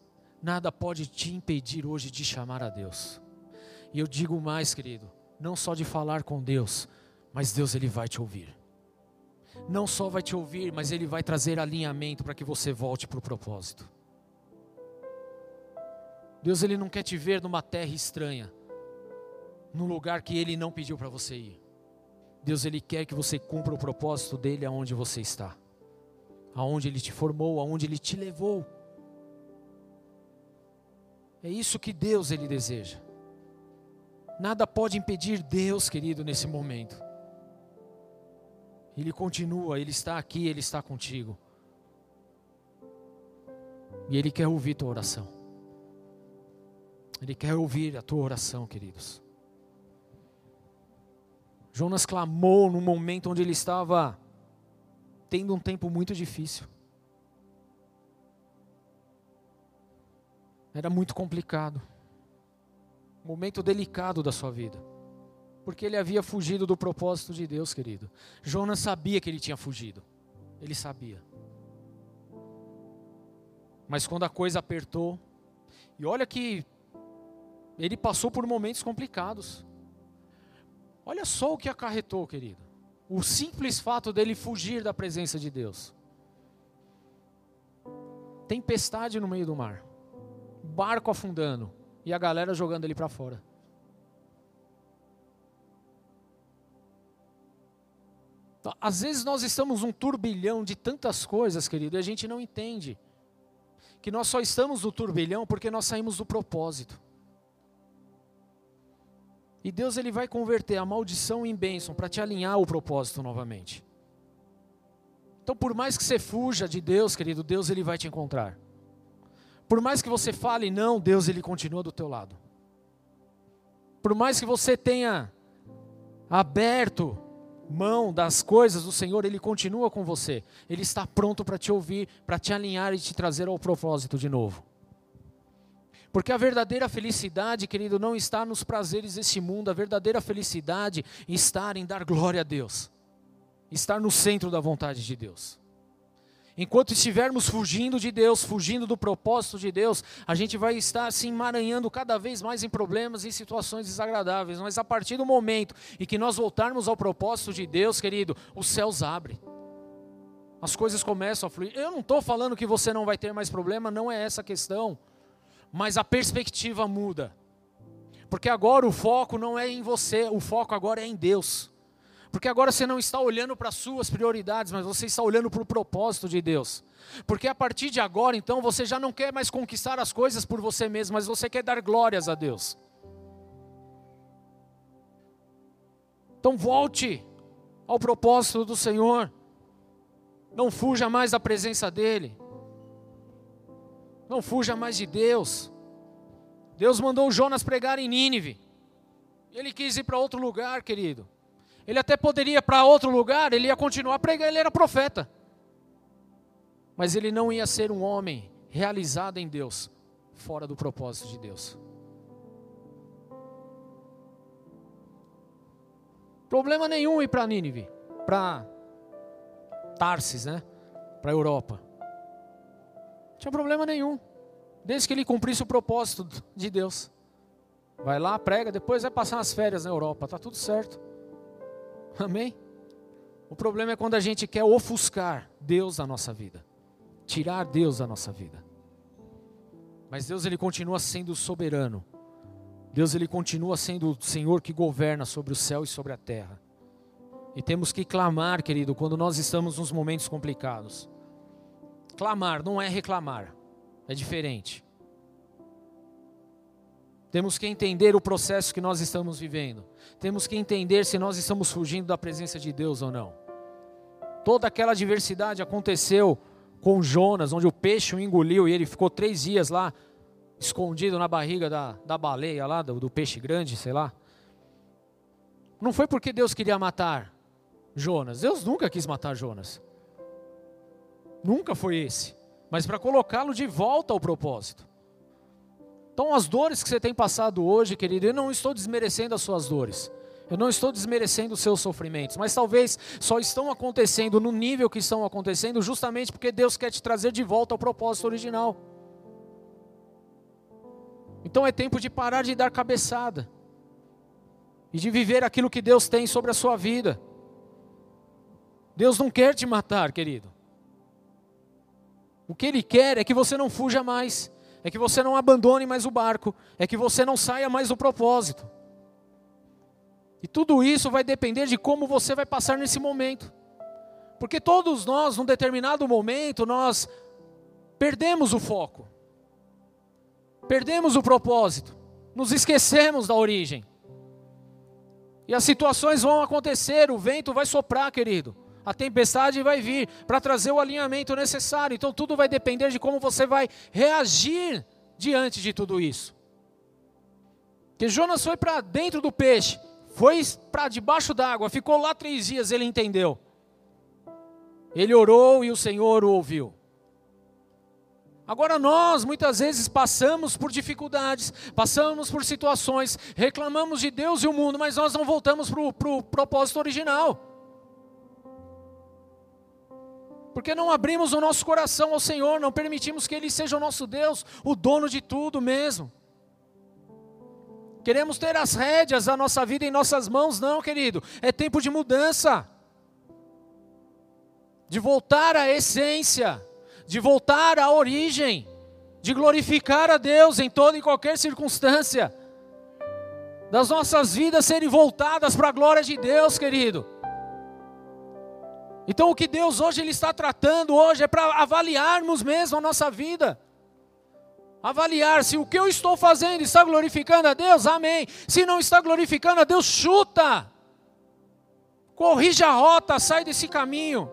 nada 0.43 0.73
pode 0.73 1.07
te 1.07 1.31
impedir 1.35 1.85
hoje 1.85 2.11
de 2.11 2.25
chamar 2.25 2.63
a 2.63 2.71
Deus. 2.71 3.21
E 3.93 3.99
eu 3.99 4.07
digo 4.07 4.41
mais, 4.41 4.73
querido, 4.73 5.18
não 5.41 5.55
só 5.55 5.75
de 5.75 5.85
falar 5.85 6.23
com 6.23 6.43
Deus, 6.43 6.89
mas 7.33 7.53
Deus 7.53 7.75
ele 7.75 7.89
vai 7.89 8.09
te 8.09 8.21
ouvir. 8.21 8.55
Não 9.69 9.87
só 9.87 10.09
vai 10.09 10.23
te 10.23 10.35
ouvir, 10.35 10.73
mas 10.73 10.93
ele 10.93 11.07
vai 11.07 11.23
trazer 11.23 11.59
alinhamento 11.59 12.23
para 12.23 12.35
que 12.35 12.45
você 12.45 12.73
volte 12.73 13.07
para 13.07 13.19
o 13.19 13.23
propósito. 13.23 13.89
Deus 16.43 16.63
ele 16.63 16.77
não 16.77 16.89
quer 16.89 17.03
te 17.03 17.17
ver 17.17 17.43
numa 17.43 17.61
terra 17.61 17.93
estranha, 17.93 18.53
num 19.75 19.87
lugar 19.87 20.23
que 20.23 20.39
ele 20.39 20.57
não 20.57 20.71
pediu 20.71 20.97
para 20.97 21.09
você 21.09 21.37
ir. 21.37 21.63
Deus 22.43 22.65
ele 22.65 22.81
quer 22.81 23.05
que 23.05 23.15
você 23.15 23.39
cumpra 23.39 23.75
o 23.75 23.79
propósito 23.79 24.39
dele 24.39 24.65
aonde 24.65 24.95
você 24.95 25.21
está 25.21 25.57
aonde 26.61 26.89
Ele 26.89 27.01
te 27.01 27.13
formou, 27.13 27.61
aonde 27.61 27.87
Ele 27.87 27.99
te 27.99 28.17
levou. 28.17 28.67
É 31.43 31.49
isso 31.49 31.79
que 31.79 31.93
Deus 31.93 32.31
Ele 32.31 32.49
deseja. 32.49 32.99
Nada 34.39 34.67
pode 34.67 34.97
impedir 34.97 35.43
Deus, 35.43 35.89
querido, 35.89 36.25
nesse 36.25 36.47
momento. 36.47 36.97
Ele 38.97 39.13
continua, 39.13 39.79
Ele 39.79 39.91
está 39.91 40.19
aqui, 40.19 40.47
Ele 40.47 40.61
está 40.61 40.83
contigo. 40.83 41.37
E 44.09 44.17
Ele 44.17 44.31
quer 44.31 44.47
ouvir 44.47 44.75
tua 44.75 44.89
oração. 44.89 45.29
Ele 47.21 47.35
quer 47.35 47.55
ouvir 47.55 47.97
a 47.97 48.03
tua 48.03 48.23
oração, 48.23 48.67
queridos. 48.67 49.23
Jonas 51.73 52.07
clamou 52.07 52.71
no 52.71 52.81
momento 52.81 53.31
onde 53.31 53.43
ele 53.43 53.53
estava 53.53 54.19
tendo 55.29 55.55
um 55.55 55.61
tempo 55.61 55.91
muito 55.91 56.15
difícil. 56.15 56.67
Era 60.75 60.89
muito 60.89 61.15
complicado. 61.15 61.81
Momento 63.29 63.63
delicado 63.63 64.23
da 64.23 64.33
sua 64.33 64.51
vida. 64.51 64.83
Porque 65.65 65.85
ele 65.85 65.99
havia 65.99 66.23
fugido 66.23 66.67
do 66.67 66.77
propósito 66.77 67.35
de 67.35 67.47
Deus, 67.47 67.75
querido. 67.75 68.11
Jonas 68.43 68.79
sabia 68.79 69.21
que 69.21 69.29
ele 69.29 69.39
tinha 69.39 69.57
fugido. 69.57 70.03
Ele 70.63 70.75
sabia. 70.75 71.23
Mas 73.87 74.07
quando 74.07 74.25
a 74.25 74.29
coisa 74.31 74.61
apertou, 74.61 75.19
e 75.99 76.07
olha 76.07 76.27
que 76.27 76.65
ele 77.79 77.97
passou 77.97 78.31
por 78.31 78.47
momentos 78.47 78.83
complicados. 78.83 79.67
Olha 81.05 81.27
só 81.27 81.53
o 81.53 81.59
que 81.59 81.69
acarretou, 81.69 82.27
querido 82.27 82.69
o 83.09 83.23
simples 83.23 83.81
fato 83.81 84.13
dele 84.13 84.35
fugir 84.35 84.83
da 84.83 84.93
presença 84.93 85.39
de 85.39 85.51
Deus. 85.51 85.95
Tempestade 88.47 89.19
no 89.19 89.27
meio 89.27 89.47
do 89.47 89.57
mar, 89.57 89.83
barco 90.63 91.11
afundando 91.11 91.73
e 92.09 92.13
a 92.15 92.19
galera 92.19 92.55
jogando 92.55 92.85
ele 92.85 92.95
para 92.95 93.09
fora. 93.09 93.43
Então, 98.59 98.73
às 98.81 99.03
vezes 99.03 99.25
nós 99.25 99.43
estamos 99.43 99.83
num 99.83 99.93
turbilhão 99.93 100.65
de 100.65 100.75
tantas 100.75 101.27
coisas, 101.27 101.69
querido, 101.69 101.97
e 101.97 101.99
a 101.99 102.03
gente 102.03 102.27
não 102.27 102.41
entende 102.41 102.99
que 104.01 104.11
nós 104.11 104.27
só 104.27 104.41
estamos 104.41 104.85
no 104.85 104.91
turbilhão 104.91 105.47
porque 105.47 105.71
nós 105.71 105.85
saímos 105.85 106.17
do 106.17 106.25
propósito. 106.25 106.99
E 109.63 109.71
Deus 109.71 109.99
ele 109.99 110.11
vai 110.11 110.27
converter 110.27 110.79
a 110.79 110.87
maldição 110.87 111.45
em 111.45 111.55
bênção 111.55 111.95
para 111.95 112.09
te 112.09 112.23
alinhar 112.23 112.59
o 112.59 112.67
propósito 112.67 113.23
novamente. 113.23 113.85
Então, 115.43 115.55
por 115.55 115.75
mais 115.75 115.99
que 115.99 116.05
você 116.05 116.19
fuja 116.19 116.67
de 116.67 116.81
Deus, 116.81 117.15
querido, 117.15 117.43
Deus 117.43 117.69
ele 117.69 117.83
vai 117.83 117.99
te 117.99 118.09
encontrar. 118.09 118.59
Por 119.69 119.81
mais 119.81 120.01
que 120.01 120.09
você 120.09 120.33
fale 120.33 120.71
não, 120.71 120.99
Deus 120.99 121.29
ele 121.29 121.43
continua 121.43 121.83
do 121.83 121.93
teu 121.93 122.09
lado. 122.09 122.35
Por 124.03 124.15
mais 124.15 124.41
que 124.41 124.47
você 124.47 124.77
tenha 124.77 125.31
aberto 126.31 127.19
mão 127.69 128.13
das 128.13 128.43
coisas 128.43 128.85
do 128.85 128.93
Senhor, 128.93 129.25
ele 129.25 129.39
continua 129.39 129.91
com 129.91 130.05
você. 130.05 130.43
Ele 130.69 130.83
está 130.83 131.07
pronto 131.07 131.45
para 131.45 131.59
te 131.59 131.71
ouvir, 131.71 132.09
para 132.27 132.39
te 132.39 132.53
alinhar 132.53 132.95
e 132.95 132.99
te 132.99 133.15
trazer 133.15 133.49
ao 133.49 133.59
propósito 133.59 134.17
de 134.17 134.29
novo. 134.29 134.65
Porque 136.11 136.33
a 136.33 136.39
verdadeira 136.39 136.89
felicidade, 136.89 137.67
querido, 137.67 137.99
não 137.99 138.17
está 138.17 138.47
nos 138.47 138.65
prazeres 138.65 139.17
desse 139.17 139.41
mundo, 139.41 139.71
a 139.71 139.75
verdadeira 139.75 140.21
felicidade 140.21 141.05
está 141.29 141.73
em 141.77 141.85
dar 141.85 142.05
glória 142.05 142.41
a 142.41 142.45
Deus, 142.45 142.91
estar 143.71 144.01
no 144.01 144.11
centro 144.11 144.51
da 144.51 144.59
vontade 144.59 145.05
de 145.05 145.15
Deus. 145.15 145.59
Enquanto 146.59 146.93
estivermos 146.93 147.49
fugindo 147.49 147.99
de 147.99 148.11
Deus, 148.11 148.45
fugindo 148.45 148.87
do 148.87 148.97
propósito 148.97 149.59
de 149.59 149.73
Deus, 149.73 150.05
a 150.27 150.35
gente 150.35 150.57
vai 150.57 150.77
estar 150.77 151.11
se 151.13 151.29
emaranhando 151.29 151.91
cada 151.91 152.19
vez 152.19 152.43
mais 152.43 152.63
em 152.63 152.69
problemas 152.69 153.25
e 153.25 153.33
situações 153.33 153.87
desagradáveis. 153.87 154.59
Mas 154.59 154.77
a 154.77 154.85
partir 154.85 155.17
do 155.17 155.25
momento 155.25 155.75
em 156.01 156.05
que 156.05 156.19
nós 156.19 156.37
voltarmos 156.37 156.89
ao 156.89 156.97
propósito 156.97 157.53
de 157.53 157.67
Deus, 157.67 158.01
querido, 158.01 158.37
os 158.55 158.67
céus 158.67 159.03
abrem. 159.03 159.41
As 160.61 160.75
coisas 160.75 161.05
começam 161.05 161.47
a 161.47 161.51
fluir. 161.51 161.73
Eu 161.77 161.93
não 161.93 162.01
estou 162.01 162.21
falando 162.21 162.57
que 162.57 162.67
você 162.67 162.93
não 162.93 163.07
vai 163.07 163.17
ter 163.17 163.33
mais 163.33 163.49
problema, 163.49 163.91
não 163.91 164.11
é 164.11 164.21
essa 164.21 164.41
a 164.41 164.45
questão 164.45 164.99
mas 165.73 165.97
a 165.97 166.05
perspectiva 166.05 166.89
muda. 166.89 167.35
Porque 168.31 168.49
agora 168.49 168.87
o 168.87 168.93
foco 168.93 169.39
não 169.39 169.59
é 169.59 169.69
em 169.69 169.83
você, 169.83 170.29
o 170.31 170.41
foco 170.41 170.75
agora 170.75 171.01
é 171.01 171.07
em 171.07 171.17
Deus. 171.17 171.71
Porque 172.31 172.49
agora 172.49 172.71
você 172.71 172.87
não 172.87 172.99
está 172.99 173.19
olhando 173.21 173.57
para 173.57 173.71
as 173.71 173.75
suas 173.75 174.11
prioridades, 174.11 174.71
mas 174.73 174.85
você 174.85 175.07
está 175.07 175.23
olhando 175.23 175.51
para 175.51 175.63
o 175.63 175.67
propósito 175.67 176.29
de 176.29 176.43
Deus. 176.43 176.85
Porque 177.27 177.49
a 177.49 177.55
partir 177.55 177.91
de 177.91 178.01
agora, 178.01 178.37
então, 178.37 178.61
você 178.61 178.85
já 178.85 179.01
não 179.01 179.13
quer 179.13 179.33
mais 179.33 179.51
conquistar 179.51 179.99
as 179.99 180.13
coisas 180.13 180.45
por 180.45 180.61
você 180.61 180.89
mesmo, 180.89 181.15
mas 181.15 181.27
você 181.27 181.49
quer 181.49 181.63
dar 181.63 181.81
glórias 181.81 182.29
a 182.29 182.35
Deus. 182.35 182.77
Então 186.39 186.57
volte 186.57 187.25
ao 187.87 187.99
propósito 187.99 188.65
do 188.65 188.77
Senhor. 188.77 189.33
Não 190.55 190.71
fuja 190.71 191.09
mais 191.09 191.33
da 191.33 191.41
presença 191.41 191.91
dEle. 191.91 192.37
Não 194.29 194.43
fuja 194.43 194.77
mais 194.77 194.97
de 194.97 195.07
Deus. 195.07 195.73
Deus 196.77 197.01
mandou 197.01 197.31
Jonas 197.31 197.63
pregar 197.63 197.99
em 197.99 198.09
Nínive. 198.09 198.61
Ele 199.53 199.73
quis 199.73 199.97
ir 199.97 200.05
para 200.05 200.19
outro 200.19 200.41
lugar, 200.41 200.83
querido. 200.83 201.29
Ele 201.89 201.99
até 201.99 202.19
poderia 202.19 202.59
ir 202.59 202.63
para 202.63 202.85
outro 202.85 203.09
lugar, 203.09 203.55
ele 203.55 203.69
ia 203.69 203.75
continuar 203.75 204.19
pregando, 204.19 204.51
ele 204.51 204.59
era 204.59 204.71
profeta. 204.71 205.27
Mas 206.95 207.17
ele 207.17 207.33
não 207.33 207.51
ia 207.51 207.67
ser 207.67 207.91
um 207.91 208.03
homem 208.03 208.53
realizada 208.69 209.41
em 209.41 209.49
Deus, 209.49 209.91
fora 210.35 210.67
do 210.67 210.77
propósito 210.77 211.29
de 211.29 211.39
Deus. 211.39 211.79
Problema 216.51 216.87
nenhum 216.89 217.23
ir 217.23 217.29
para 217.29 217.47
Nínive, 217.47 217.89
para 218.27 218.67
Tarsis, 219.99 220.45
né? 220.45 220.63
Para 221.23 221.31
a 221.31 221.35
Europa. 221.35 221.81
Não 223.31 223.39
tinha 223.39 223.51
problema 223.51 223.87
nenhum. 223.87 224.21
Desde 224.85 225.09
que 225.09 225.15
ele 225.15 225.25
cumprisse 225.25 225.63
o 225.63 225.67
propósito 225.67 226.29
de 226.55 226.69
Deus. 226.69 227.11
Vai 227.97 228.19
lá, 228.19 228.39
prega, 228.39 228.71
depois 228.71 229.01
vai 229.01 229.11
passar 229.11 229.39
as 229.39 229.55
férias 229.55 229.87
na 229.87 229.91
Europa, 229.91 230.29
tá 230.29 230.39
tudo 230.39 230.55
certo. 230.55 231.08
Amém? 232.19 232.55
O 233.49 233.57
problema 233.57 233.93
é 233.93 233.97
quando 233.97 234.15
a 234.15 234.21
gente 234.21 234.47
quer 234.47 234.65
ofuscar 234.65 235.51
Deus 235.61 235.97
da 235.97 236.07
nossa 236.07 236.33
vida, 236.33 236.65
tirar 237.25 237.65
Deus 237.65 237.99
da 237.99 238.07
nossa 238.07 238.31
vida. 238.33 238.63
Mas 240.11 240.27
Deus 240.27 240.45
ele 240.45 240.57
continua 240.57 240.99
sendo 240.99 241.35
soberano. 241.35 242.05
Deus 242.93 243.15
ele 243.15 243.29
continua 243.29 243.77
sendo 243.77 244.11
o 244.11 244.17
Senhor 244.21 244.61
que 244.61 244.73
governa 244.73 245.25
sobre 245.25 245.53
o 245.53 245.57
céu 245.57 245.85
e 245.85 245.87
sobre 245.87 246.13
a 246.13 246.17
terra. 246.17 246.61
E 247.55 247.63
temos 247.63 247.93
que 247.93 248.05
clamar, 248.05 248.63
querido, 248.63 248.95
quando 248.95 249.17
nós 249.17 249.39
estamos 249.39 249.79
nos 249.79 249.93
momentos 249.93 250.29
complicados. 250.29 251.09
Clamar 252.17 252.63
não 252.63 252.81
é 252.81 252.89
reclamar, 252.89 253.55
é 254.07 254.15
diferente. 254.15 254.85
Temos 257.31 257.59
que 257.59 257.67
entender 257.67 258.17
o 258.17 258.21
processo 258.21 258.73
que 258.73 258.81
nós 258.81 259.01
estamos 259.01 259.39
vivendo. 259.39 259.85
Temos 260.19 260.47
que 260.47 260.57
entender 260.57 261.05
se 261.05 261.19
nós 261.19 261.37
estamos 261.37 261.71
fugindo 261.71 262.07
da 262.07 262.17
presença 262.17 262.59
de 262.59 262.73
Deus 262.73 263.03
ou 263.03 263.11
não. 263.11 263.35
Toda 264.45 264.67
aquela 264.67 264.93
adversidade 264.93 265.61
aconteceu 265.61 266.39
com 266.81 267.03
Jonas, 267.03 267.53
onde 267.53 267.67
o 267.67 267.73
peixe 267.73 268.17
o 268.17 268.21
engoliu 268.21 268.67
e 268.67 268.73
ele 268.73 268.87
ficou 268.87 269.11
três 269.11 269.43
dias 269.43 269.69
lá, 269.69 269.93
escondido 270.59 271.19
na 271.19 271.29
barriga 271.29 271.69
da, 271.69 271.99
da 272.07 272.17
baleia 272.17 272.67
lá, 272.67 272.81
do, 272.81 272.99
do 272.99 273.11
peixe 273.11 273.39
grande, 273.39 273.77
sei 273.77 273.93
lá. 273.93 274.13
Não 275.81 275.93
foi 275.93 276.07
porque 276.07 276.33
Deus 276.33 276.55
queria 276.55 276.79
matar 276.79 277.33
Jonas. 277.95 278.41
Deus 278.41 278.65
nunca 278.65 278.89
quis 278.89 279.07
matar 279.07 279.35
Jonas. 279.35 279.83
Nunca 281.45 281.75
foi 281.75 281.97
esse. 281.97 282.35
Mas 282.71 282.87
para 282.87 282.99
colocá-lo 282.99 283.53
de 283.53 283.67
volta 283.67 284.15
ao 284.15 284.21
propósito. 284.21 284.88
Então, 286.19 286.35
as 286.35 286.49
dores 286.49 286.83
que 286.83 286.89
você 286.89 286.99
tem 286.99 287.15
passado 287.15 287.65
hoje, 287.65 287.95
querido, 287.95 288.27
eu 288.27 288.35
não 288.35 288.51
estou 288.51 288.75
desmerecendo 288.75 289.37
as 289.37 289.41
suas 289.41 289.69
dores. 289.69 290.11
Eu 290.51 290.57
não 290.57 290.69
estou 290.69 290.91
desmerecendo 290.91 291.55
os 291.55 291.61
seus 291.61 291.81
sofrimentos, 291.81 292.37
mas 292.37 292.53
talvez 292.53 292.99
só 293.21 293.39
estão 293.39 293.71
acontecendo 293.71 294.41
no 294.41 294.51
nível 294.51 294.91
que 294.91 294.99
estão 294.99 295.25
acontecendo, 295.25 295.81
justamente 295.81 296.33
porque 296.33 296.51
Deus 296.51 296.77
quer 296.77 296.91
te 296.91 297.01
trazer 297.01 297.31
de 297.31 297.45
volta 297.45 297.73
ao 297.73 297.79
propósito 297.79 298.25
original. 298.25 298.77
Então 301.45 301.65
é 301.65 301.71
tempo 301.71 302.01
de 302.01 302.11
parar 302.11 302.43
de 302.43 302.57
dar 302.57 302.73
cabeçada 302.73 303.49
e 304.93 304.99
de 304.99 305.13
viver 305.13 305.45
aquilo 305.45 305.71
que 305.71 305.81
Deus 305.81 306.09
tem 306.09 306.27
sobre 306.27 306.51
a 306.51 306.55
sua 306.55 306.77
vida. 306.77 307.21
Deus 308.97 309.21
não 309.21 309.31
quer 309.31 309.55
te 309.55 309.65
matar, 309.67 310.11
querido. 310.11 310.53
O 312.49 312.57
que 312.57 312.67
Ele 312.67 312.83
quer 312.83 313.19
é 313.19 313.23
que 313.23 313.33
você 313.33 313.57
não 313.57 313.71
fuja 313.71 314.03
mais 314.03 314.51
é 314.89 314.91
que 314.91 314.99
você 314.99 315.23
não 315.23 315.37
abandone 315.37 315.85
mais 315.85 316.07
o 316.07 316.11
barco, 316.11 316.55
é 316.79 316.87
que 316.87 316.97
você 316.97 317.25
não 317.25 317.37
saia 317.37 317.69
mais 317.69 317.89
do 317.89 317.97
propósito. 317.97 318.67
E 320.43 320.49
tudo 320.49 320.83
isso 320.83 321.11
vai 321.11 321.23
depender 321.23 321.67
de 321.67 321.77
como 321.77 322.07
você 322.07 322.35
vai 322.35 322.47
passar 322.47 322.79
nesse 322.79 322.99
momento. 322.99 323.53
Porque 324.41 324.59
todos 324.59 325.05
nós, 325.05 325.37
num 325.37 325.45
determinado 325.45 326.09
momento, 326.09 326.65
nós 326.65 327.07
perdemos 327.99 328.55
o 328.55 328.59
foco. 328.59 329.07
Perdemos 330.67 331.17
o 331.17 331.23
propósito. 331.23 331.95
Nos 332.35 332.51
esquecemos 332.51 333.27
da 333.27 333.35
origem. 333.35 333.85
E 335.47 335.55
as 335.55 335.65
situações 335.65 336.23
vão 336.23 336.41
acontecer, 336.41 337.11
o 337.11 337.19
vento 337.19 337.53
vai 337.53 337.67
soprar, 337.67 338.11
querido 338.11 338.57
a 338.89 338.95
tempestade 338.95 339.63
vai 339.63 339.83
vir 339.83 340.09
para 340.27 340.41
trazer 340.41 340.73
o 340.73 340.81
alinhamento 340.81 341.37
necessário. 341.37 341.95
Então 341.95 342.11
tudo 342.11 342.35
vai 342.35 342.49
depender 342.49 342.89
de 342.89 342.99
como 342.99 343.21
você 343.21 343.47
vai 343.47 343.69
reagir 343.93 344.83
diante 345.19 345.61
de 345.61 345.75
tudo 345.75 346.01
isso. 346.01 346.35
Que 347.99 348.09
Jonas 348.09 348.43
foi 348.43 348.57
para 348.57 348.81
dentro 348.81 349.21
do 349.21 349.31
peixe, 349.31 349.79
foi 350.15 350.41
para 350.73 350.89
debaixo 350.89 351.35
d'água, 351.35 351.69
ficou 351.69 352.01
lá 352.01 352.15
três 352.15 352.47
dias, 352.47 352.71
ele 352.71 352.85
entendeu. 352.85 353.39
Ele 354.95 355.13
orou 355.13 355.63
e 355.63 355.71
o 355.71 355.77
Senhor 355.77 356.25
o 356.25 356.33
ouviu. 356.33 356.73
Agora 358.47 358.79
nós 358.79 359.23
muitas 359.23 359.59
vezes 359.59 359.87
passamos 359.87 360.57
por 360.57 360.73
dificuldades, 360.73 361.53
passamos 361.77 362.31
por 362.31 362.43
situações, 362.43 363.19
reclamamos 363.37 364.01
de 364.01 364.11
Deus 364.11 364.43
e 364.43 364.49
o 364.49 364.53
mundo, 364.55 364.79
mas 364.79 364.97
nós 364.97 365.13
não 365.13 365.27
voltamos 365.27 365.69
para 365.69 365.83
o 365.83 365.93
pro 365.93 366.23
propósito 366.23 366.79
original. 366.79 367.48
Porque 370.59 370.75
não 370.75 370.91
abrimos 370.91 371.33
o 371.33 371.41
nosso 371.41 371.65
coração 371.65 372.13
ao 372.13 372.19
Senhor, 372.19 372.59
não 372.59 372.73
permitimos 372.73 373.29
que 373.29 373.35
Ele 373.37 373.49
seja 373.49 373.77
o 373.77 373.81
nosso 373.81 374.09
Deus, 374.09 374.45
o 374.65 374.75
dono 374.75 375.09
de 375.09 375.21
tudo 375.21 375.61
mesmo. 375.61 376.11
Queremos 378.03 378.39
ter 378.39 378.57
as 378.57 378.75
rédeas 378.75 379.27
da 379.27 379.37
nossa 379.37 379.65
vida 379.65 379.85
em 379.85 379.91
nossas 379.93 380.29
mãos, 380.29 380.59
não, 380.59 380.83
querido. 380.83 381.23
É 381.41 381.53
tempo 381.53 381.81
de 381.81 381.89
mudança, 381.89 382.69
de 384.89 384.99
voltar 384.99 385.55
à 385.55 385.69
essência, 385.69 386.61
de 387.07 387.21
voltar 387.21 387.79
à 387.79 387.93
origem, 387.93 388.67
de 389.23 389.33
glorificar 389.33 390.11
a 390.11 390.17
Deus 390.17 390.59
em 390.59 390.69
toda 390.69 390.99
e 390.99 391.03
qualquer 391.03 391.39
circunstância, 391.39 392.35
das 393.71 393.91
nossas 393.91 394.35
vidas 394.35 394.67
serem 394.67 394.89
voltadas 394.89 395.55
para 395.55 395.69
a 395.69 395.73
glória 395.73 396.03
de 396.03 396.17
Deus, 396.17 396.59
querido. 396.59 397.07
Então 399.11 399.31
o 399.31 399.35
que 399.35 399.49
Deus 399.49 399.81
hoje 399.81 400.03
ele 400.03 400.11
está 400.11 400.35
tratando 400.35 400.95
hoje 400.95 401.25
é 401.25 401.27
para 401.27 401.63
avaliarmos 401.63 402.43
mesmo 402.43 402.77
a 402.77 402.81
nossa 402.81 403.11
vida. 403.11 403.59
Avaliar 404.83 405.43
se 405.43 405.57
o 405.57 405.65
que 405.65 405.79
eu 405.79 405.89
estou 405.89 406.15
fazendo 406.15 406.61
está 406.61 406.85
glorificando 406.85 407.49
a 407.49 407.55
Deus, 407.55 407.87
amém. 407.87 408.27
Se 408.47 408.67
não 408.67 408.79
está 408.79 409.01
glorificando 409.01 409.63
a 409.63 409.65
Deus, 409.65 409.87
chuta. 409.87 410.71
Corrija 412.15 412.67
a 412.67 412.73
rota, 412.73 413.19
sai 413.19 413.45
desse 413.45 413.67
caminho. 413.67 414.31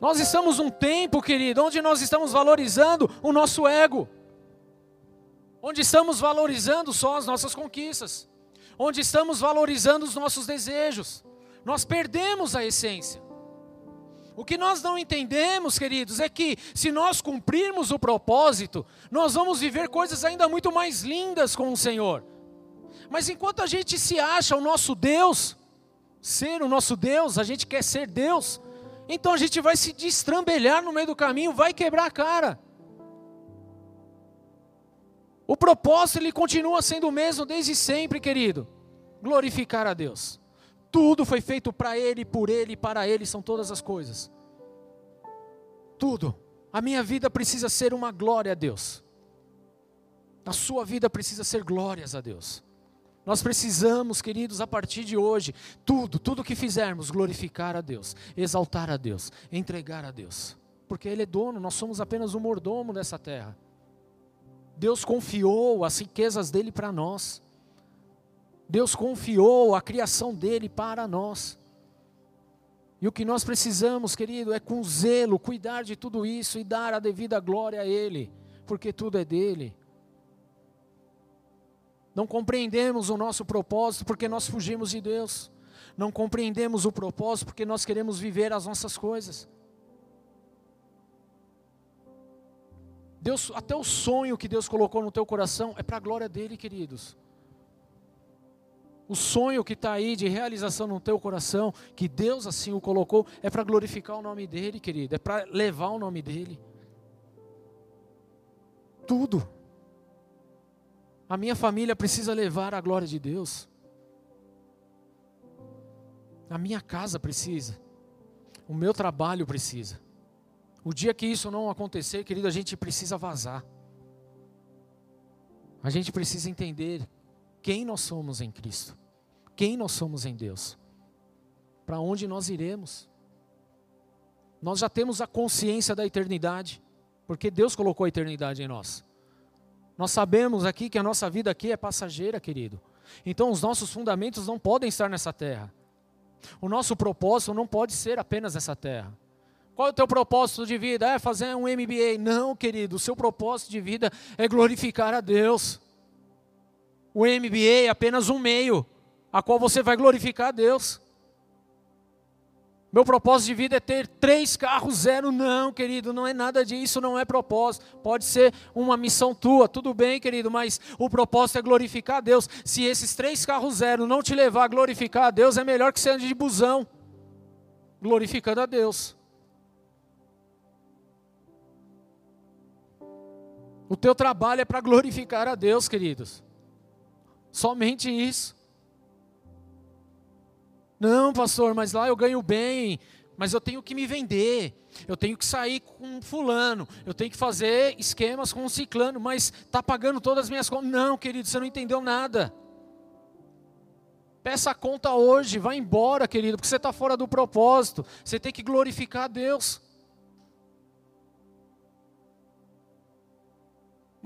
Nós 0.00 0.18
estamos 0.18 0.56
num 0.58 0.70
tempo, 0.70 1.20
querido, 1.20 1.62
onde 1.62 1.82
nós 1.82 2.00
estamos 2.00 2.32
valorizando 2.32 3.10
o 3.22 3.30
nosso 3.30 3.68
ego, 3.68 4.08
onde 5.60 5.82
estamos 5.82 6.18
valorizando 6.18 6.94
só 6.94 7.18
as 7.18 7.26
nossas 7.26 7.54
conquistas 7.54 8.26
onde 8.78 9.00
estamos 9.00 9.40
valorizando 9.40 10.04
os 10.04 10.14
nossos 10.14 10.46
desejos. 10.46 11.24
Nós 11.64 11.84
perdemos 11.84 12.54
a 12.54 12.64
essência. 12.64 13.22
O 14.36 14.44
que 14.44 14.58
nós 14.58 14.82
não 14.82 14.98
entendemos, 14.98 15.78
queridos, 15.78 16.20
é 16.20 16.28
que 16.28 16.58
se 16.74 16.92
nós 16.92 17.22
cumprirmos 17.22 17.90
o 17.90 17.98
propósito, 17.98 18.84
nós 19.10 19.32
vamos 19.34 19.60
viver 19.60 19.88
coisas 19.88 20.24
ainda 20.24 20.46
muito 20.46 20.70
mais 20.70 21.02
lindas 21.02 21.56
com 21.56 21.72
o 21.72 21.76
Senhor. 21.76 22.22
Mas 23.08 23.30
enquanto 23.30 23.62
a 23.62 23.66
gente 23.66 23.98
se 23.98 24.20
acha 24.20 24.54
o 24.54 24.60
nosso 24.60 24.94
Deus, 24.94 25.56
ser 26.20 26.60
o 26.60 26.68
nosso 26.68 26.96
Deus, 26.96 27.38
a 27.38 27.44
gente 27.44 27.66
quer 27.66 27.82
ser 27.82 28.06
Deus, 28.06 28.60
então 29.08 29.32
a 29.32 29.38
gente 29.38 29.58
vai 29.60 29.76
se 29.76 29.92
destrambelhar 29.92 30.82
no 30.82 30.92
meio 30.92 31.06
do 31.06 31.16
caminho, 31.16 31.52
vai 31.52 31.72
quebrar 31.72 32.06
a 32.06 32.10
cara. 32.10 32.58
O 35.46 35.56
propósito 35.56 36.18
ele 36.18 36.32
continua 36.32 36.82
sendo 36.82 37.08
o 37.08 37.12
mesmo 37.12 37.46
desde 37.46 37.74
sempre, 37.74 38.18
querido. 38.18 38.66
Glorificar 39.22 39.86
a 39.86 39.94
Deus. 39.94 40.40
Tudo 40.90 41.24
foi 41.24 41.40
feito 41.40 41.72
para 41.72 41.98
Ele, 41.98 42.24
por 42.24 42.48
Ele 42.50 42.76
para 42.76 43.06
Ele 43.06 43.24
são 43.24 43.40
todas 43.40 43.70
as 43.70 43.80
coisas. 43.80 44.30
Tudo. 45.98 46.34
A 46.72 46.80
minha 46.80 47.02
vida 47.02 47.30
precisa 47.30 47.68
ser 47.68 47.94
uma 47.94 48.10
glória 48.10 48.52
a 48.52 48.54
Deus. 48.54 49.04
A 50.44 50.52
sua 50.52 50.84
vida 50.84 51.08
precisa 51.08 51.44
ser 51.44 51.62
glórias 51.62 52.14
a 52.14 52.20
Deus. 52.20 52.62
Nós 53.24 53.42
precisamos, 53.42 54.22
queridos, 54.22 54.60
a 54.60 54.66
partir 54.66 55.02
de 55.02 55.16
hoje, 55.16 55.52
tudo, 55.84 56.18
tudo 56.18 56.44
que 56.44 56.54
fizermos, 56.54 57.10
glorificar 57.10 57.74
a 57.74 57.80
Deus, 57.80 58.14
exaltar 58.36 58.88
a 58.88 58.96
Deus, 58.96 59.32
entregar 59.50 60.04
a 60.04 60.12
Deus. 60.12 60.56
Porque 60.86 61.08
Ele 61.08 61.22
é 61.22 61.26
dono, 61.26 61.58
nós 61.58 61.74
somos 61.74 62.00
apenas 62.00 62.34
o 62.34 62.40
mordomo 62.40 62.92
dessa 62.92 63.18
terra. 63.18 63.58
Deus 64.76 65.04
confiou 65.04 65.84
as 65.84 65.98
riquezas 65.98 66.50
dele 66.50 66.70
para 66.70 66.92
nós. 66.92 67.42
Deus 68.68 68.94
confiou 68.94 69.74
a 69.74 69.80
criação 69.80 70.34
dele 70.34 70.68
para 70.68 71.06
nós. 71.06 71.58
E 73.00 73.06
o 73.06 73.12
que 73.12 73.24
nós 73.24 73.44
precisamos, 73.44 74.16
querido, 74.16 74.52
é 74.52 74.60
com 74.60 74.82
zelo 74.82 75.38
cuidar 75.38 75.82
de 75.82 75.96
tudo 75.96 76.26
isso 76.26 76.58
e 76.58 76.64
dar 76.64 76.94
a 76.94 76.98
devida 76.98 77.38
glória 77.38 77.80
a 77.80 77.86
Ele, 77.86 78.30
porque 78.66 78.92
tudo 78.92 79.18
é 79.18 79.24
dele. 79.24 79.74
Não 82.14 82.26
compreendemos 82.26 83.10
o 83.10 83.16
nosso 83.16 83.44
propósito 83.44 84.06
porque 84.06 84.28
nós 84.28 84.48
fugimos 84.48 84.90
de 84.90 85.00
Deus. 85.00 85.50
não 85.96 86.12
compreendemos 86.12 86.84
o 86.84 86.92
propósito 86.92 87.46
porque 87.46 87.64
nós 87.64 87.84
queremos 87.84 88.18
viver 88.18 88.52
as 88.52 88.66
nossas 88.66 88.98
coisas. 88.98 89.48
Deus, 93.26 93.50
até 93.56 93.74
o 93.74 93.82
sonho 93.82 94.38
que 94.38 94.46
Deus 94.46 94.68
colocou 94.68 95.02
no 95.02 95.10
teu 95.10 95.26
coração 95.26 95.74
é 95.76 95.82
para 95.82 95.96
a 95.96 96.00
glória 96.00 96.28
dele, 96.28 96.56
queridos. 96.56 97.16
O 99.08 99.16
sonho 99.16 99.64
que 99.64 99.72
está 99.72 99.90
aí 99.90 100.14
de 100.14 100.28
realização 100.28 100.86
no 100.86 101.00
teu 101.00 101.18
coração, 101.18 101.74
que 101.96 102.06
Deus 102.06 102.46
assim 102.46 102.72
o 102.72 102.80
colocou, 102.80 103.26
é 103.42 103.50
para 103.50 103.64
glorificar 103.64 104.16
o 104.16 104.22
nome 104.22 104.46
dele, 104.46 104.78
querido, 104.78 105.16
é 105.16 105.18
para 105.18 105.44
levar 105.50 105.88
o 105.88 105.98
nome 105.98 106.22
dele. 106.22 106.56
Tudo. 109.08 109.48
A 111.28 111.36
minha 111.36 111.56
família 111.56 111.96
precisa 111.96 112.32
levar 112.32 112.74
a 112.74 112.80
glória 112.80 113.08
de 113.08 113.18
Deus. 113.18 113.68
A 116.48 116.56
minha 116.56 116.80
casa 116.80 117.18
precisa. 117.18 117.76
O 118.68 118.72
meu 118.72 118.94
trabalho 118.94 119.44
precisa. 119.44 120.05
O 120.86 120.94
dia 120.94 121.12
que 121.12 121.26
isso 121.26 121.50
não 121.50 121.68
acontecer, 121.68 122.22
querido, 122.22 122.46
a 122.46 122.50
gente 122.50 122.76
precisa 122.76 123.18
vazar. 123.18 123.64
A 125.82 125.90
gente 125.90 126.12
precisa 126.12 126.48
entender 126.48 127.08
quem 127.60 127.84
nós 127.84 128.00
somos 128.02 128.40
em 128.40 128.52
Cristo, 128.52 128.96
quem 129.56 129.76
nós 129.76 129.90
somos 129.90 130.24
em 130.24 130.36
Deus, 130.36 130.78
para 131.84 131.98
onde 131.98 132.28
nós 132.28 132.48
iremos. 132.48 133.10
Nós 134.62 134.78
já 134.78 134.88
temos 134.88 135.20
a 135.20 135.26
consciência 135.26 135.92
da 135.92 136.06
eternidade, 136.06 136.80
porque 137.26 137.50
Deus 137.50 137.74
colocou 137.74 138.04
a 138.04 138.08
eternidade 138.08 138.62
em 138.62 138.68
nós. 138.68 139.04
Nós 139.98 140.12
sabemos 140.12 140.64
aqui 140.64 140.88
que 140.88 140.98
a 141.00 141.02
nossa 141.02 141.28
vida 141.28 141.50
aqui 141.50 141.72
é 141.72 141.76
passageira, 141.76 142.38
querido. 142.38 142.80
Então 143.24 143.50
os 143.50 143.60
nossos 143.60 143.92
fundamentos 143.92 144.46
não 144.46 144.56
podem 144.56 144.88
estar 144.88 145.10
nessa 145.10 145.32
terra. 145.32 145.74
O 146.60 146.68
nosso 146.68 146.94
propósito 146.94 147.52
não 147.52 147.66
pode 147.66 147.92
ser 147.92 148.20
apenas 148.20 148.54
essa 148.54 148.76
terra. 148.76 149.12
Qual 149.76 149.88
é 149.88 149.90
o 149.90 149.94
teu 149.94 150.08
propósito 150.08 150.64
de 150.64 150.78
vida? 150.78 151.06
É 151.06 151.18
fazer 151.18 151.54
um 151.54 151.68
MBA? 151.68 152.16
Não, 152.18 152.56
querido. 152.56 152.96
O 152.96 152.98
seu 152.98 153.14
propósito 153.14 153.70
de 153.70 153.78
vida 153.78 154.10
é 154.38 154.48
glorificar 154.48 155.12
a 155.12 155.20
Deus. 155.20 155.78
O 157.12 157.26
MBA 157.26 157.84
é 157.84 157.88
apenas 157.90 158.30
um 158.30 158.38
meio 158.38 158.86
a 159.30 159.42
qual 159.42 159.58
você 159.58 159.82
vai 159.82 159.94
glorificar 159.94 160.48
a 160.48 160.50
Deus. 160.50 160.98
Meu 162.90 163.04
propósito 163.04 163.48
de 163.48 163.54
vida 163.54 163.76
é 163.76 163.80
ter 163.80 164.06
três 164.06 164.56
carros 164.56 164.94
zero. 165.00 165.30
Não, 165.30 165.70
querido, 165.70 166.10
não 166.10 166.26
é 166.26 166.32
nada 166.32 166.64
disso, 166.64 166.98
não 166.98 167.18
é 167.18 167.26
propósito. 167.26 167.84
Pode 167.98 168.24
ser 168.24 168.54
uma 168.74 168.96
missão 168.96 169.34
tua, 169.34 169.68
tudo 169.68 169.92
bem, 169.92 170.18
querido, 170.18 170.50
mas 170.50 170.80
o 170.98 171.10
propósito 171.10 171.58
é 171.58 171.62
glorificar 171.62 172.16
a 172.16 172.20
Deus. 172.20 172.48
Se 172.64 172.82
esses 172.82 173.14
três 173.14 173.44
carros 173.44 173.74
zero 173.74 174.06
não 174.06 174.22
te 174.22 174.34
levar 174.34 174.64
a 174.64 174.68
glorificar 174.68 175.24
a 175.24 175.30
Deus, 175.30 175.58
é 175.58 175.64
melhor 175.64 175.92
que 175.92 176.00
você 176.00 176.08
ande 176.08 176.26
de 176.26 176.34
busão, 176.34 176.86
glorificando 178.00 178.62
a 178.62 178.66
Deus. 178.66 179.14
O 183.88 183.96
teu 183.96 184.14
trabalho 184.14 184.60
é 184.60 184.64
para 184.64 184.80
glorificar 184.80 185.46
a 185.46 185.54
Deus, 185.54 185.88
queridos. 185.88 186.42
Somente 187.52 188.10
isso. 188.10 188.56
Não, 190.98 191.32
pastor, 191.32 191.74
mas 191.74 191.92
lá 191.92 192.08
eu 192.08 192.16
ganho 192.16 192.42
bem, 192.42 192.98
mas 193.36 193.52
eu 193.52 193.60
tenho 193.60 193.82
que 193.82 193.94
me 193.94 194.06
vender, 194.06 194.74
eu 195.06 195.16
tenho 195.16 195.36
que 195.36 195.44
sair 195.44 195.80
com 195.80 196.22
fulano, 196.22 196.88
eu 197.04 197.12
tenho 197.12 197.30
que 197.30 197.36
fazer 197.36 197.94
esquemas 197.98 198.52
com 198.52 198.64
um 198.64 198.68
ciclano, 198.68 199.20
mas 199.20 199.52
está 199.64 199.82
pagando 199.82 200.20
todas 200.20 200.44
as 200.44 200.50
minhas 200.50 200.70
contas. 200.70 200.90
Não, 200.90 201.18
querido, 201.18 201.46
você 201.46 201.58
não 201.58 201.66
entendeu 201.66 202.00
nada. 202.00 202.52
Peça 204.42 204.70
a 204.70 204.74
conta 204.74 205.12
hoje, 205.12 205.58
vai 205.58 205.76
embora, 205.76 206.26
querido, 206.26 206.56
porque 206.56 206.68
você 206.68 206.76
está 206.76 206.92
fora 206.92 207.16
do 207.16 207.26
propósito. 207.26 208.06
Você 208.24 208.38
tem 208.38 208.52
que 208.52 208.62
glorificar 208.62 209.24
a 209.24 209.28
Deus. 209.28 209.82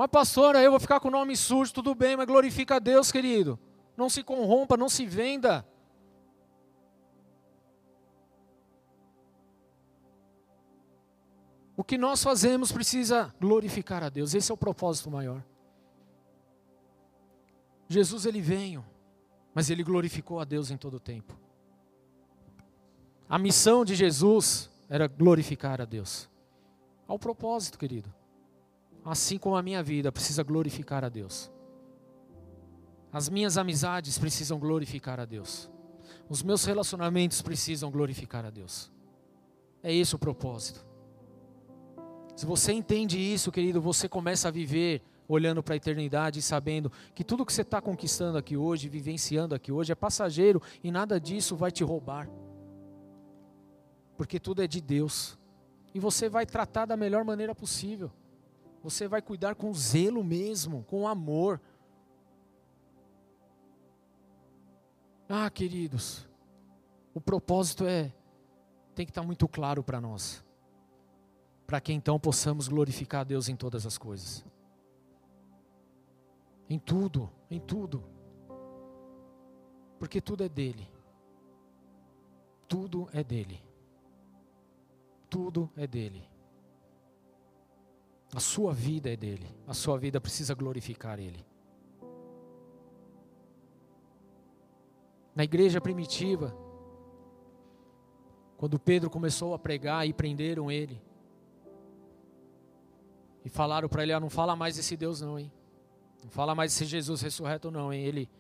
Mas, 0.01 0.09
pastor, 0.09 0.57
aí 0.57 0.64
eu 0.64 0.70
vou 0.70 0.80
ficar 0.80 0.98
com 0.98 1.09
o 1.09 1.11
nome 1.11 1.36
sujo, 1.36 1.74
tudo 1.74 1.94
bem, 1.94 2.16
mas 2.16 2.26
glorifica 2.26 2.76
a 2.76 2.78
Deus, 2.78 3.12
querido. 3.12 3.61
Não 3.94 4.09
se 4.09 4.22
corrompa, 4.22 4.74
não 4.74 4.88
se 4.88 5.05
venda. 5.05 5.62
O 11.76 11.84
que 11.84 11.98
nós 11.98 12.22
fazemos 12.22 12.72
precisa 12.72 13.34
glorificar 13.38 14.03
a 14.03 14.09
Deus, 14.09 14.32
esse 14.32 14.51
é 14.51 14.55
o 14.55 14.57
propósito 14.57 15.11
maior. 15.11 15.44
Jesus 17.86 18.24
ele 18.24 18.40
veio, 18.40 18.82
mas 19.53 19.68
ele 19.68 19.84
glorificou 19.84 20.40
a 20.40 20.44
Deus 20.46 20.70
em 20.70 20.78
todo 20.78 20.94
o 20.94 21.01
tempo. 21.01 21.38
A 23.28 23.38
missão 23.38 23.84
de 23.84 23.94
Jesus 23.94 24.70
era 24.88 25.07
glorificar 25.07 25.78
a 25.78 25.84
Deus. 25.84 26.26
Ao 27.07 27.18
propósito, 27.18 27.78
querido 27.78 28.18
assim 29.05 29.38
como 29.38 29.57
a 29.57 29.62
minha 29.62 29.82
vida 29.82 30.12
precisa 30.12 30.42
glorificar 30.42 31.05
a 31.05 31.09
Deus. 31.09 31.51
As 33.12 33.28
minhas 33.28 33.59
amizades 33.59 34.18
precisam 34.18 34.59
glorificar 34.59 35.18
a 35.18 35.24
Deus. 35.24 35.70
Os 36.28 36.42
meus 36.42 36.64
relacionamentos 36.64 37.42
precisam 37.42 37.90
glorificar 37.90 38.44
a 38.44 38.51
Deus. 38.51 38.90
É 39.82 39.92
esse 39.92 40.14
o 40.14 40.18
propósito. 40.18 40.86
Se 42.36 42.46
você 42.46 42.72
entende 42.72 43.18
isso, 43.18 43.51
querido, 43.51 43.80
você 43.80 44.09
começa 44.09 44.48
a 44.48 44.51
viver 44.51 45.03
olhando 45.26 45.62
para 45.62 45.74
a 45.74 45.76
eternidade 45.76 46.38
e 46.38 46.42
sabendo 46.42 46.90
que 47.14 47.22
tudo 47.22 47.44
que 47.44 47.53
você 47.53 47.62
está 47.62 47.80
conquistando 47.80 48.38
aqui 48.38 48.57
hoje, 48.57 48.88
vivenciando 48.88 49.55
aqui 49.55 49.70
hoje, 49.70 49.92
é 49.92 49.94
passageiro 49.94 50.62
e 50.82 50.90
nada 50.90 51.20
disso 51.20 51.57
vai 51.57 51.70
te 51.70 51.84
roubar. 51.84 52.28
Porque 54.16 54.38
tudo 54.38 54.62
é 54.62 54.66
de 54.66 54.80
Deus. 54.80 55.38
E 55.94 55.98
você 55.98 56.28
vai 56.28 56.46
tratar 56.46 56.86
da 56.86 56.96
melhor 56.96 57.24
maneira 57.24 57.55
possível. 57.55 58.11
Você 58.83 59.07
vai 59.07 59.20
cuidar 59.20 59.55
com 59.55 59.72
zelo 59.74 60.24
mesmo, 60.24 60.85
com 60.85 61.07
amor. 61.07 61.61
Ah, 65.28 65.51
queridos, 65.51 66.26
o 67.14 67.20
propósito 67.20 67.87
é 67.87 68.12
tem 68.95 69.07
que 69.07 69.11
estar 69.11 69.22
muito 69.22 69.49
claro 69.49 69.83
para 69.83 70.01
nós. 70.01 70.45
Para 71.66 71.81
que 71.81 71.93
então 71.93 72.18
possamos 72.18 72.68
glorificar 72.68 73.20
a 73.22 73.24
Deus 73.24 73.49
em 73.49 73.57
todas 73.57 73.87
as 73.87 73.97
coisas. 73.97 74.45
Em 76.68 76.78
tudo, 76.78 77.31
em 77.51 77.61
tudo. 77.61 78.05
Porque 79.99 80.20
tudo 80.20 80.45
é 80.45 80.49
dele. 80.49 80.89
Tudo 82.68 83.09
é 83.12 83.24
dele. 83.24 83.62
Tudo 85.28 85.70
é 85.77 85.86
dele. 85.86 86.30
A 88.35 88.39
sua 88.39 88.73
vida 88.73 89.12
é 89.12 89.16
dele. 89.16 89.47
A 89.66 89.74
sua 89.74 89.98
vida 89.98 90.20
precisa 90.20 90.55
glorificar 90.55 91.19
ele. 91.19 91.44
Na 95.35 95.44
igreja 95.44 95.81
primitiva, 95.81 96.57
quando 98.57 98.78
Pedro 98.78 99.11
começou 99.11 99.55
a 99.55 99.59
pregar 99.59 100.07
e 100.07 100.12
prenderam 100.12 100.70
ele, 100.70 101.01
e 103.44 103.48
falaram 103.48 103.89
para 103.89 104.02
ele: 104.02 104.12
ah, 104.12 104.20
não 104.20 104.31
fala 104.31 104.55
mais 104.55 104.77
desse 104.77 104.97
Deus, 104.97 105.20
não, 105.20 105.39
hein? 105.39 105.51
Não 106.23 106.31
fala 106.31 106.55
mais 106.55 106.73
desse 106.73 106.85
Jesus 106.85 107.23
ressurreto, 107.23 107.70
não, 107.70 107.93
hein? 107.93 108.05
Ele, 108.05 108.31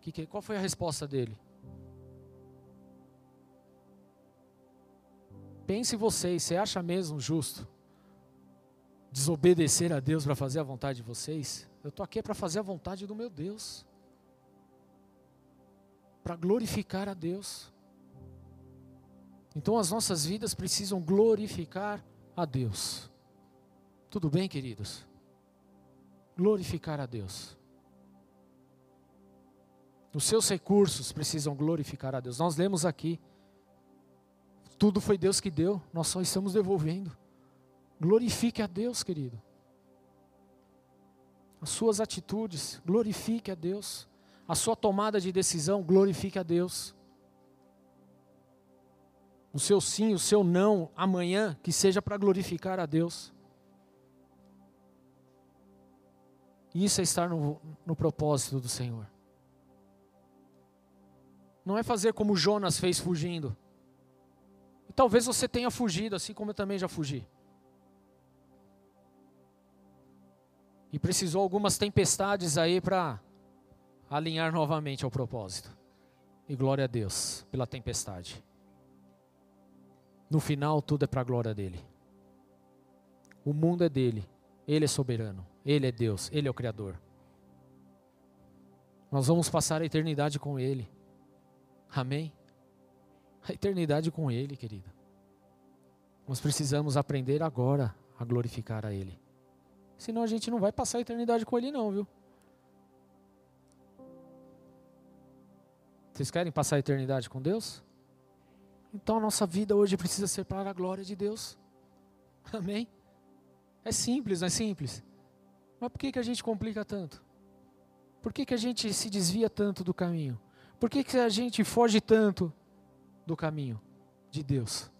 que, 0.00 0.12
que, 0.12 0.26
qual 0.26 0.42
foi 0.42 0.56
a 0.56 0.60
resposta 0.60 1.08
dele? 1.08 1.36
Pense 5.66 5.96
vocês, 5.96 6.42
você 6.42 6.56
acha 6.56 6.82
mesmo 6.82 7.18
justo 7.18 7.66
desobedecer 9.10 9.92
a 9.92 10.00
Deus 10.00 10.24
para 10.24 10.34
fazer 10.34 10.60
a 10.60 10.62
vontade 10.62 10.98
de 10.98 11.02
vocês. 11.02 11.68
Eu 11.82 11.88
estou 11.88 12.04
aqui 12.04 12.22
para 12.22 12.34
fazer 12.34 12.58
a 12.58 12.62
vontade 12.62 13.06
do 13.06 13.14
meu 13.14 13.30
Deus, 13.30 13.86
para 16.22 16.36
glorificar 16.36 17.08
a 17.08 17.14
Deus. 17.14 17.72
Então 19.56 19.78
as 19.78 19.90
nossas 19.90 20.24
vidas 20.24 20.54
precisam 20.54 21.00
glorificar 21.00 22.04
a 22.36 22.44
Deus. 22.44 23.10
Tudo 24.10 24.30
bem, 24.30 24.48
queridos? 24.48 25.06
Glorificar 26.36 27.00
a 27.00 27.06
Deus. 27.06 27.56
Os 30.14 30.24
seus 30.24 30.48
recursos 30.48 31.12
precisam 31.12 31.54
glorificar 31.54 32.14
a 32.14 32.20
Deus. 32.20 32.38
Nós 32.38 32.56
lemos 32.56 32.86
aqui. 32.86 33.20
Tudo 34.78 35.00
foi 35.00 35.18
Deus 35.18 35.40
que 35.40 35.50
deu, 35.50 35.82
nós 35.92 36.06
só 36.06 36.20
estamos 36.20 36.52
devolvendo. 36.52 37.16
Glorifique 38.00 38.62
a 38.62 38.66
Deus, 38.66 39.02
querido. 39.02 39.40
As 41.60 41.70
suas 41.70 42.00
atitudes, 42.00 42.80
glorifique 42.86 43.50
a 43.50 43.54
Deus. 43.54 44.08
A 44.46 44.54
sua 44.54 44.76
tomada 44.76 45.20
de 45.20 45.32
decisão, 45.32 45.82
glorifique 45.82 46.38
a 46.38 46.42
Deus. 46.42 46.94
O 49.52 49.58
seu 49.58 49.80
sim, 49.80 50.14
o 50.14 50.18
seu 50.18 50.44
não, 50.44 50.90
amanhã, 50.94 51.58
que 51.62 51.72
seja 51.72 52.00
para 52.00 52.16
glorificar 52.16 52.78
a 52.78 52.86
Deus. 52.86 53.32
Isso 56.74 57.00
é 57.00 57.04
estar 57.04 57.28
no, 57.28 57.60
no 57.84 57.96
propósito 57.96 58.60
do 58.60 58.68
Senhor. 58.68 59.06
não 61.64 61.76
é 61.76 61.82
fazer 61.82 62.12
como 62.12 62.36
Jonas 62.36 62.78
fez 62.78 62.98
fugindo. 62.98 63.56
Talvez 64.94 65.26
você 65.26 65.48
tenha 65.48 65.70
fugido, 65.70 66.16
assim 66.16 66.32
como 66.32 66.50
eu 66.50 66.54
também 66.54 66.78
já 66.78 66.88
fugi. 66.88 67.26
E 70.92 70.98
precisou 70.98 71.42
algumas 71.42 71.76
tempestades 71.76 72.56
aí 72.56 72.80
para 72.80 73.20
alinhar 74.08 74.52
novamente 74.52 75.04
ao 75.04 75.10
propósito. 75.10 75.76
E 76.48 76.56
glória 76.56 76.84
a 76.84 76.86
Deus 76.86 77.46
pela 77.50 77.66
tempestade. 77.66 78.42
No 80.30 80.40
final, 80.40 80.80
tudo 80.80 81.04
é 81.04 81.06
para 81.06 81.20
a 81.20 81.24
glória 81.24 81.54
dele. 81.54 81.84
O 83.44 83.52
mundo 83.52 83.84
é 83.84 83.88
dele, 83.88 84.28
ele 84.66 84.84
é 84.84 84.88
soberano, 84.88 85.46
ele 85.64 85.86
é 85.86 85.92
Deus, 85.92 86.30
ele 86.32 86.48
é 86.48 86.50
o 86.50 86.54
Criador. 86.54 87.00
Nós 89.10 89.26
vamos 89.26 89.48
passar 89.48 89.80
a 89.80 89.86
eternidade 89.86 90.38
com 90.38 90.58
ele. 90.58 90.88
Amém? 91.90 92.32
A 93.48 93.52
eternidade 93.52 94.10
com 94.10 94.30
Ele, 94.30 94.56
querida. 94.56 94.92
Nós 96.26 96.40
precisamos 96.40 96.96
aprender 96.96 97.42
agora 97.42 97.94
a 98.18 98.24
glorificar 98.24 98.84
a 98.84 98.92
Ele. 98.92 99.18
Senão 99.98 100.22
a 100.22 100.26
gente 100.26 100.50
não 100.50 100.60
vai 100.60 100.70
passar 100.70 100.98
a 100.98 101.00
eternidade 101.00 101.44
com 101.44 101.58
Ele, 101.58 101.72
não, 101.72 101.90
viu? 101.90 102.06
Vocês 106.12 106.30
querem 106.30 106.50
passar 106.50 106.76
a 106.76 106.78
eternidade 106.78 107.28
com 107.28 107.42
Deus? 107.42 107.82
Então 108.94 109.18
a 109.18 109.20
nossa 109.20 109.44
vida 109.44 109.76
hoje 109.76 109.96
precisa 109.96 110.26
ser 110.26 110.44
para 110.44 110.70
a 110.70 110.72
glória 110.72 111.04
de 111.04 111.14
Deus. 111.14 111.58
Amém? 112.52 112.88
É 113.84 113.92
simples, 113.92 114.40
não 114.40 114.46
é 114.46 114.50
simples? 114.50 115.04
Mas 115.80 115.90
por 115.90 115.98
que, 115.98 116.12
que 116.12 116.18
a 116.18 116.22
gente 116.22 116.42
complica 116.42 116.84
tanto? 116.84 117.22
Por 118.22 118.32
que, 118.32 118.44
que 118.44 118.54
a 118.54 118.58
gente 118.58 118.92
se 118.92 119.10
desvia 119.10 119.50
tanto 119.50 119.84
do 119.84 119.92
caminho? 119.92 120.40
Por 120.78 120.88
que, 120.88 121.04
que 121.04 121.18
a 121.18 121.28
gente 121.28 121.62
foge 121.64 122.00
tanto 122.00 122.52
do 123.26 123.36
caminho 123.36 123.80
de 124.30 124.42
Deus? 124.42 124.90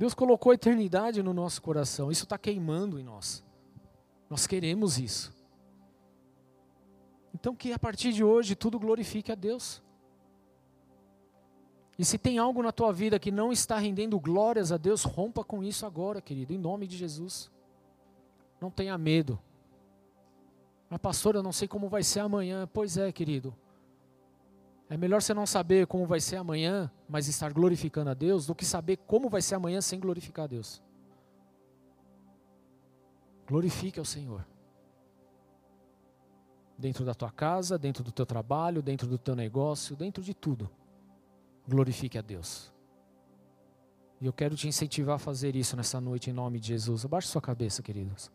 Deus 0.00 0.14
colocou 0.14 0.50
a 0.50 0.54
eternidade 0.54 1.22
no 1.22 1.34
nosso 1.34 1.60
coração, 1.60 2.10
isso 2.10 2.24
está 2.24 2.38
queimando 2.38 2.98
em 2.98 3.02
nós. 3.02 3.44
Nós 4.30 4.46
queremos 4.46 4.98
isso. 4.98 5.30
Então, 7.34 7.54
que 7.54 7.70
a 7.70 7.78
partir 7.78 8.10
de 8.14 8.24
hoje 8.24 8.54
tudo 8.54 8.80
glorifique 8.80 9.30
a 9.30 9.34
Deus. 9.34 9.82
E 11.98 12.04
se 12.06 12.16
tem 12.16 12.38
algo 12.38 12.62
na 12.62 12.72
tua 12.72 12.94
vida 12.94 13.18
que 13.18 13.30
não 13.30 13.52
está 13.52 13.76
rendendo 13.76 14.18
glórias 14.18 14.72
a 14.72 14.78
Deus, 14.78 15.04
rompa 15.04 15.44
com 15.44 15.62
isso 15.62 15.84
agora, 15.84 16.22
querido, 16.22 16.54
em 16.54 16.58
nome 16.58 16.86
de 16.86 16.96
Jesus. 16.96 17.50
Não 18.58 18.70
tenha 18.70 18.96
medo. 18.96 19.38
Mas, 20.88 20.98
pastor, 20.98 21.34
eu 21.34 21.42
não 21.42 21.52
sei 21.52 21.68
como 21.68 21.90
vai 21.90 22.02
ser 22.02 22.20
amanhã. 22.20 22.66
Pois 22.72 22.96
é, 22.96 23.12
querido. 23.12 23.54
É 24.90 24.96
melhor 24.96 25.22
você 25.22 25.32
não 25.32 25.46
saber 25.46 25.86
como 25.86 26.04
vai 26.04 26.18
ser 26.18 26.34
amanhã, 26.34 26.90
mas 27.08 27.28
estar 27.28 27.52
glorificando 27.52 28.10
a 28.10 28.14
Deus, 28.14 28.44
do 28.44 28.56
que 28.56 28.64
saber 28.64 28.96
como 28.96 29.30
vai 29.30 29.40
ser 29.40 29.54
amanhã 29.54 29.80
sem 29.80 30.00
glorificar 30.00 30.46
a 30.46 30.48
Deus. 30.48 30.82
Glorifique 33.46 34.00
ao 34.00 34.04
Senhor. 34.04 34.44
Dentro 36.76 37.04
da 37.04 37.14
tua 37.14 37.30
casa, 37.30 37.78
dentro 37.78 38.02
do 38.02 38.10
teu 38.10 38.26
trabalho, 38.26 38.82
dentro 38.82 39.06
do 39.06 39.16
teu 39.16 39.36
negócio, 39.36 39.94
dentro 39.94 40.24
de 40.24 40.34
tudo. 40.34 40.68
Glorifique 41.68 42.18
a 42.18 42.22
Deus. 42.22 42.72
E 44.20 44.26
eu 44.26 44.32
quero 44.32 44.56
te 44.56 44.66
incentivar 44.66 45.14
a 45.14 45.18
fazer 45.18 45.54
isso 45.54 45.76
nessa 45.76 46.00
noite 46.00 46.30
em 46.30 46.32
nome 46.32 46.58
de 46.58 46.66
Jesus. 46.66 47.04
Abaixe 47.04 47.28
sua 47.28 47.40
cabeça, 47.40 47.80
queridos. 47.80 48.28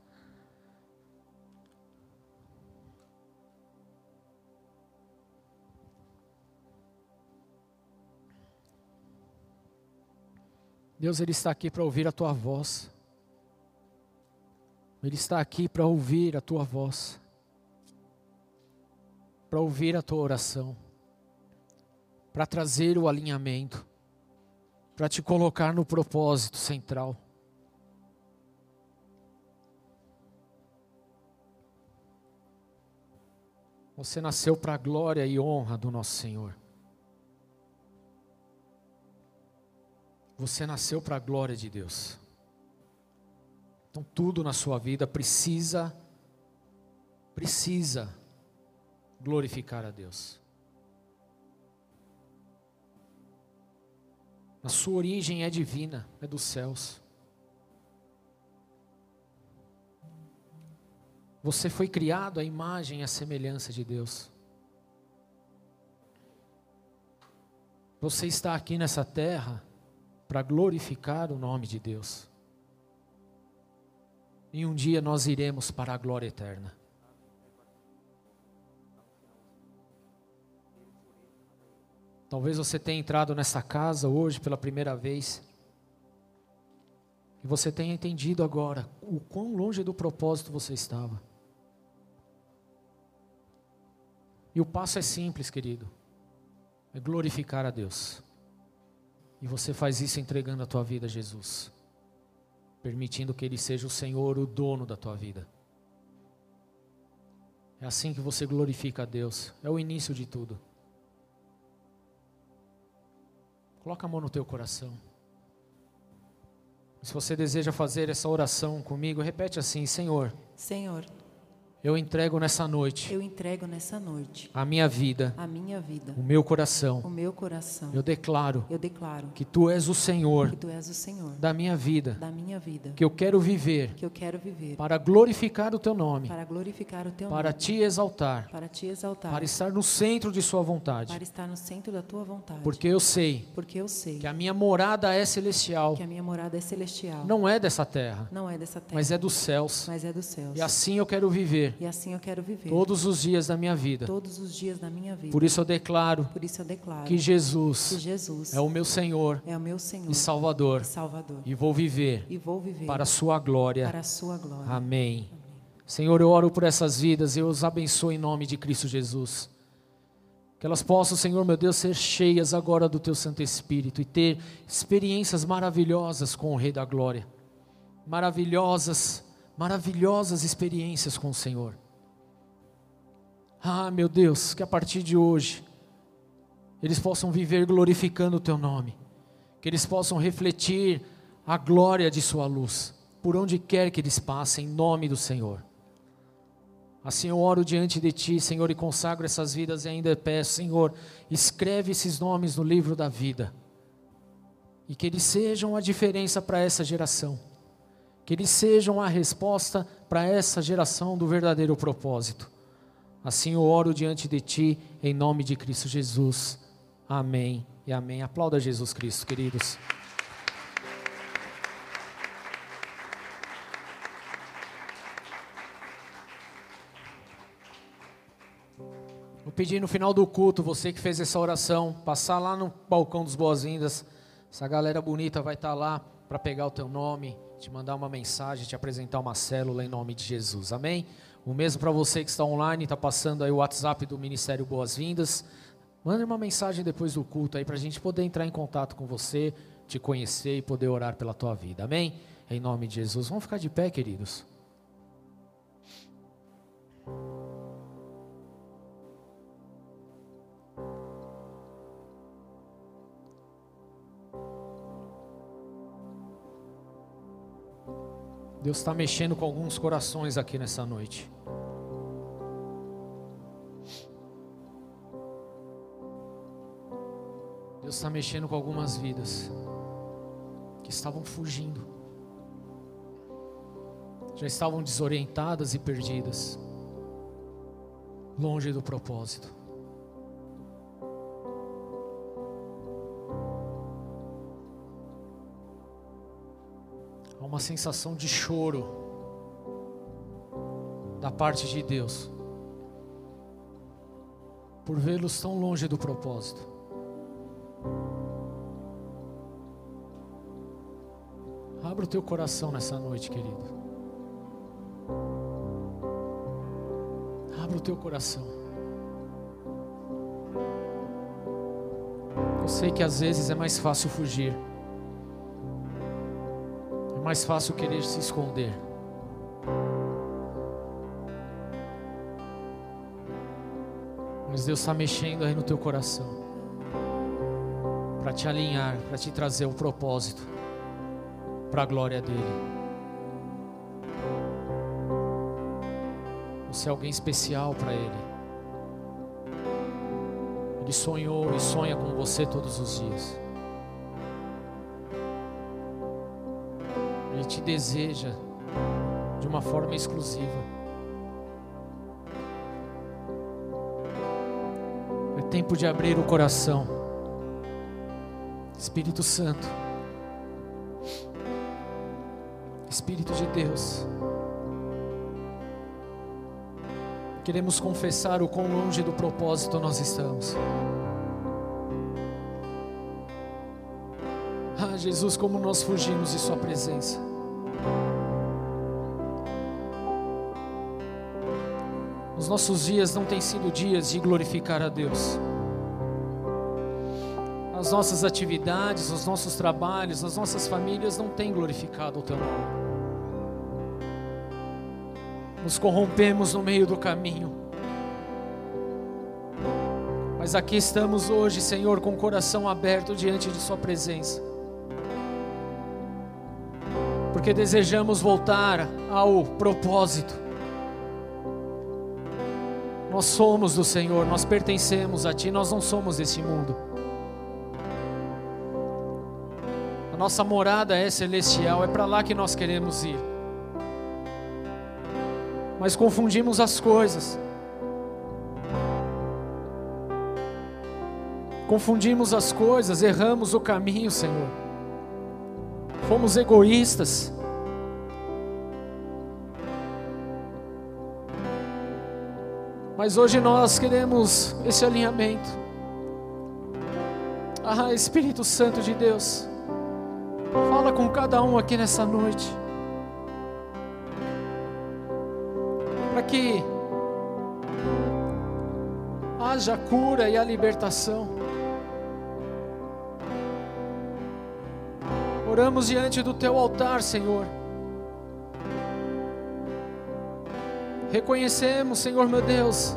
Deus, 10.97 11.19
Ele 11.19 11.31
está 11.31 11.51
aqui 11.51 11.69
para 11.69 11.83
ouvir 11.83 12.07
a 12.07 12.11
tua 12.11 12.31
voz. 12.33 12.89
Ele 15.03 15.15
está 15.15 15.39
aqui 15.39 15.69
para 15.69 15.85
ouvir 15.85 16.35
a 16.35 16.41
tua 16.41 16.63
voz, 16.63 17.21
para 19.49 19.59
ouvir 19.59 19.95
a 19.95 20.01
tua 20.01 20.17
oração, 20.17 20.75
para 22.33 22.45
trazer 22.47 22.97
o 22.97 23.07
alinhamento, 23.07 23.85
para 24.95 25.07
te 25.07 25.21
colocar 25.21 25.75
no 25.75 25.85
propósito 25.85 26.57
central. 26.57 27.15
Você 33.95 34.19
nasceu 34.19 34.57
para 34.57 34.73
a 34.73 34.77
glória 34.77 35.25
e 35.25 35.39
honra 35.39 35.77
do 35.77 35.91
nosso 35.91 36.11
Senhor. 36.11 36.64
Você 40.37 40.65
nasceu 40.65 41.01
para 41.01 41.15
a 41.15 41.19
glória 41.19 41.55
de 41.55 41.69
Deus. 41.69 42.17
Então 43.89 44.03
tudo 44.13 44.43
na 44.43 44.51
sua 44.51 44.77
vida 44.77 45.07
precisa 45.07 45.95
precisa 47.33 48.13
glorificar 49.21 49.85
a 49.85 49.91
Deus. 49.91 50.39
A 54.63 54.69
sua 54.69 54.95
origem 54.95 55.43
é 55.43 55.49
divina, 55.49 56.07
é 56.21 56.27
dos 56.27 56.41
céus. 56.41 57.01
Você 61.43 61.69
foi 61.69 61.87
criado 61.87 62.39
à 62.39 62.43
imagem 62.43 63.01
e 63.01 63.03
à 63.03 63.07
semelhança 63.07 63.71
de 63.71 63.83
Deus. 63.83 64.31
Você 68.01 68.25
está 68.27 68.55
aqui 68.55 68.77
nessa 68.77 69.05
terra 69.05 69.63
para 70.27 70.41
glorificar 70.41 71.31
o 71.31 71.37
nome 71.37 71.67
de 71.67 71.79
Deus. 71.79 72.29
E 74.51 74.65
um 74.65 74.73
dia 74.73 75.01
nós 75.01 75.27
iremos 75.27 75.69
para 75.69 75.93
a 75.93 75.97
glória 75.97 76.27
eterna. 76.27 76.73
Talvez 82.29 82.57
você 82.57 82.79
tenha 82.79 82.99
entrado 82.99 83.35
nessa 83.35 83.61
casa 83.61 84.09
hoje 84.09 84.39
pela 84.39 84.57
primeira 84.57 84.95
vez. 84.95 85.43
E 87.43 87.47
você 87.47 87.71
tenha 87.71 87.93
entendido 87.93 88.43
agora 88.43 88.89
o 89.01 89.19
quão 89.19 89.55
longe 89.55 89.83
do 89.83 89.93
propósito 89.93 90.51
você 90.51 90.73
estava. 90.73 91.21
E 94.55 94.61
o 94.61 94.65
passo 94.65 94.97
é 94.97 95.01
simples, 95.01 95.49
querido. 95.49 95.87
É 96.93 96.99
glorificar 96.99 97.65
a 97.65 97.69
Deus. 97.69 98.23
E 99.45 99.47
você 99.47 99.75
faz 99.75 100.01
isso 100.01 100.19
entregando 100.19 100.63
a 100.63 100.65
tua 100.65 100.83
vida 100.83 101.05
a 101.05 101.07
Jesus, 101.07 101.71
permitindo 102.81 103.31
que 103.31 103.45
Ele 103.45 103.59
seja 103.59 103.85
o 103.85 103.91
Senhor, 103.91 104.39
o 104.39 104.47
dono 104.47 104.87
da 104.87 104.97
tua 104.97 105.15
vida. 105.15 105.47
É 107.79 107.85
assim 107.85 108.11
que 108.11 108.19
você 108.19 108.47
glorifica 108.47 109.03
a 109.03 109.05
Deus, 109.05 109.53
é 109.61 109.69
o 109.69 109.77
início 109.77 110.15
de 110.15 110.25
tudo. 110.25 110.59
Coloca 113.81 114.07
a 114.07 114.09
mão 114.09 114.19
no 114.19 114.31
teu 114.31 114.43
coração. 114.43 114.97
Se 117.03 117.13
você 117.13 117.35
deseja 117.35 117.71
fazer 117.71 118.09
essa 118.09 118.27
oração 118.27 118.81
comigo, 118.81 119.21
repete 119.21 119.59
assim: 119.59 119.85
Senhor. 119.85 120.33
Senhor. 120.55 121.05
Eu 121.85 121.95
entrego 121.95 122.39
nessa 122.39 122.67
noite. 122.67 123.13
Eu 123.13 123.21
entrego 123.21 123.67
nessa 123.67 123.99
noite. 123.99 124.49
A 124.51 124.65
minha 124.65 124.87
vida. 124.89 125.35
A 125.37 125.45
minha 125.45 125.79
vida. 125.79 126.15
O 126.17 126.23
meu 126.23 126.43
coração. 126.43 127.01
O 127.01 127.09
meu 127.11 127.31
coração. 127.31 127.91
Eu 127.93 128.01
declaro. 128.01 128.65
Eu 128.71 128.79
declaro. 128.79 129.27
Que 129.35 129.45
tu 129.45 129.69
és 129.69 129.87
o 129.87 129.93
Senhor. 129.93 130.49
Que 130.49 130.55
tu 130.55 130.67
és 130.67 130.89
o 130.89 130.95
Senhor. 130.95 131.33
Da 131.33 131.53
minha 131.53 131.77
vida. 131.77 132.17
Da 132.19 132.31
minha 132.31 132.57
vida. 132.57 132.91
Que 132.95 133.03
eu 133.03 133.11
quero 133.11 133.39
viver. 133.39 133.93
Que 133.93 134.03
eu 134.03 134.09
quero 134.09 134.39
viver. 134.39 134.75
Para 134.75 134.97
glorificar 134.97 135.75
o 135.75 135.77
teu 135.77 135.93
nome. 135.93 136.27
Para 136.27 136.43
glorificar 136.43 137.05
o 137.05 137.11
teu 137.11 137.29
para 137.29 137.35
nome. 137.35 137.43
Para 137.43 137.53
te 137.53 137.75
exaltar. 137.75 138.49
Para 138.49 138.67
te 138.67 138.87
exaltar. 138.87 139.31
Para 139.31 139.45
estar 139.45 139.71
no 139.71 139.83
centro 139.83 140.31
de 140.31 140.41
sua 140.41 140.63
vontade. 140.63 141.13
Para 141.13 141.21
estar 141.21 141.47
no 141.47 141.55
centro 141.55 141.93
da 141.93 142.01
tua 142.01 142.23
vontade. 142.23 142.61
Porque 142.63 142.87
eu 142.87 142.99
sei. 142.99 143.47
Porque 143.53 143.79
eu 143.79 143.87
sei. 143.87 144.17
Que 144.17 144.25
a 144.25 144.33
minha 144.33 144.55
morada 144.55 145.13
é 145.13 145.23
celestial. 145.23 145.93
Que 145.93 146.01
a 146.01 146.07
minha 146.07 146.23
morada 146.23 146.57
é 146.57 146.61
celestial. 146.61 147.23
Não 147.27 147.47
é 147.47 147.59
dessa 147.59 147.85
terra. 147.85 148.27
Não 148.31 148.49
é 148.49 148.57
dessa 148.57 148.81
terra. 148.81 148.95
Mas 148.95 149.11
é 149.11 149.19
dos 149.19 149.33
céus. 149.33 149.85
Mas 149.87 150.03
é 150.03 150.11
dos 150.11 150.25
céus. 150.25 150.57
E 150.57 150.61
assim 150.63 150.97
eu 150.97 151.05
quero 151.05 151.29
viver. 151.29 151.74
E 151.79 151.85
assim 151.85 152.13
eu 152.13 152.19
quero 152.19 152.41
viver 152.41 152.55
viver 152.55 152.69
todos 152.69 153.05
os 153.05 153.21
dias 153.21 153.47
da 153.47 153.57
minha 153.57 153.75
vida. 153.75 154.05
Todos 154.05 154.39
os 154.39 154.55
dias 154.55 154.79
da 154.79 154.89
minha 154.89 155.15
vida. 155.15 155.31
Por 155.31 155.43
isso 155.43 155.59
eu 155.61 155.65
declaro, 155.65 156.25
Por 156.31 156.43
isso 156.43 156.61
eu 156.61 156.65
declaro 156.65 157.05
que, 157.05 157.17
Jesus 157.17 157.89
que 157.89 157.99
Jesus 157.99 158.53
é 158.53 158.59
o 158.59 158.69
meu 158.69 158.85
Senhor, 158.85 159.41
é 159.45 159.55
o 159.55 159.59
meu 159.59 159.77
Senhor 159.77 160.09
e 160.09 160.15
Salvador. 160.15 160.81
E 160.81 160.85
Salvador. 160.85 161.41
E 161.45 161.53
vou 161.53 161.73
viver, 161.73 162.25
e 162.29 162.37
vou 162.37 162.59
viver 162.59 162.85
para 162.85 163.03
a 163.03 163.05
sua 163.05 163.37
glória. 163.39 163.87
Para 163.87 163.99
a 163.99 164.03
sua 164.03 164.37
glória. 164.37 164.71
Amém. 164.71 165.27
Amém. 165.31 165.45
Senhor, 165.85 166.19
eu 166.19 166.29
oro 166.29 166.49
por 166.49 166.63
essas 166.63 166.99
vidas, 166.99 167.37
eu 167.37 167.47
os 167.47 167.63
abençoo 167.63 168.11
em 168.11 168.17
nome 168.17 168.47
de 168.47 168.57
Cristo 168.57 168.87
Jesus. 168.87 169.49
Que 170.59 170.65
elas 170.65 170.81
possam, 170.81 171.15
Senhor 171.15 171.45
meu 171.45 171.57
Deus, 171.57 171.75
ser 171.75 171.93
cheias 171.93 172.53
agora 172.53 172.89
do 172.89 172.99
Teu 172.99 173.13
Santo 173.13 173.43
Espírito 173.43 174.01
e 174.01 174.05
ter 174.05 174.39
experiências 174.67 175.45
maravilhosas 175.45 176.35
com 176.35 176.53
o 176.53 176.55
Rei 176.55 176.71
da 176.71 176.83
Glória. 176.85 177.27
Maravilhosas, 178.07 179.23
maravilhosas 179.57 180.43
experiências 180.43 181.17
com 181.17 181.29
o 181.29 181.33
Senhor. 181.33 181.77
Ah, 183.61 183.89
meu 183.89 184.07
Deus, 184.07 184.53
que 184.53 184.61
a 184.61 184.67
partir 184.67 185.01
de 185.01 185.17
hoje 185.17 185.63
eles 186.83 186.99
possam 186.99 187.31
viver 187.31 187.65
glorificando 187.65 188.37
o 188.37 188.39
teu 188.39 188.57
nome, 188.57 188.95
que 189.61 189.67
eles 189.67 189.85
possam 189.85 190.17
refletir 190.17 191.01
a 191.47 191.57
glória 191.57 192.11
de 192.11 192.21
sua 192.21 192.45
luz 192.45 192.93
por 193.21 193.35
onde 193.35 193.57
quer 193.57 193.89
que 193.89 193.99
eles 193.99 194.19
passem, 194.19 194.65
em 194.65 194.69
nome 194.69 195.09
do 195.09 195.17
Senhor. 195.17 195.63
Assim 197.03 197.27
eu 197.27 197.39
oro 197.39 197.65
diante 197.65 197.99
de 197.99 198.11
Ti, 198.11 198.39
Senhor, 198.39 198.69
e 198.69 198.75
consagro 198.75 199.25
essas 199.25 199.53
vidas 199.53 199.85
e 199.85 199.89
ainda 199.89 200.15
peço, 200.15 200.53
Senhor, 200.53 200.93
escreve 201.29 201.91
esses 201.91 202.19
nomes 202.19 202.55
no 202.55 202.63
livro 202.63 202.95
da 202.95 203.09
vida. 203.09 203.51
E 204.87 204.95
que 204.95 205.07
eles 205.07 205.23
sejam 205.23 205.75
a 205.75 205.81
diferença 205.81 206.39
para 206.39 206.59
essa 206.59 206.83
geração. 206.83 207.39
Que 208.25 208.33
eles 208.33 208.49
sejam 208.49 208.99
a 208.99 209.07
resposta 209.07 209.87
para 210.09 210.25
essa 210.25 210.61
geração 210.61 211.17
do 211.17 211.27
verdadeiro 211.27 211.75
propósito. 211.75 212.49
Assim 213.23 213.53
eu 213.53 213.63
oro 213.63 213.93
diante 213.93 214.27
de 214.27 214.39
Ti, 214.39 214.79
em 215.01 215.13
nome 215.13 215.43
de 215.43 215.55
Cristo 215.55 215.87
Jesus. 215.87 216.59
Amém 217.07 217.65
e 217.85 217.93
amém. 217.93 218.21
Aplauda 218.21 218.59
Jesus 218.59 218.93
Cristo, 218.93 219.25
queridos. 219.27 219.77
Vou 229.43 229.51
pedir 229.51 229.79
no 229.79 229.87
final 229.87 230.13
do 230.13 230.25
culto, 230.25 230.63
você 230.63 230.91
que 230.91 230.99
fez 230.99 231.19
essa 231.19 231.39
oração, 231.39 231.93
passar 232.03 232.39
lá 232.39 232.55
no 232.55 232.73
balcão 232.89 233.23
dos 233.23 233.35
boas-vindas. 233.35 234.03
Essa 234.51 234.67
galera 234.67 235.01
bonita 235.01 235.41
vai 235.41 235.53
estar 235.53 235.75
lá 235.75 235.99
para 236.27 236.39
pegar 236.39 236.65
o 236.65 236.71
teu 236.71 236.87
nome, 236.87 237.37
te 237.59 237.71
mandar 237.71 237.95
uma 237.95 238.09
mensagem, 238.09 238.65
te 238.65 238.75
apresentar 238.75 239.19
uma 239.19 239.35
célula 239.35 239.83
em 239.83 239.87
nome 239.87 240.13
de 240.13 240.23
Jesus. 240.23 240.71
Amém? 240.73 241.05
O 241.45 241.53
mesmo 241.53 241.79
para 241.79 241.91
você 241.91 242.23
que 242.23 242.29
está 242.29 242.43
online, 242.43 242.83
está 242.83 242.97
passando 242.97 243.43
aí 243.43 243.51
o 243.51 243.57
WhatsApp 243.57 244.05
do 244.05 244.17
Ministério 244.17 244.65
Boas-Vindas. 244.65 245.45
Mande 246.03 246.23
uma 246.23 246.37
mensagem 246.37 246.83
depois 246.83 247.13
do 247.13 247.23
culto 247.23 247.57
aí 247.57 247.65
para 247.65 247.75
a 247.75 247.79
gente 247.79 247.99
poder 247.99 248.23
entrar 248.23 248.45
em 248.45 248.51
contato 248.51 248.95
com 248.95 249.05
você, 249.05 249.53
te 249.87 249.99
conhecer 249.99 250.57
e 250.57 250.61
poder 250.61 250.87
orar 250.87 251.15
pela 251.15 251.33
tua 251.33 251.53
vida. 251.53 251.83
Amém? 251.83 252.13
Em 252.49 252.59
nome 252.59 252.87
de 252.87 252.95
Jesus. 252.95 253.29
Vamos 253.29 253.43
ficar 253.43 253.57
de 253.57 253.69
pé, 253.69 253.89
queridos. 253.89 254.45
Deus 268.65 268.77
está 268.77 268.95
mexendo 268.95 269.35
com 269.35 269.45
alguns 269.45 269.77
corações 269.77 270.39
aqui 270.39 270.57
nessa 270.57 270.83
noite. 270.87 271.29
Deus 277.83 277.95
está 277.95 278.09
mexendo 278.09 278.47
com 278.47 278.55
algumas 278.55 278.97
vidas 278.97 279.51
que 280.81 280.89
estavam 280.89 281.23
fugindo, 281.23 281.85
já 284.35 284.47
estavam 284.47 284.81
desorientadas 284.81 285.75
e 285.75 285.77
perdidas, 285.77 286.57
longe 288.39 288.73
do 288.73 288.81
propósito. 288.81 289.53
Uma 297.55 297.59
sensação 297.61 298.15
de 298.15 298.27
choro 298.27 298.85
da 301.21 301.31
parte 301.31 301.65
de 301.69 301.81
Deus 301.81 302.29
por 304.85 304.99
vê-los 304.99 305.39
tão 305.39 305.57
longe 305.57 305.87
do 305.87 305.97
propósito. 305.97 306.67
Abra 311.81 312.03
o 312.03 312.07
teu 312.07 312.21
coração 312.21 312.73
nessa 312.73 312.99
noite, 312.99 313.31
querido. 313.31 313.63
Abra 317.63 317.77
o 317.77 317.81
teu 317.81 317.95
coração. 317.95 318.45
Eu 322.61 322.67
sei 322.67 322.91
que 322.91 323.01
às 323.01 323.21
vezes 323.21 323.49
é 323.49 323.55
mais 323.55 323.79
fácil 323.79 324.09
fugir 324.09 324.53
mais 327.25 327.43
fácil 327.43 327.73
querer 327.73 328.03
se 328.03 328.19
esconder. 328.19 328.71
Mas 334.47 334.63
Deus 334.63 334.79
está 334.79 334.93
mexendo 334.93 335.43
aí 335.43 335.55
no 335.55 335.63
teu 335.63 335.75
coração 335.75 336.27
para 338.21 338.31
te 338.31 338.47
alinhar, 338.47 338.95
para 339.09 339.17
te 339.17 339.31
trazer 339.31 339.65
o 339.65 339.73
propósito 339.73 340.43
para 341.71 341.81
a 341.81 341.85
glória 341.87 342.21
dele. 342.21 342.39
Você 346.71 346.89
é 346.89 346.91
alguém 346.91 347.09
especial 347.09 347.73
para 347.73 347.91
ele. 347.91 348.35
Ele 350.83 350.93
sonhou 350.93 351.55
e 351.55 351.59
sonha 351.59 351.95
com 351.95 352.13
você 352.13 352.45
todos 352.45 352.79
os 352.79 352.99
dias. 352.99 353.44
Deseja 357.65 358.29
de 359.41 359.47
uma 359.47 359.61
forma 359.61 359.95
exclusiva. 359.95 360.63
É 365.37 365.41
tempo 365.49 365.75
de 365.75 365.85
abrir 365.87 366.17
o 366.17 366.23
coração. 366.23 366.87
Espírito 368.77 369.23
Santo, 369.23 369.67
Espírito 372.89 373.33
de 373.33 373.47
Deus, 373.47 374.05
queremos 377.43 377.79
confessar 377.79 378.43
o 378.43 378.47
quão 378.47 378.67
longe 378.67 379.01
do 379.01 379.11
propósito 379.13 379.79
nós 379.79 379.99
estamos. 379.99 380.55
Ah, 384.77 384.97
Jesus, 384.97 385.35
como 385.35 385.57
nós 385.57 385.81
fugimos 385.81 386.33
de 386.33 386.39
Sua 386.39 386.57
presença. 386.57 387.34
Os 392.45 392.49
nossos 392.49 392.85
dias 392.85 393.15
não 393.15 393.25
têm 393.25 393.41
sido 393.41 393.71
dias 393.71 394.11
de 394.11 394.19
glorificar 394.19 394.79
a 394.79 394.87
Deus. 394.87 395.39
As 397.75 397.91
nossas 397.91 398.23
atividades, 398.23 399.09
os 399.09 399.25
nossos 399.25 399.55
trabalhos, 399.55 400.23
as 400.23 400.37
nossas 400.37 400.67
famílias 400.67 401.17
não 401.17 401.27
têm 401.27 401.51
glorificado 401.51 402.19
o 402.19 402.21
Teu 402.21 402.37
nome. 402.37 402.51
Nos 405.63 405.79
corrompemos 405.79 406.53
no 406.53 406.61
meio 406.61 406.85
do 406.85 406.95
caminho. 406.95 407.51
Mas 410.37 410.53
aqui 410.53 410.77
estamos 410.77 411.31
hoje, 411.31 411.59
Senhor, 411.59 411.99
com 411.99 412.11
o 412.11 412.15
coração 412.15 412.69
aberto 412.69 413.15
diante 413.15 413.49
de 413.49 413.59
Sua 413.59 413.75
presença. 413.75 414.39
Porque 417.33 417.55
desejamos 417.55 418.21
voltar 418.21 418.87
ao 419.09 419.43
propósito 419.43 420.44
nós 423.15 423.23
somos 423.27 423.75
do 423.75 423.83
Senhor, 423.85 424.25
nós 424.25 424.43
pertencemos 424.43 425.25
a 425.25 425.33
Ti, 425.33 425.49
nós 425.49 425.71
não 425.71 425.79
somos 425.79 426.17
desse 426.17 426.41
mundo. 426.41 426.75
A 430.13 430.17
nossa 430.17 430.43
morada 430.43 430.97
é 430.97 431.09
celestial, 431.09 431.81
é 431.81 431.87
para 431.87 432.05
lá 432.05 432.21
que 432.23 432.33
nós 432.33 432.55
queremos 432.55 433.05
ir. 433.05 433.17
Mas 435.79 435.95
confundimos 435.95 436.59
as 436.59 436.81
coisas. 436.81 437.39
Confundimos 441.69 442.33
as 442.33 442.51
coisas, 442.51 443.01
erramos 443.01 443.53
o 443.53 443.61
caminho, 443.61 444.11
Senhor. 444.11 444.49
Fomos 446.09 446.35
egoístas. 446.35 447.33
Mas 452.97 453.17
hoje 453.17 453.41
nós 453.41 453.77
queremos 453.77 454.55
esse 454.65 454.85
alinhamento. 454.85 455.49
Ah, 457.63 457.93
Espírito 457.93 458.43
Santo 458.43 458.81
de 458.81 458.93
Deus, 458.93 459.47
fala 460.69 460.93
com 460.93 461.09
cada 461.09 461.41
um 461.43 461.57
aqui 461.57 461.75
nessa 461.75 462.05
noite. 462.05 462.47
Para 466.13 466.23
que 466.23 466.63
haja 469.41 469.73
a 469.73 469.77
cura 469.77 470.29
e 470.29 470.37
a 470.37 470.43
libertação. 470.43 471.27
Oramos 475.51 475.87
diante 475.87 476.21
do 476.21 476.33
teu 476.33 476.57
altar, 476.57 477.01
Senhor. 477.01 477.45
Reconhecemos, 481.15 481.99
Senhor 481.99 482.27
meu 482.27 482.41
Deus, 482.41 482.93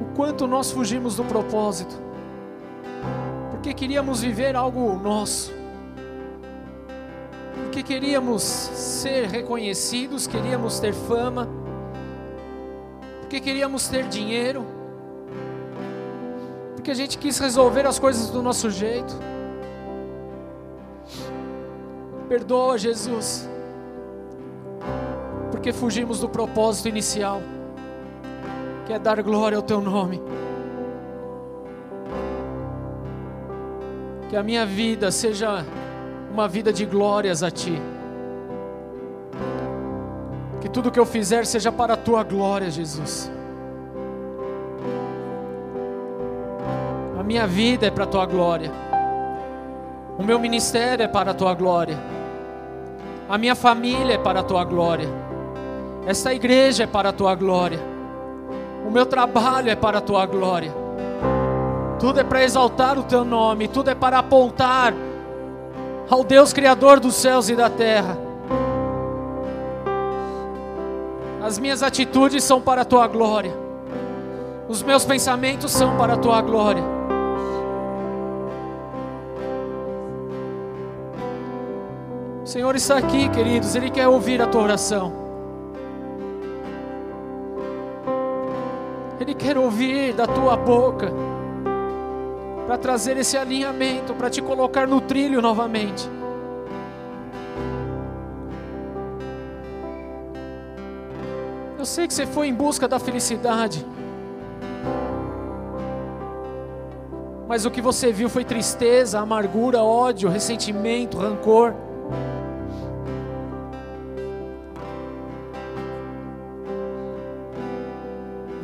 o 0.00 0.14
quanto 0.14 0.46
nós 0.46 0.70
fugimos 0.70 1.16
do 1.16 1.24
propósito, 1.24 1.92
porque 3.50 3.74
queríamos 3.74 4.20
viver 4.20 4.54
algo 4.54 4.94
nosso, 4.94 5.52
porque 7.64 7.82
queríamos 7.82 8.44
ser 8.44 9.26
reconhecidos, 9.26 10.28
queríamos 10.28 10.78
ter 10.78 10.94
fama, 10.94 11.48
porque 13.22 13.40
queríamos 13.40 13.88
ter 13.88 14.06
dinheiro, 14.06 14.64
porque 16.76 16.92
a 16.92 16.94
gente 16.94 17.18
quis 17.18 17.40
resolver 17.40 17.88
as 17.88 17.98
coisas 17.98 18.30
do 18.30 18.40
nosso 18.40 18.70
jeito. 18.70 19.16
Perdoa, 22.28 22.78
Jesus 22.78 23.52
porque 25.64 25.72
fugimos 25.72 26.20
do 26.20 26.28
propósito 26.28 26.90
inicial, 26.90 27.40
que 28.84 28.92
é 28.92 28.98
dar 28.98 29.22
glória 29.22 29.56
ao 29.56 29.62
Teu 29.62 29.80
nome. 29.80 30.20
Que 34.28 34.36
a 34.36 34.42
minha 34.42 34.66
vida 34.66 35.10
seja 35.10 35.64
uma 36.30 36.46
vida 36.46 36.70
de 36.70 36.84
glórias 36.84 37.42
a 37.42 37.50
Ti. 37.50 37.80
Que 40.60 40.68
tudo 40.68 40.90
que 40.90 41.00
eu 41.00 41.06
fizer 41.06 41.46
seja 41.46 41.72
para 41.72 41.94
a 41.94 41.96
Tua 41.96 42.22
glória, 42.22 42.70
Jesus. 42.70 43.32
A 47.18 47.22
minha 47.22 47.46
vida 47.46 47.86
é 47.86 47.90
para 47.90 48.04
a 48.04 48.06
Tua 48.06 48.26
glória. 48.26 48.70
O 50.18 50.22
meu 50.22 50.38
ministério 50.38 51.04
é 51.04 51.08
para 51.08 51.30
a 51.30 51.34
Tua 51.34 51.54
glória. 51.54 51.96
A 53.26 53.38
minha 53.38 53.54
família 53.54 54.16
é 54.16 54.18
para 54.18 54.40
a 54.40 54.42
Tua 54.42 54.62
glória. 54.62 55.24
Esta 56.06 56.34
igreja 56.34 56.84
é 56.84 56.86
para 56.86 57.08
a 57.08 57.12
Tua 57.12 57.34
glória. 57.34 57.80
O 58.86 58.90
meu 58.90 59.06
trabalho 59.06 59.70
é 59.70 59.76
para 59.76 59.98
a 59.98 60.00
Tua 60.00 60.26
glória. 60.26 60.72
Tudo 61.98 62.20
é 62.20 62.24
para 62.24 62.44
exaltar 62.44 62.98
o 62.98 63.04
Teu 63.04 63.24
nome. 63.24 63.68
Tudo 63.68 63.90
é 63.90 63.94
para 63.94 64.18
apontar 64.18 64.92
ao 66.08 66.22
Deus 66.22 66.52
Criador 66.52 67.00
dos 67.00 67.14
céus 67.14 67.48
e 67.48 67.56
da 67.56 67.70
terra. 67.70 68.18
As 71.42 71.58
minhas 71.58 71.82
atitudes 71.82 72.42
são 72.42 72.60
para 72.60 72.82
a 72.82 72.84
tua 72.86 73.06
glória, 73.06 73.54
os 74.66 74.82
meus 74.82 75.04
pensamentos 75.04 75.72
são 75.72 75.94
para 75.98 76.14
a 76.14 76.16
tua 76.16 76.40
glória. 76.40 76.82
O 82.42 82.46
Senhor 82.46 82.74
está 82.74 82.96
aqui, 82.96 83.28
queridos, 83.28 83.74
Ele 83.74 83.90
quer 83.90 84.08
ouvir 84.08 84.40
a 84.40 84.46
tua 84.46 84.62
oração. 84.62 85.23
Ele 89.24 89.32
quer 89.32 89.56
ouvir 89.56 90.12
da 90.12 90.26
tua 90.26 90.54
boca 90.54 91.10
para 92.66 92.76
trazer 92.76 93.16
esse 93.16 93.38
alinhamento, 93.38 94.12
para 94.12 94.28
te 94.28 94.42
colocar 94.42 94.86
no 94.86 95.00
trilho 95.00 95.40
novamente. 95.40 96.06
Eu 101.78 101.86
sei 101.86 102.06
que 102.06 102.12
você 102.12 102.26
foi 102.26 102.48
em 102.48 102.54
busca 102.54 102.86
da 102.86 102.98
felicidade, 102.98 103.86
mas 107.48 107.64
o 107.64 107.70
que 107.70 107.80
você 107.80 108.12
viu 108.12 108.28
foi 108.28 108.44
tristeza, 108.44 109.20
amargura, 109.20 109.82
ódio, 109.82 110.28
ressentimento, 110.28 111.16
rancor. 111.16 111.72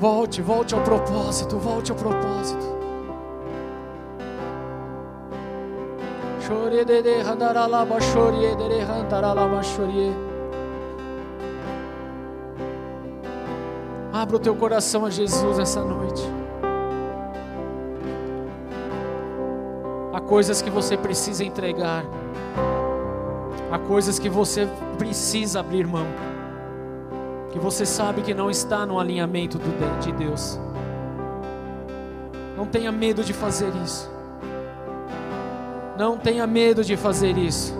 Volte, 0.00 0.40
volte 0.40 0.74
ao 0.74 0.80
propósito, 0.80 1.58
volte 1.58 1.90
ao 1.92 1.96
propósito. 1.98 2.64
Abra 14.10 14.36
o 14.36 14.38
teu 14.38 14.56
coração 14.56 15.04
a 15.04 15.10
Jesus 15.10 15.58
essa 15.58 15.84
noite. 15.84 16.22
Há 20.14 20.20
coisas 20.22 20.62
que 20.62 20.70
você 20.70 20.96
precisa 20.96 21.44
entregar. 21.44 22.06
Há 23.70 23.78
coisas 23.78 24.18
que 24.18 24.30
você 24.30 24.66
precisa 24.96 25.60
abrir 25.60 25.86
mão. 25.86 26.06
Que 27.52 27.58
você 27.58 27.84
sabe 27.84 28.22
que 28.22 28.32
não 28.32 28.50
está 28.50 28.86
no 28.86 28.98
alinhamento 28.98 29.58
de 30.00 30.12
Deus. 30.12 30.58
Não 32.56 32.66
tenha 32.66 32.92
medo 32.92 33.24
de 33.24 33.32
fazer 33.32 33.72
isso. 33.84 34.10
Não 35.98 36.16
tenha 36.16 36.46
medo 36.46 36.84
de 36.84 36.96
fazer 36.96 37.36
isso. 37.36 37.74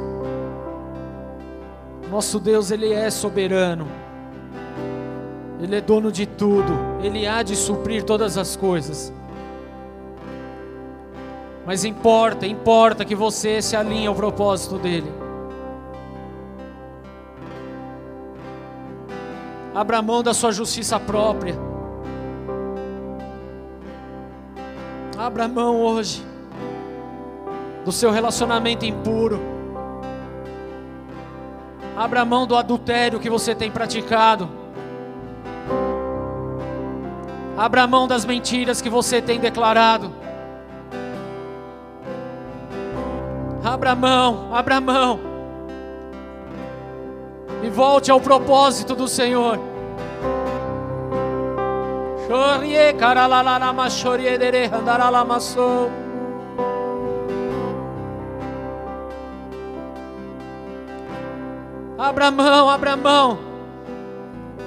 Nosso 2.10 2.40
Deus, 2.40 2.70
Ele 2.70 2.92
é 2.92 3.08
soberano. 3.10 3.86
Ele 5.60 5.76
é 5.76 5.80
dono 5.80 6.10
de 6.10 6.26
tudo. 6.26 6.72
Ele 7.02 7.26
há 7.26 7.42
de 7.42 7.54
suprir 7.54 8.02
todas 8.02 8.36
as 8.36 8.56
coisas. 8.56 9.12
Mas 11.66 11.84
importa, 11.84 12.46
importa 12.46 13.04
que 13.04 13.14
você 13.14 13.62
se 13.62 13.76
alinhe 13.76 14.06
ao 14.06 14.14
propósito 14.14 14.78
dele. 14.78 15.19
Abra 19.80 20.02
mão 20.02 20.22
da 20.22 20.34
sua 20.34 20.52
justiça 20.52 21.00
própria. 21.00 21.58
Abra 25.16 25.48
mão 25.48 25.80
hoje 25.80 26.22
do 27.82 27.90
seu 27.90 28.10
relacionamento 28.10 28.84
impuro. 28.84 29.40
Abra 31.96 32.26
mão 32.26 32.46
do 32.46 32.56
adultério 32.56 33.18
que 33.18 33.30
você 33.30 33.54
tem 33.54 33.70
praticado. 33.70 34.50
Abra 37.56 37.86
mão 37.86 38.06
das 38.06 38.26
mentiras 38.26 38.82
que 38.82 38.90
você 38.90 39.22
tem 39.22 39.40
declarado. 39.40 40.12
Abra 43.64 43.94
mão, 43.94 44.54
abra 44.54 44.78
mão. 44.78 45.18
E 47.62 47.70
volte 47.70 48.10
ao 48.10 48.20
propósito 48.20 48.94
do 48.94 49.08
Senhor. 49.08 49.69
Chorie, 52.30 52.92
caralalalama, 52.92 53.90
chorie, 53.90 54.38
dere, 54.38 54.66
andaralamassou. 54.66 55.90
Abra 61.98 62.30
mão, 62.30 62.70
abra 62.70 62.96
mão 62.96 63.36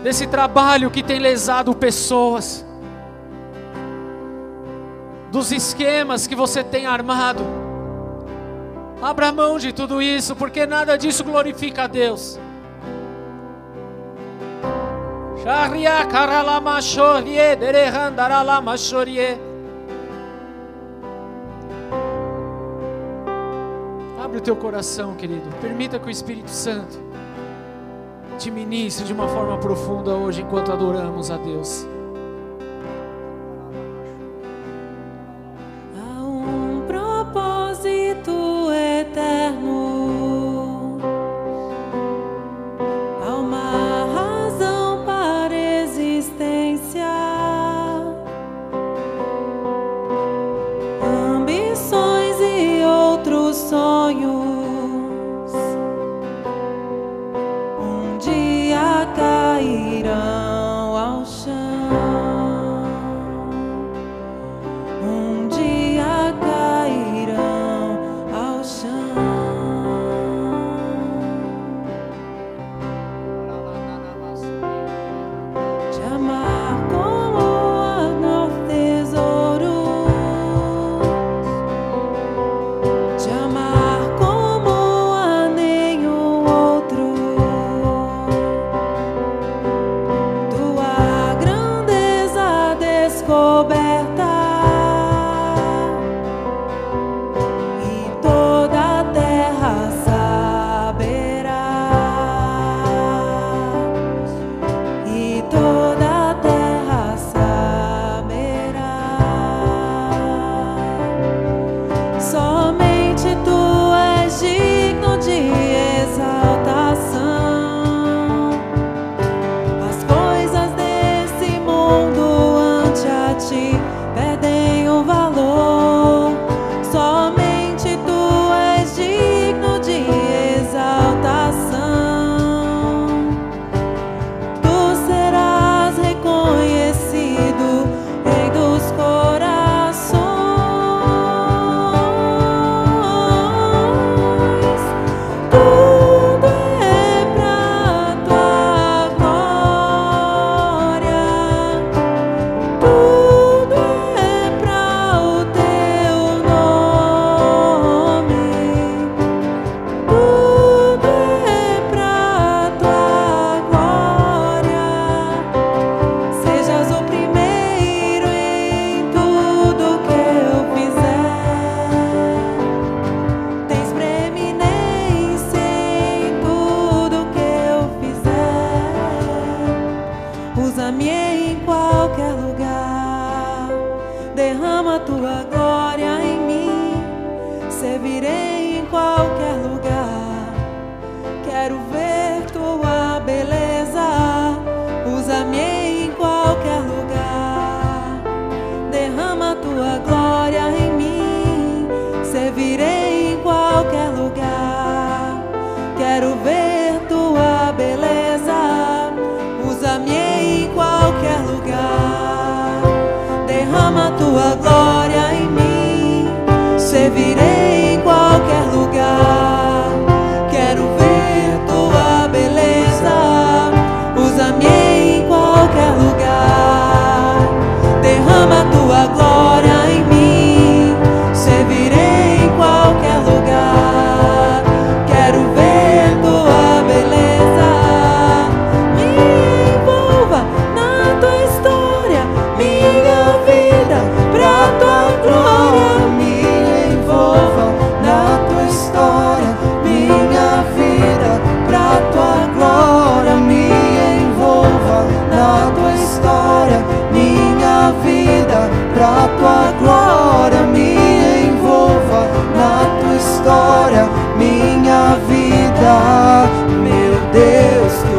desse 0.03 0.27
trabalho 0.27 0.91
que 0.91 1.01
tem 1.01 1.19
lesado 1.19 1.73
pessoas, 1.73 2.65
dos 5.31 5.53
esquemas 5.53 6.27
que 6.27 6.35
você 6.35 6.65
tem 6.65 6.85
armado. 6.85 7.45
Abra 9.01 9.31
mão 9.31 9.57
de 9.57 9.71
tudo 9.71 10.01
isso, 10.01 10.35
porque 10.35 10.65
nada 10.65 10.97
disso 10.97 11.23
glorifica 11.23 11.85
a 11.85 11.87
Deus. 11.87 12.37
Abre 24.23 24.37
o 24.37 24.41
teu 24.41 24.55
coração, 24.55 25.15
querido. 25.15 25.49
Permita 25.59 25.99
que 25.99 26.07
o 26.07 26.09
Espírito 26.09 26.49
Santo 26.49 26.97
te 28.39 28.49
ministre 28.49 29.05
de 29.05 29.11
uma 29.11 29.27
forma 29.27 29.57
profunda 29.57 30.11
hoje 30.11 30.43
enquanto 30.43 30.71
adoramos 30.71 31.29
a 31.29 31.35
Deus. 31.35 31.85
Há 35.97 36.23
um 36.23 36.83
propósito 36.87 38.71
eterno, 38.71 39.42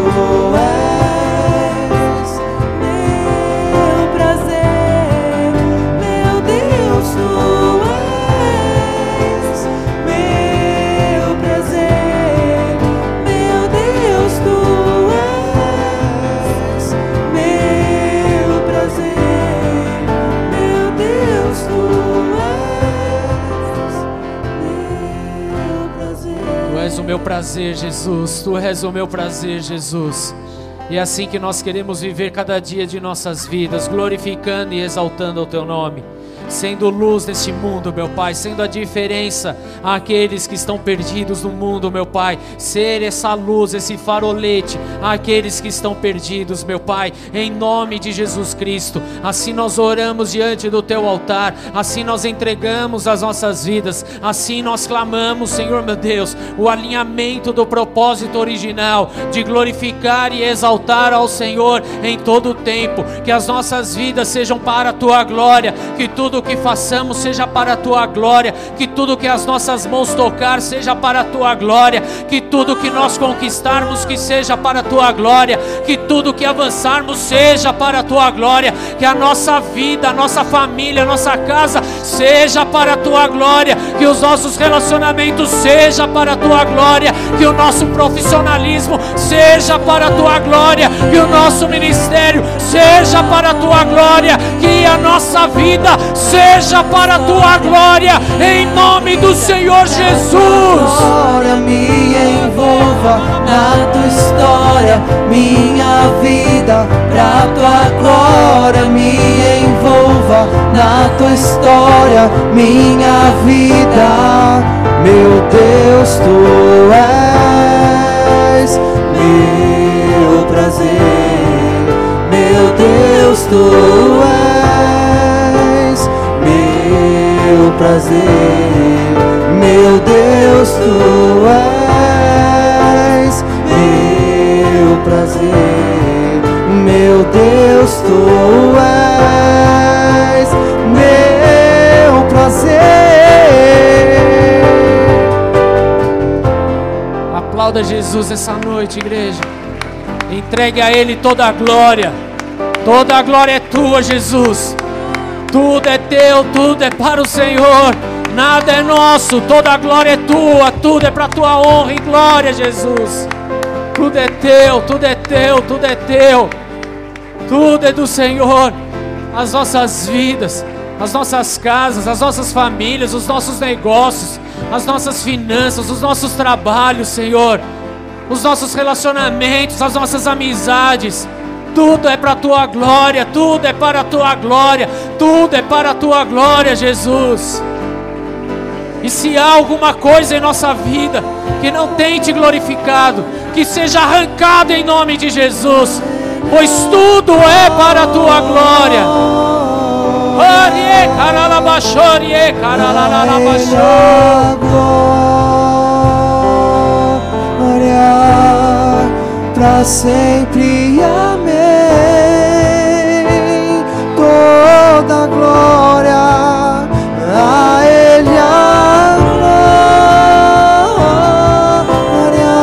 Deus, 0.05 0.54
prazer, 27.45 27.75
Jesus. 27.75 28.43
Tu 28.43 28.57
és 28.57 28.85
o 28.85 28.91
meu 28.91 29.07
prazer, 29.07 29.61
Jesus. 29.61 30.35
E 30.89 30.97
é 30.97 31.01
assim 31.01 31.29
que 31.29 31.39
nós 31.39 31.61
queremos 31.61 32.01
viver 32.01 32.31
cada 32.31 32.59
dia 32.59 32.87
de 32.87 32.99
nossas 32.99 33.47
vidas, 33.47 33.87
glorificando 33.87 34.73
e 34.73 34.81
exaltando 34.81 35.43
o 35.43 35.47
teu 35.47 35.63
nome. 35.63 36.03
Sendo 36.55 36.89
luz 36.89 37.27
neste 37.27 37.51
mundo, 37.51 37.93
meu 37.93 38.09
Pai, 38.09 38.33
sendo 38.33 38.63
a 38.63 38.69
diferença 38.69 39.57
àqueles 39.83 40.47
que 40.47 40.55
estão 40.55 40.79
perdidos 40.79 41.43
no 41.43 41.51
mundo, 41.51 41.91
meu 41.91 42.07
Pai. 42.07 42.39
Ser 42.57 43.03
essa 43.03 43.35
luz, 43.35 43.75
esse 43.75 43.97
farolete 43.97 44.79
àqueles 45.03 45.61
que 45.61 45.67
estão 45.67 45.97
perdidos, 45.97 46.63
meu 46.63 46.79
Pai, 46.79 47.13
em 47.35 47.51
nome 47.51 47.99
de 47.99 48.13
Jesus 48.13 48.55
Cristo. 48.55 49.03
Assim 49.21 49.53
nós 49.53 49.81
oramos 49.81 50.31
diante 50.31 50.71
do 50.71 50.81
teu 50.81 51.09
altar, 51.09 51.57
assim 51.75 52.05
nós 52.05 52.25
entregamos 52.25 53.09
as 53.09 53.21
nossas 53.21 53.65
vidas, 53.65 54.07
assim 54.23 54.63
nós 54.63 54.87
clamamos, 54.87 55.51
Senhor 55.51 55.83
meu 55.83 55.97
Deus, 55.97 56.37
o 56.57 56.69
alinhamento 56.69 57.53
do 57.53 57.67
propósito 57.67 58.39
original 58.39 59.11
de 59.33 59.43
glorificar 59.43 60.33
e 60.33 60.45
exaltar 60.45 61.13
ao 61.13 61.27
Senhor 61.27 61.83
em 62.05 62.17
todo 62.17 62.51
o 62.51 62.55
tempo, 62.55 63.05
que 63.25 63.33
as 63.33 63.49
nossas 63.49 63.97
vidas 63.97 64.29
sejam 64.29 64.57
para 64.57 64.91
a 64.91 64.93
tua 64.93 65.25
glória, 65.25 65.75
que 65.97 66.07
tudo 66.07 66.44
que 66.45 66.57
façamos 66.57 67.19
seja 67.19 67.47
para 67.47 67.73
a 67.73 67.77
tua 67.77 68.07
glória, 68.07 68.55
que 68.77 68.87
tudo 68.87 69.17
que 69.17 69.27
as 69.27 69.47
nossas 69.47 69.87
mãos 69.87 70.15
tocar 70.15 70.61
seja 70.61 70.95
para 70.95 71.21
a 71.21 71.25
tua 71.25 71.55
glória, 71.55 72.03
que 72.29 72.41
tudo 72.41 72.77
que 72.77 72.91
nós 72.91 73.19
conquistarmos 73.19 74.05
que 74.05 74.17
seja 74.17 74.57
para 74.57 74.81
a 74.81 74.83
tua 74.83 75.11
glória, 75.13 75.59
que 75.87 75.97
tudo 75.97 76.35
que 76.35 76.45
avançarmos 76.45 77.19
seja 77.19 77.73
para 77.73 78.01
a 78.01 78.03
tua 78.03 78.31
glória, 78.31 78.73
que 78.99 79.05
a 79.05 79.15
nossa 79.15 79.61
vida, 79.61 80.11
a 80.11 80.13
nossa 80.13 80.45
família, 80.45 81.03
a 81.03 81.07
nossa 81.07 81.37
casa 81.37 81.83
seja 82.03 82.65
para 82.67 82.95
a 82.95 82.97
tua 82.97 83.27
glória, 83.29 83.77
que 83.99 84.07
os 84.07 84.21
nossos 84.21 84.57
relacionamentos 84.57 85.49
seja 85.49 86.07
para 86.07 86.33
a 86.33 86.37
tua 86.37 86.65
glória, 86.65 87.13
que 87.39 87.47
o 87.47 87.53
nosso 87.53 87.87
profissionalismo 87.87 88.99
seja 89.17 89.79
para 89.79 90.07
a 90.07 90.11
tua 90.11 90.39
glória, 90.39 90.91
que 91.11 91.19
o 91.19 91.27
nosso 91.27 91.69
ministério 91.69 92.43
seja 92.59 93.23
para 93.25 93.51
a 93.51 93.55
tua 93.55 93.85
glória, 93.85 94.37
que 94.61 94.85
a 94.85 94.99
nossa 94.99 95.47
vida 95.49 95.97
seja 96.25 96.83
para 96.83 97.17
a 97.17 97.19
tua 97.19 97.59
glória, 97.59 98.21
em 98.41 98.67
nome 98.67 99.17
do 99.17 99.35
Senhor 99.35 99.87
Jesus. 99.87 100.35
glória 100.35 101.57
me 101.57 102.15
envolva 102.17 103.21
na 103.47 103.87
tua 103.93 104.07
história, 104.07 105.03
minha 105.29 106.11
vida 106.23 106.87
pra 107.13 107.47
tua 107.55 107.91
glória 108.01 108.85
me 108.87 109.19
envolva 109.65 110.49
na 110.73 111.11
tua 111.19 111.33
história, 111.33 112.31
minha 112.55 113.33
vida, 113.45 114.09
meu 115.03 115.43
Deus, 115.51 116.19
tu 116.25 116.91
és 118.63 118.81
meu 119.13 120.47
prazer, 120.47 120.89
meu 122.31 122.73
Deus, 122.77 123.43
tu 123.43 124.23
és 124.49 124.54
prazer, 127.77 128.23
meu 129.61 129.99
Deus, 130.01 130.71
tu 130.71 131.47
és 133.27 133.45
meu 133.69 134.97
prazer, 135.05 136.43
meu 136.85 137.25
Deus, 137.25 137.95
tu 138.03 138.27
és 140.37 140.49
meu 140.93 142.23
prazer. 142.29 142.81
Aplauda 147.35 147.83
Jesus 147.83 148.31
essa 148.31 148.53
noite, 148.65 148.99
igreja. 148.99 149.41
Entregue 150.31 150.81
a 150.81 150.91
Ele 150.93 151.17
toda 151.17 151.47
a 151.47 151.53
glória. 151.53 152.13
Toda 152.85 153.17
a 153.17 153.23
glória 153.23 153.53
é 153.53 153.61
tua, 153.61 154.03
Jesus. 154.03 154.77
Tudo 155.55 155.89
é 155.89 155.97
teu, 155.99 156.43
tudo 156.53 156.83
é 156.83 156.91
para 156.91 157.23
o 157.23 157.29
Senhor. 157.29 157.95
Nada 158.35 158.73
é 158.73 158.83
nosso, 158.83 159.41
toda 159.43 159.71
a 159.71 159.77
glória 159.77 160.11
é 160.11 160.17
tua, 160.17 160.73
tudo 160.73 161.07
é 161.07 161.13
para 161.13 161.29
tua 161.29 161.57
honra 161.61 161.93
e 161.93 161.99
glória, 162.01 162.53
Jesus. 162.53 163.29
Tudo 163.95 164.19
é 164.19 164.27
teu, 164.27 164.83
tudo 164.83 165.05
é 165.05 165.15
teu, 165.15 165.63
tudo 165.63 165.87
é 165.87 165.95
teu. 165.95 166.51
Tudo 167.49 167.87
é 167.87 167.93
do 167.93 168.05
Senhor. 168.05 168.73
As 169.33 169.53
nossas 169.53 170.09
vidas, 170.09 170.67
as 170.99 171.13
nossas 171.13 171.57
casas, 171.57 172.09
as 172.09 172.19
nossas 172.19 172.53
famílias, 172.53 173.15
os 173.15 173.29
nossos 173.29 173.61
negócios, 173.61 174.41
as 174.73 174.85
nossas 174.85 175.23
finanças, 175.23 175.89
os 175.89 176.01
nossos 176.01 176.33
trabalhos, 176.33 177.07
Senhor, 177.07 177.61
os 178.29 178.43
nossos 178.43 178.75
relacionamentos, 178.75 179.81
as 179.81 179.95
nossas 179.95 180.27
amizades. 180.27 181.29
Tudo 181.75 182.09
é 182.09 182.17
para 182.17 182.33
a 182.33 182.37
tua 182.37 182.67
glória, 182.67 183.27
tudo 183.27 183.67
é 183.67 183.73
para 183.73 184.01
a 184.01 184.05
tua 184.05 184.35
glória, 184.35 184.89
tudo 185.19 185.55
é 185.57 185.63
para 185.63 185.91
a 185.91 185.95
tua 185.95 186.25
glória, 186.25 186.77
Jesus. 186.77 187.63
E 189.03 189.11
se 189.11 189.37
há 189.37 189.53
alguma 189.53 189.93
coisa 189.93 190.37
em 190.37 190.41
nossa 190.41 190.73
vida 190.73 191.23
que 191.61 191.71
não 191.71 191.89
tem 191.89 192.21
te 192.21 192.33
glorificado, 192.33 193.25
que 193.53 193.65
seja 193.65 194.01
arrancado 194.01 194.73
em 194.73 194.83
nome 194.85 195.17
de 195.17 195.29
Jesus, 195.29 196.03
pois 196.51 196.71
tudo 196.91 197.35
é 197.35 197.71
para 197.71 198.05
a 198.05 198.07
tua 198.07 198.41
glória. 198.41 199.05
Glória 207.65 208.25
para 209.55 209.85
sempre. 209.85 211.01
Amém. 211.03 211.64
Toda 215.07 215.27
glória 215.27 216.17
a 216.17 217.85
Ele. 217.85 218.39
A 218.39 219.19
glória 222.25 222.55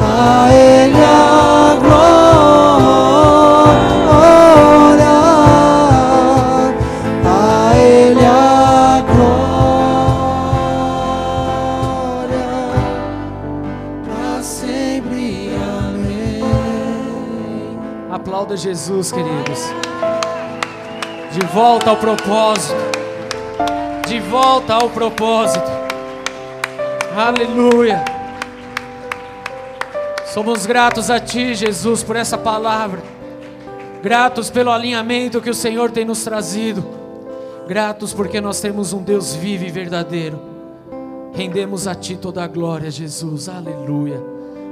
a 0.00 0.52
Ele. 0.52 1.04
A 1.04 1.76
glória 1.80 2.26
a 7.24 7.76
Ele. 7.76 8.26
A 8.26 9.04
glória 9.12 9.62
para 14.04 14.42
sempre. 14.42 15.54
Amém. 15.86 16.42
Aplauda 18.10 18.56
Jesus, 18.56 19.12
queridos. 19.12 19.31
Volta 21.52 21.90
ao 21.90 21.96
propósito. 21.96 22.74
De 24.06 24.20
volta 24.20 24.74
ao 24.74 24.88
propósito. 24.90 25.70
Aleluia. 27.16 28.04
Somos 30.26 30.64
gratos 30.64 31.10
a 31.10 31.20
Ti, 31.20 31.54
Jesus, 31.54 32.02
por 32.02 32.16
essa 32.16 32.38
palavra. 32.38 33.02
Gratos 34.02 34.50
pelo 34.50 34.70
alinhamento 34.70 35.40
que 35.40 35.50
o 35.50 35.54
Senhor 35.54 35.90
tem 35.90 36.04
nos 36.04 36.24
trazido. 36.24 36.84
Gratos 37.68 38.12
porque 38.12 38.40
nós 38.40 38.60
temos 38.60 38.92
um 38.92 39.02
Deus 39.02 39.34
vivo 39.34 39.64
e 39.64 39.70
verdadeiro. 39.70 40.38
Rendemos 41.34 41.86
a 41.86 41.94
Ti 41.94 42.16
toda 42.16 42.42
a 42.42 42.46
glória, 42.46 42.90
Jesus. 42.90 43.48
Aleluia. 43.48 44.20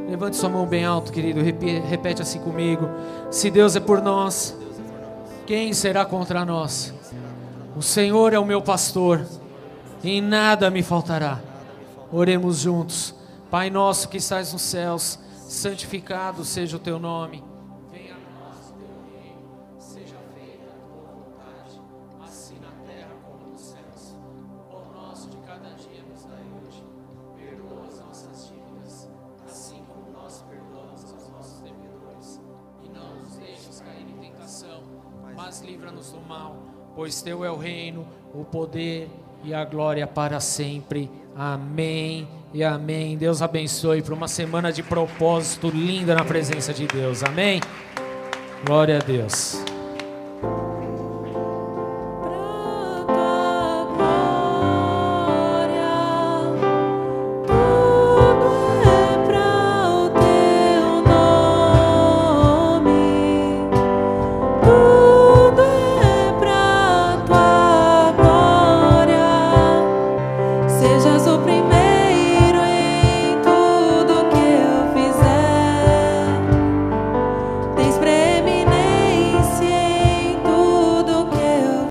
Levante 0.09 0.37
sua 0.37 0.49
mão 0.49 0.67
bem 0.67 0.85
alto, 0.85 1.13
querido. 1.13 1.41
Repe- 1.43 1.79
Repete 1.89 2.23
assim 2.23 2.41
comigo. 2.41 2.89
Se 3.31 3.51
Deus 3.51 3.77
é 3.77 3.81
por 3.81 4.03
nós, 4.03 4.57
quem 5.51 5.73
será 5.73 6.05
contra 6.05 6.45
nós? 6.45 6.95
O 7.77 7.83
Senhor 7.83 8.33
é 8.33 8.39
o 8.39 8.45
meu 8.45 8.63
pastor, 8.63 9.27
em 10.05 10.21
nada 10.21 10.71
me 10.71 10.81
faltará. 10.81 11.41
Oremos 12.13 12.61
juntos. 12.61 13.13
Pai 13.51 13.69
nosso 13.69 14.09
que 14.09 14.19
estás 14.19 14.53
nos 14.53 14.63
céus, 14.63 15.19
santificado 15.49 16.45
seja 16.45 16.77
o 16.77 16.79
teu 16.79 17.01
nome. 17.01 17.50
Pois 36.95 37.23
teu 37.23 37.45
é 37.45 37.51
o 37.51 37.57
reino, 37.57 38.07
o 38.35 38.45
poder 38.45 39.09
e 39.45 39.55
a 39.55 39.65
glória 39.65 40.07
para 40.07 40.41
sempre. 40.41 41.11
Amém 41.37 42.29
e 42.53 42.63
amém. 42.63 43.17
Deus 43.17 43.43
abençoe 43.43 44.03
para 44.03 44.15
uma 44.15 44.29
semana 44.29 44.73
de 44.73 44.83
propósito 44.83 45.69
linda 45.69 46.15
na 46.15 46.25
presença 46.25 46.73
de 46.73 46.87
Deus. 46.87 47.23
Amém. 47.23 47.61
Glória 48.65 48.97
a 48.97 49.01
Deus. 49.01 49.80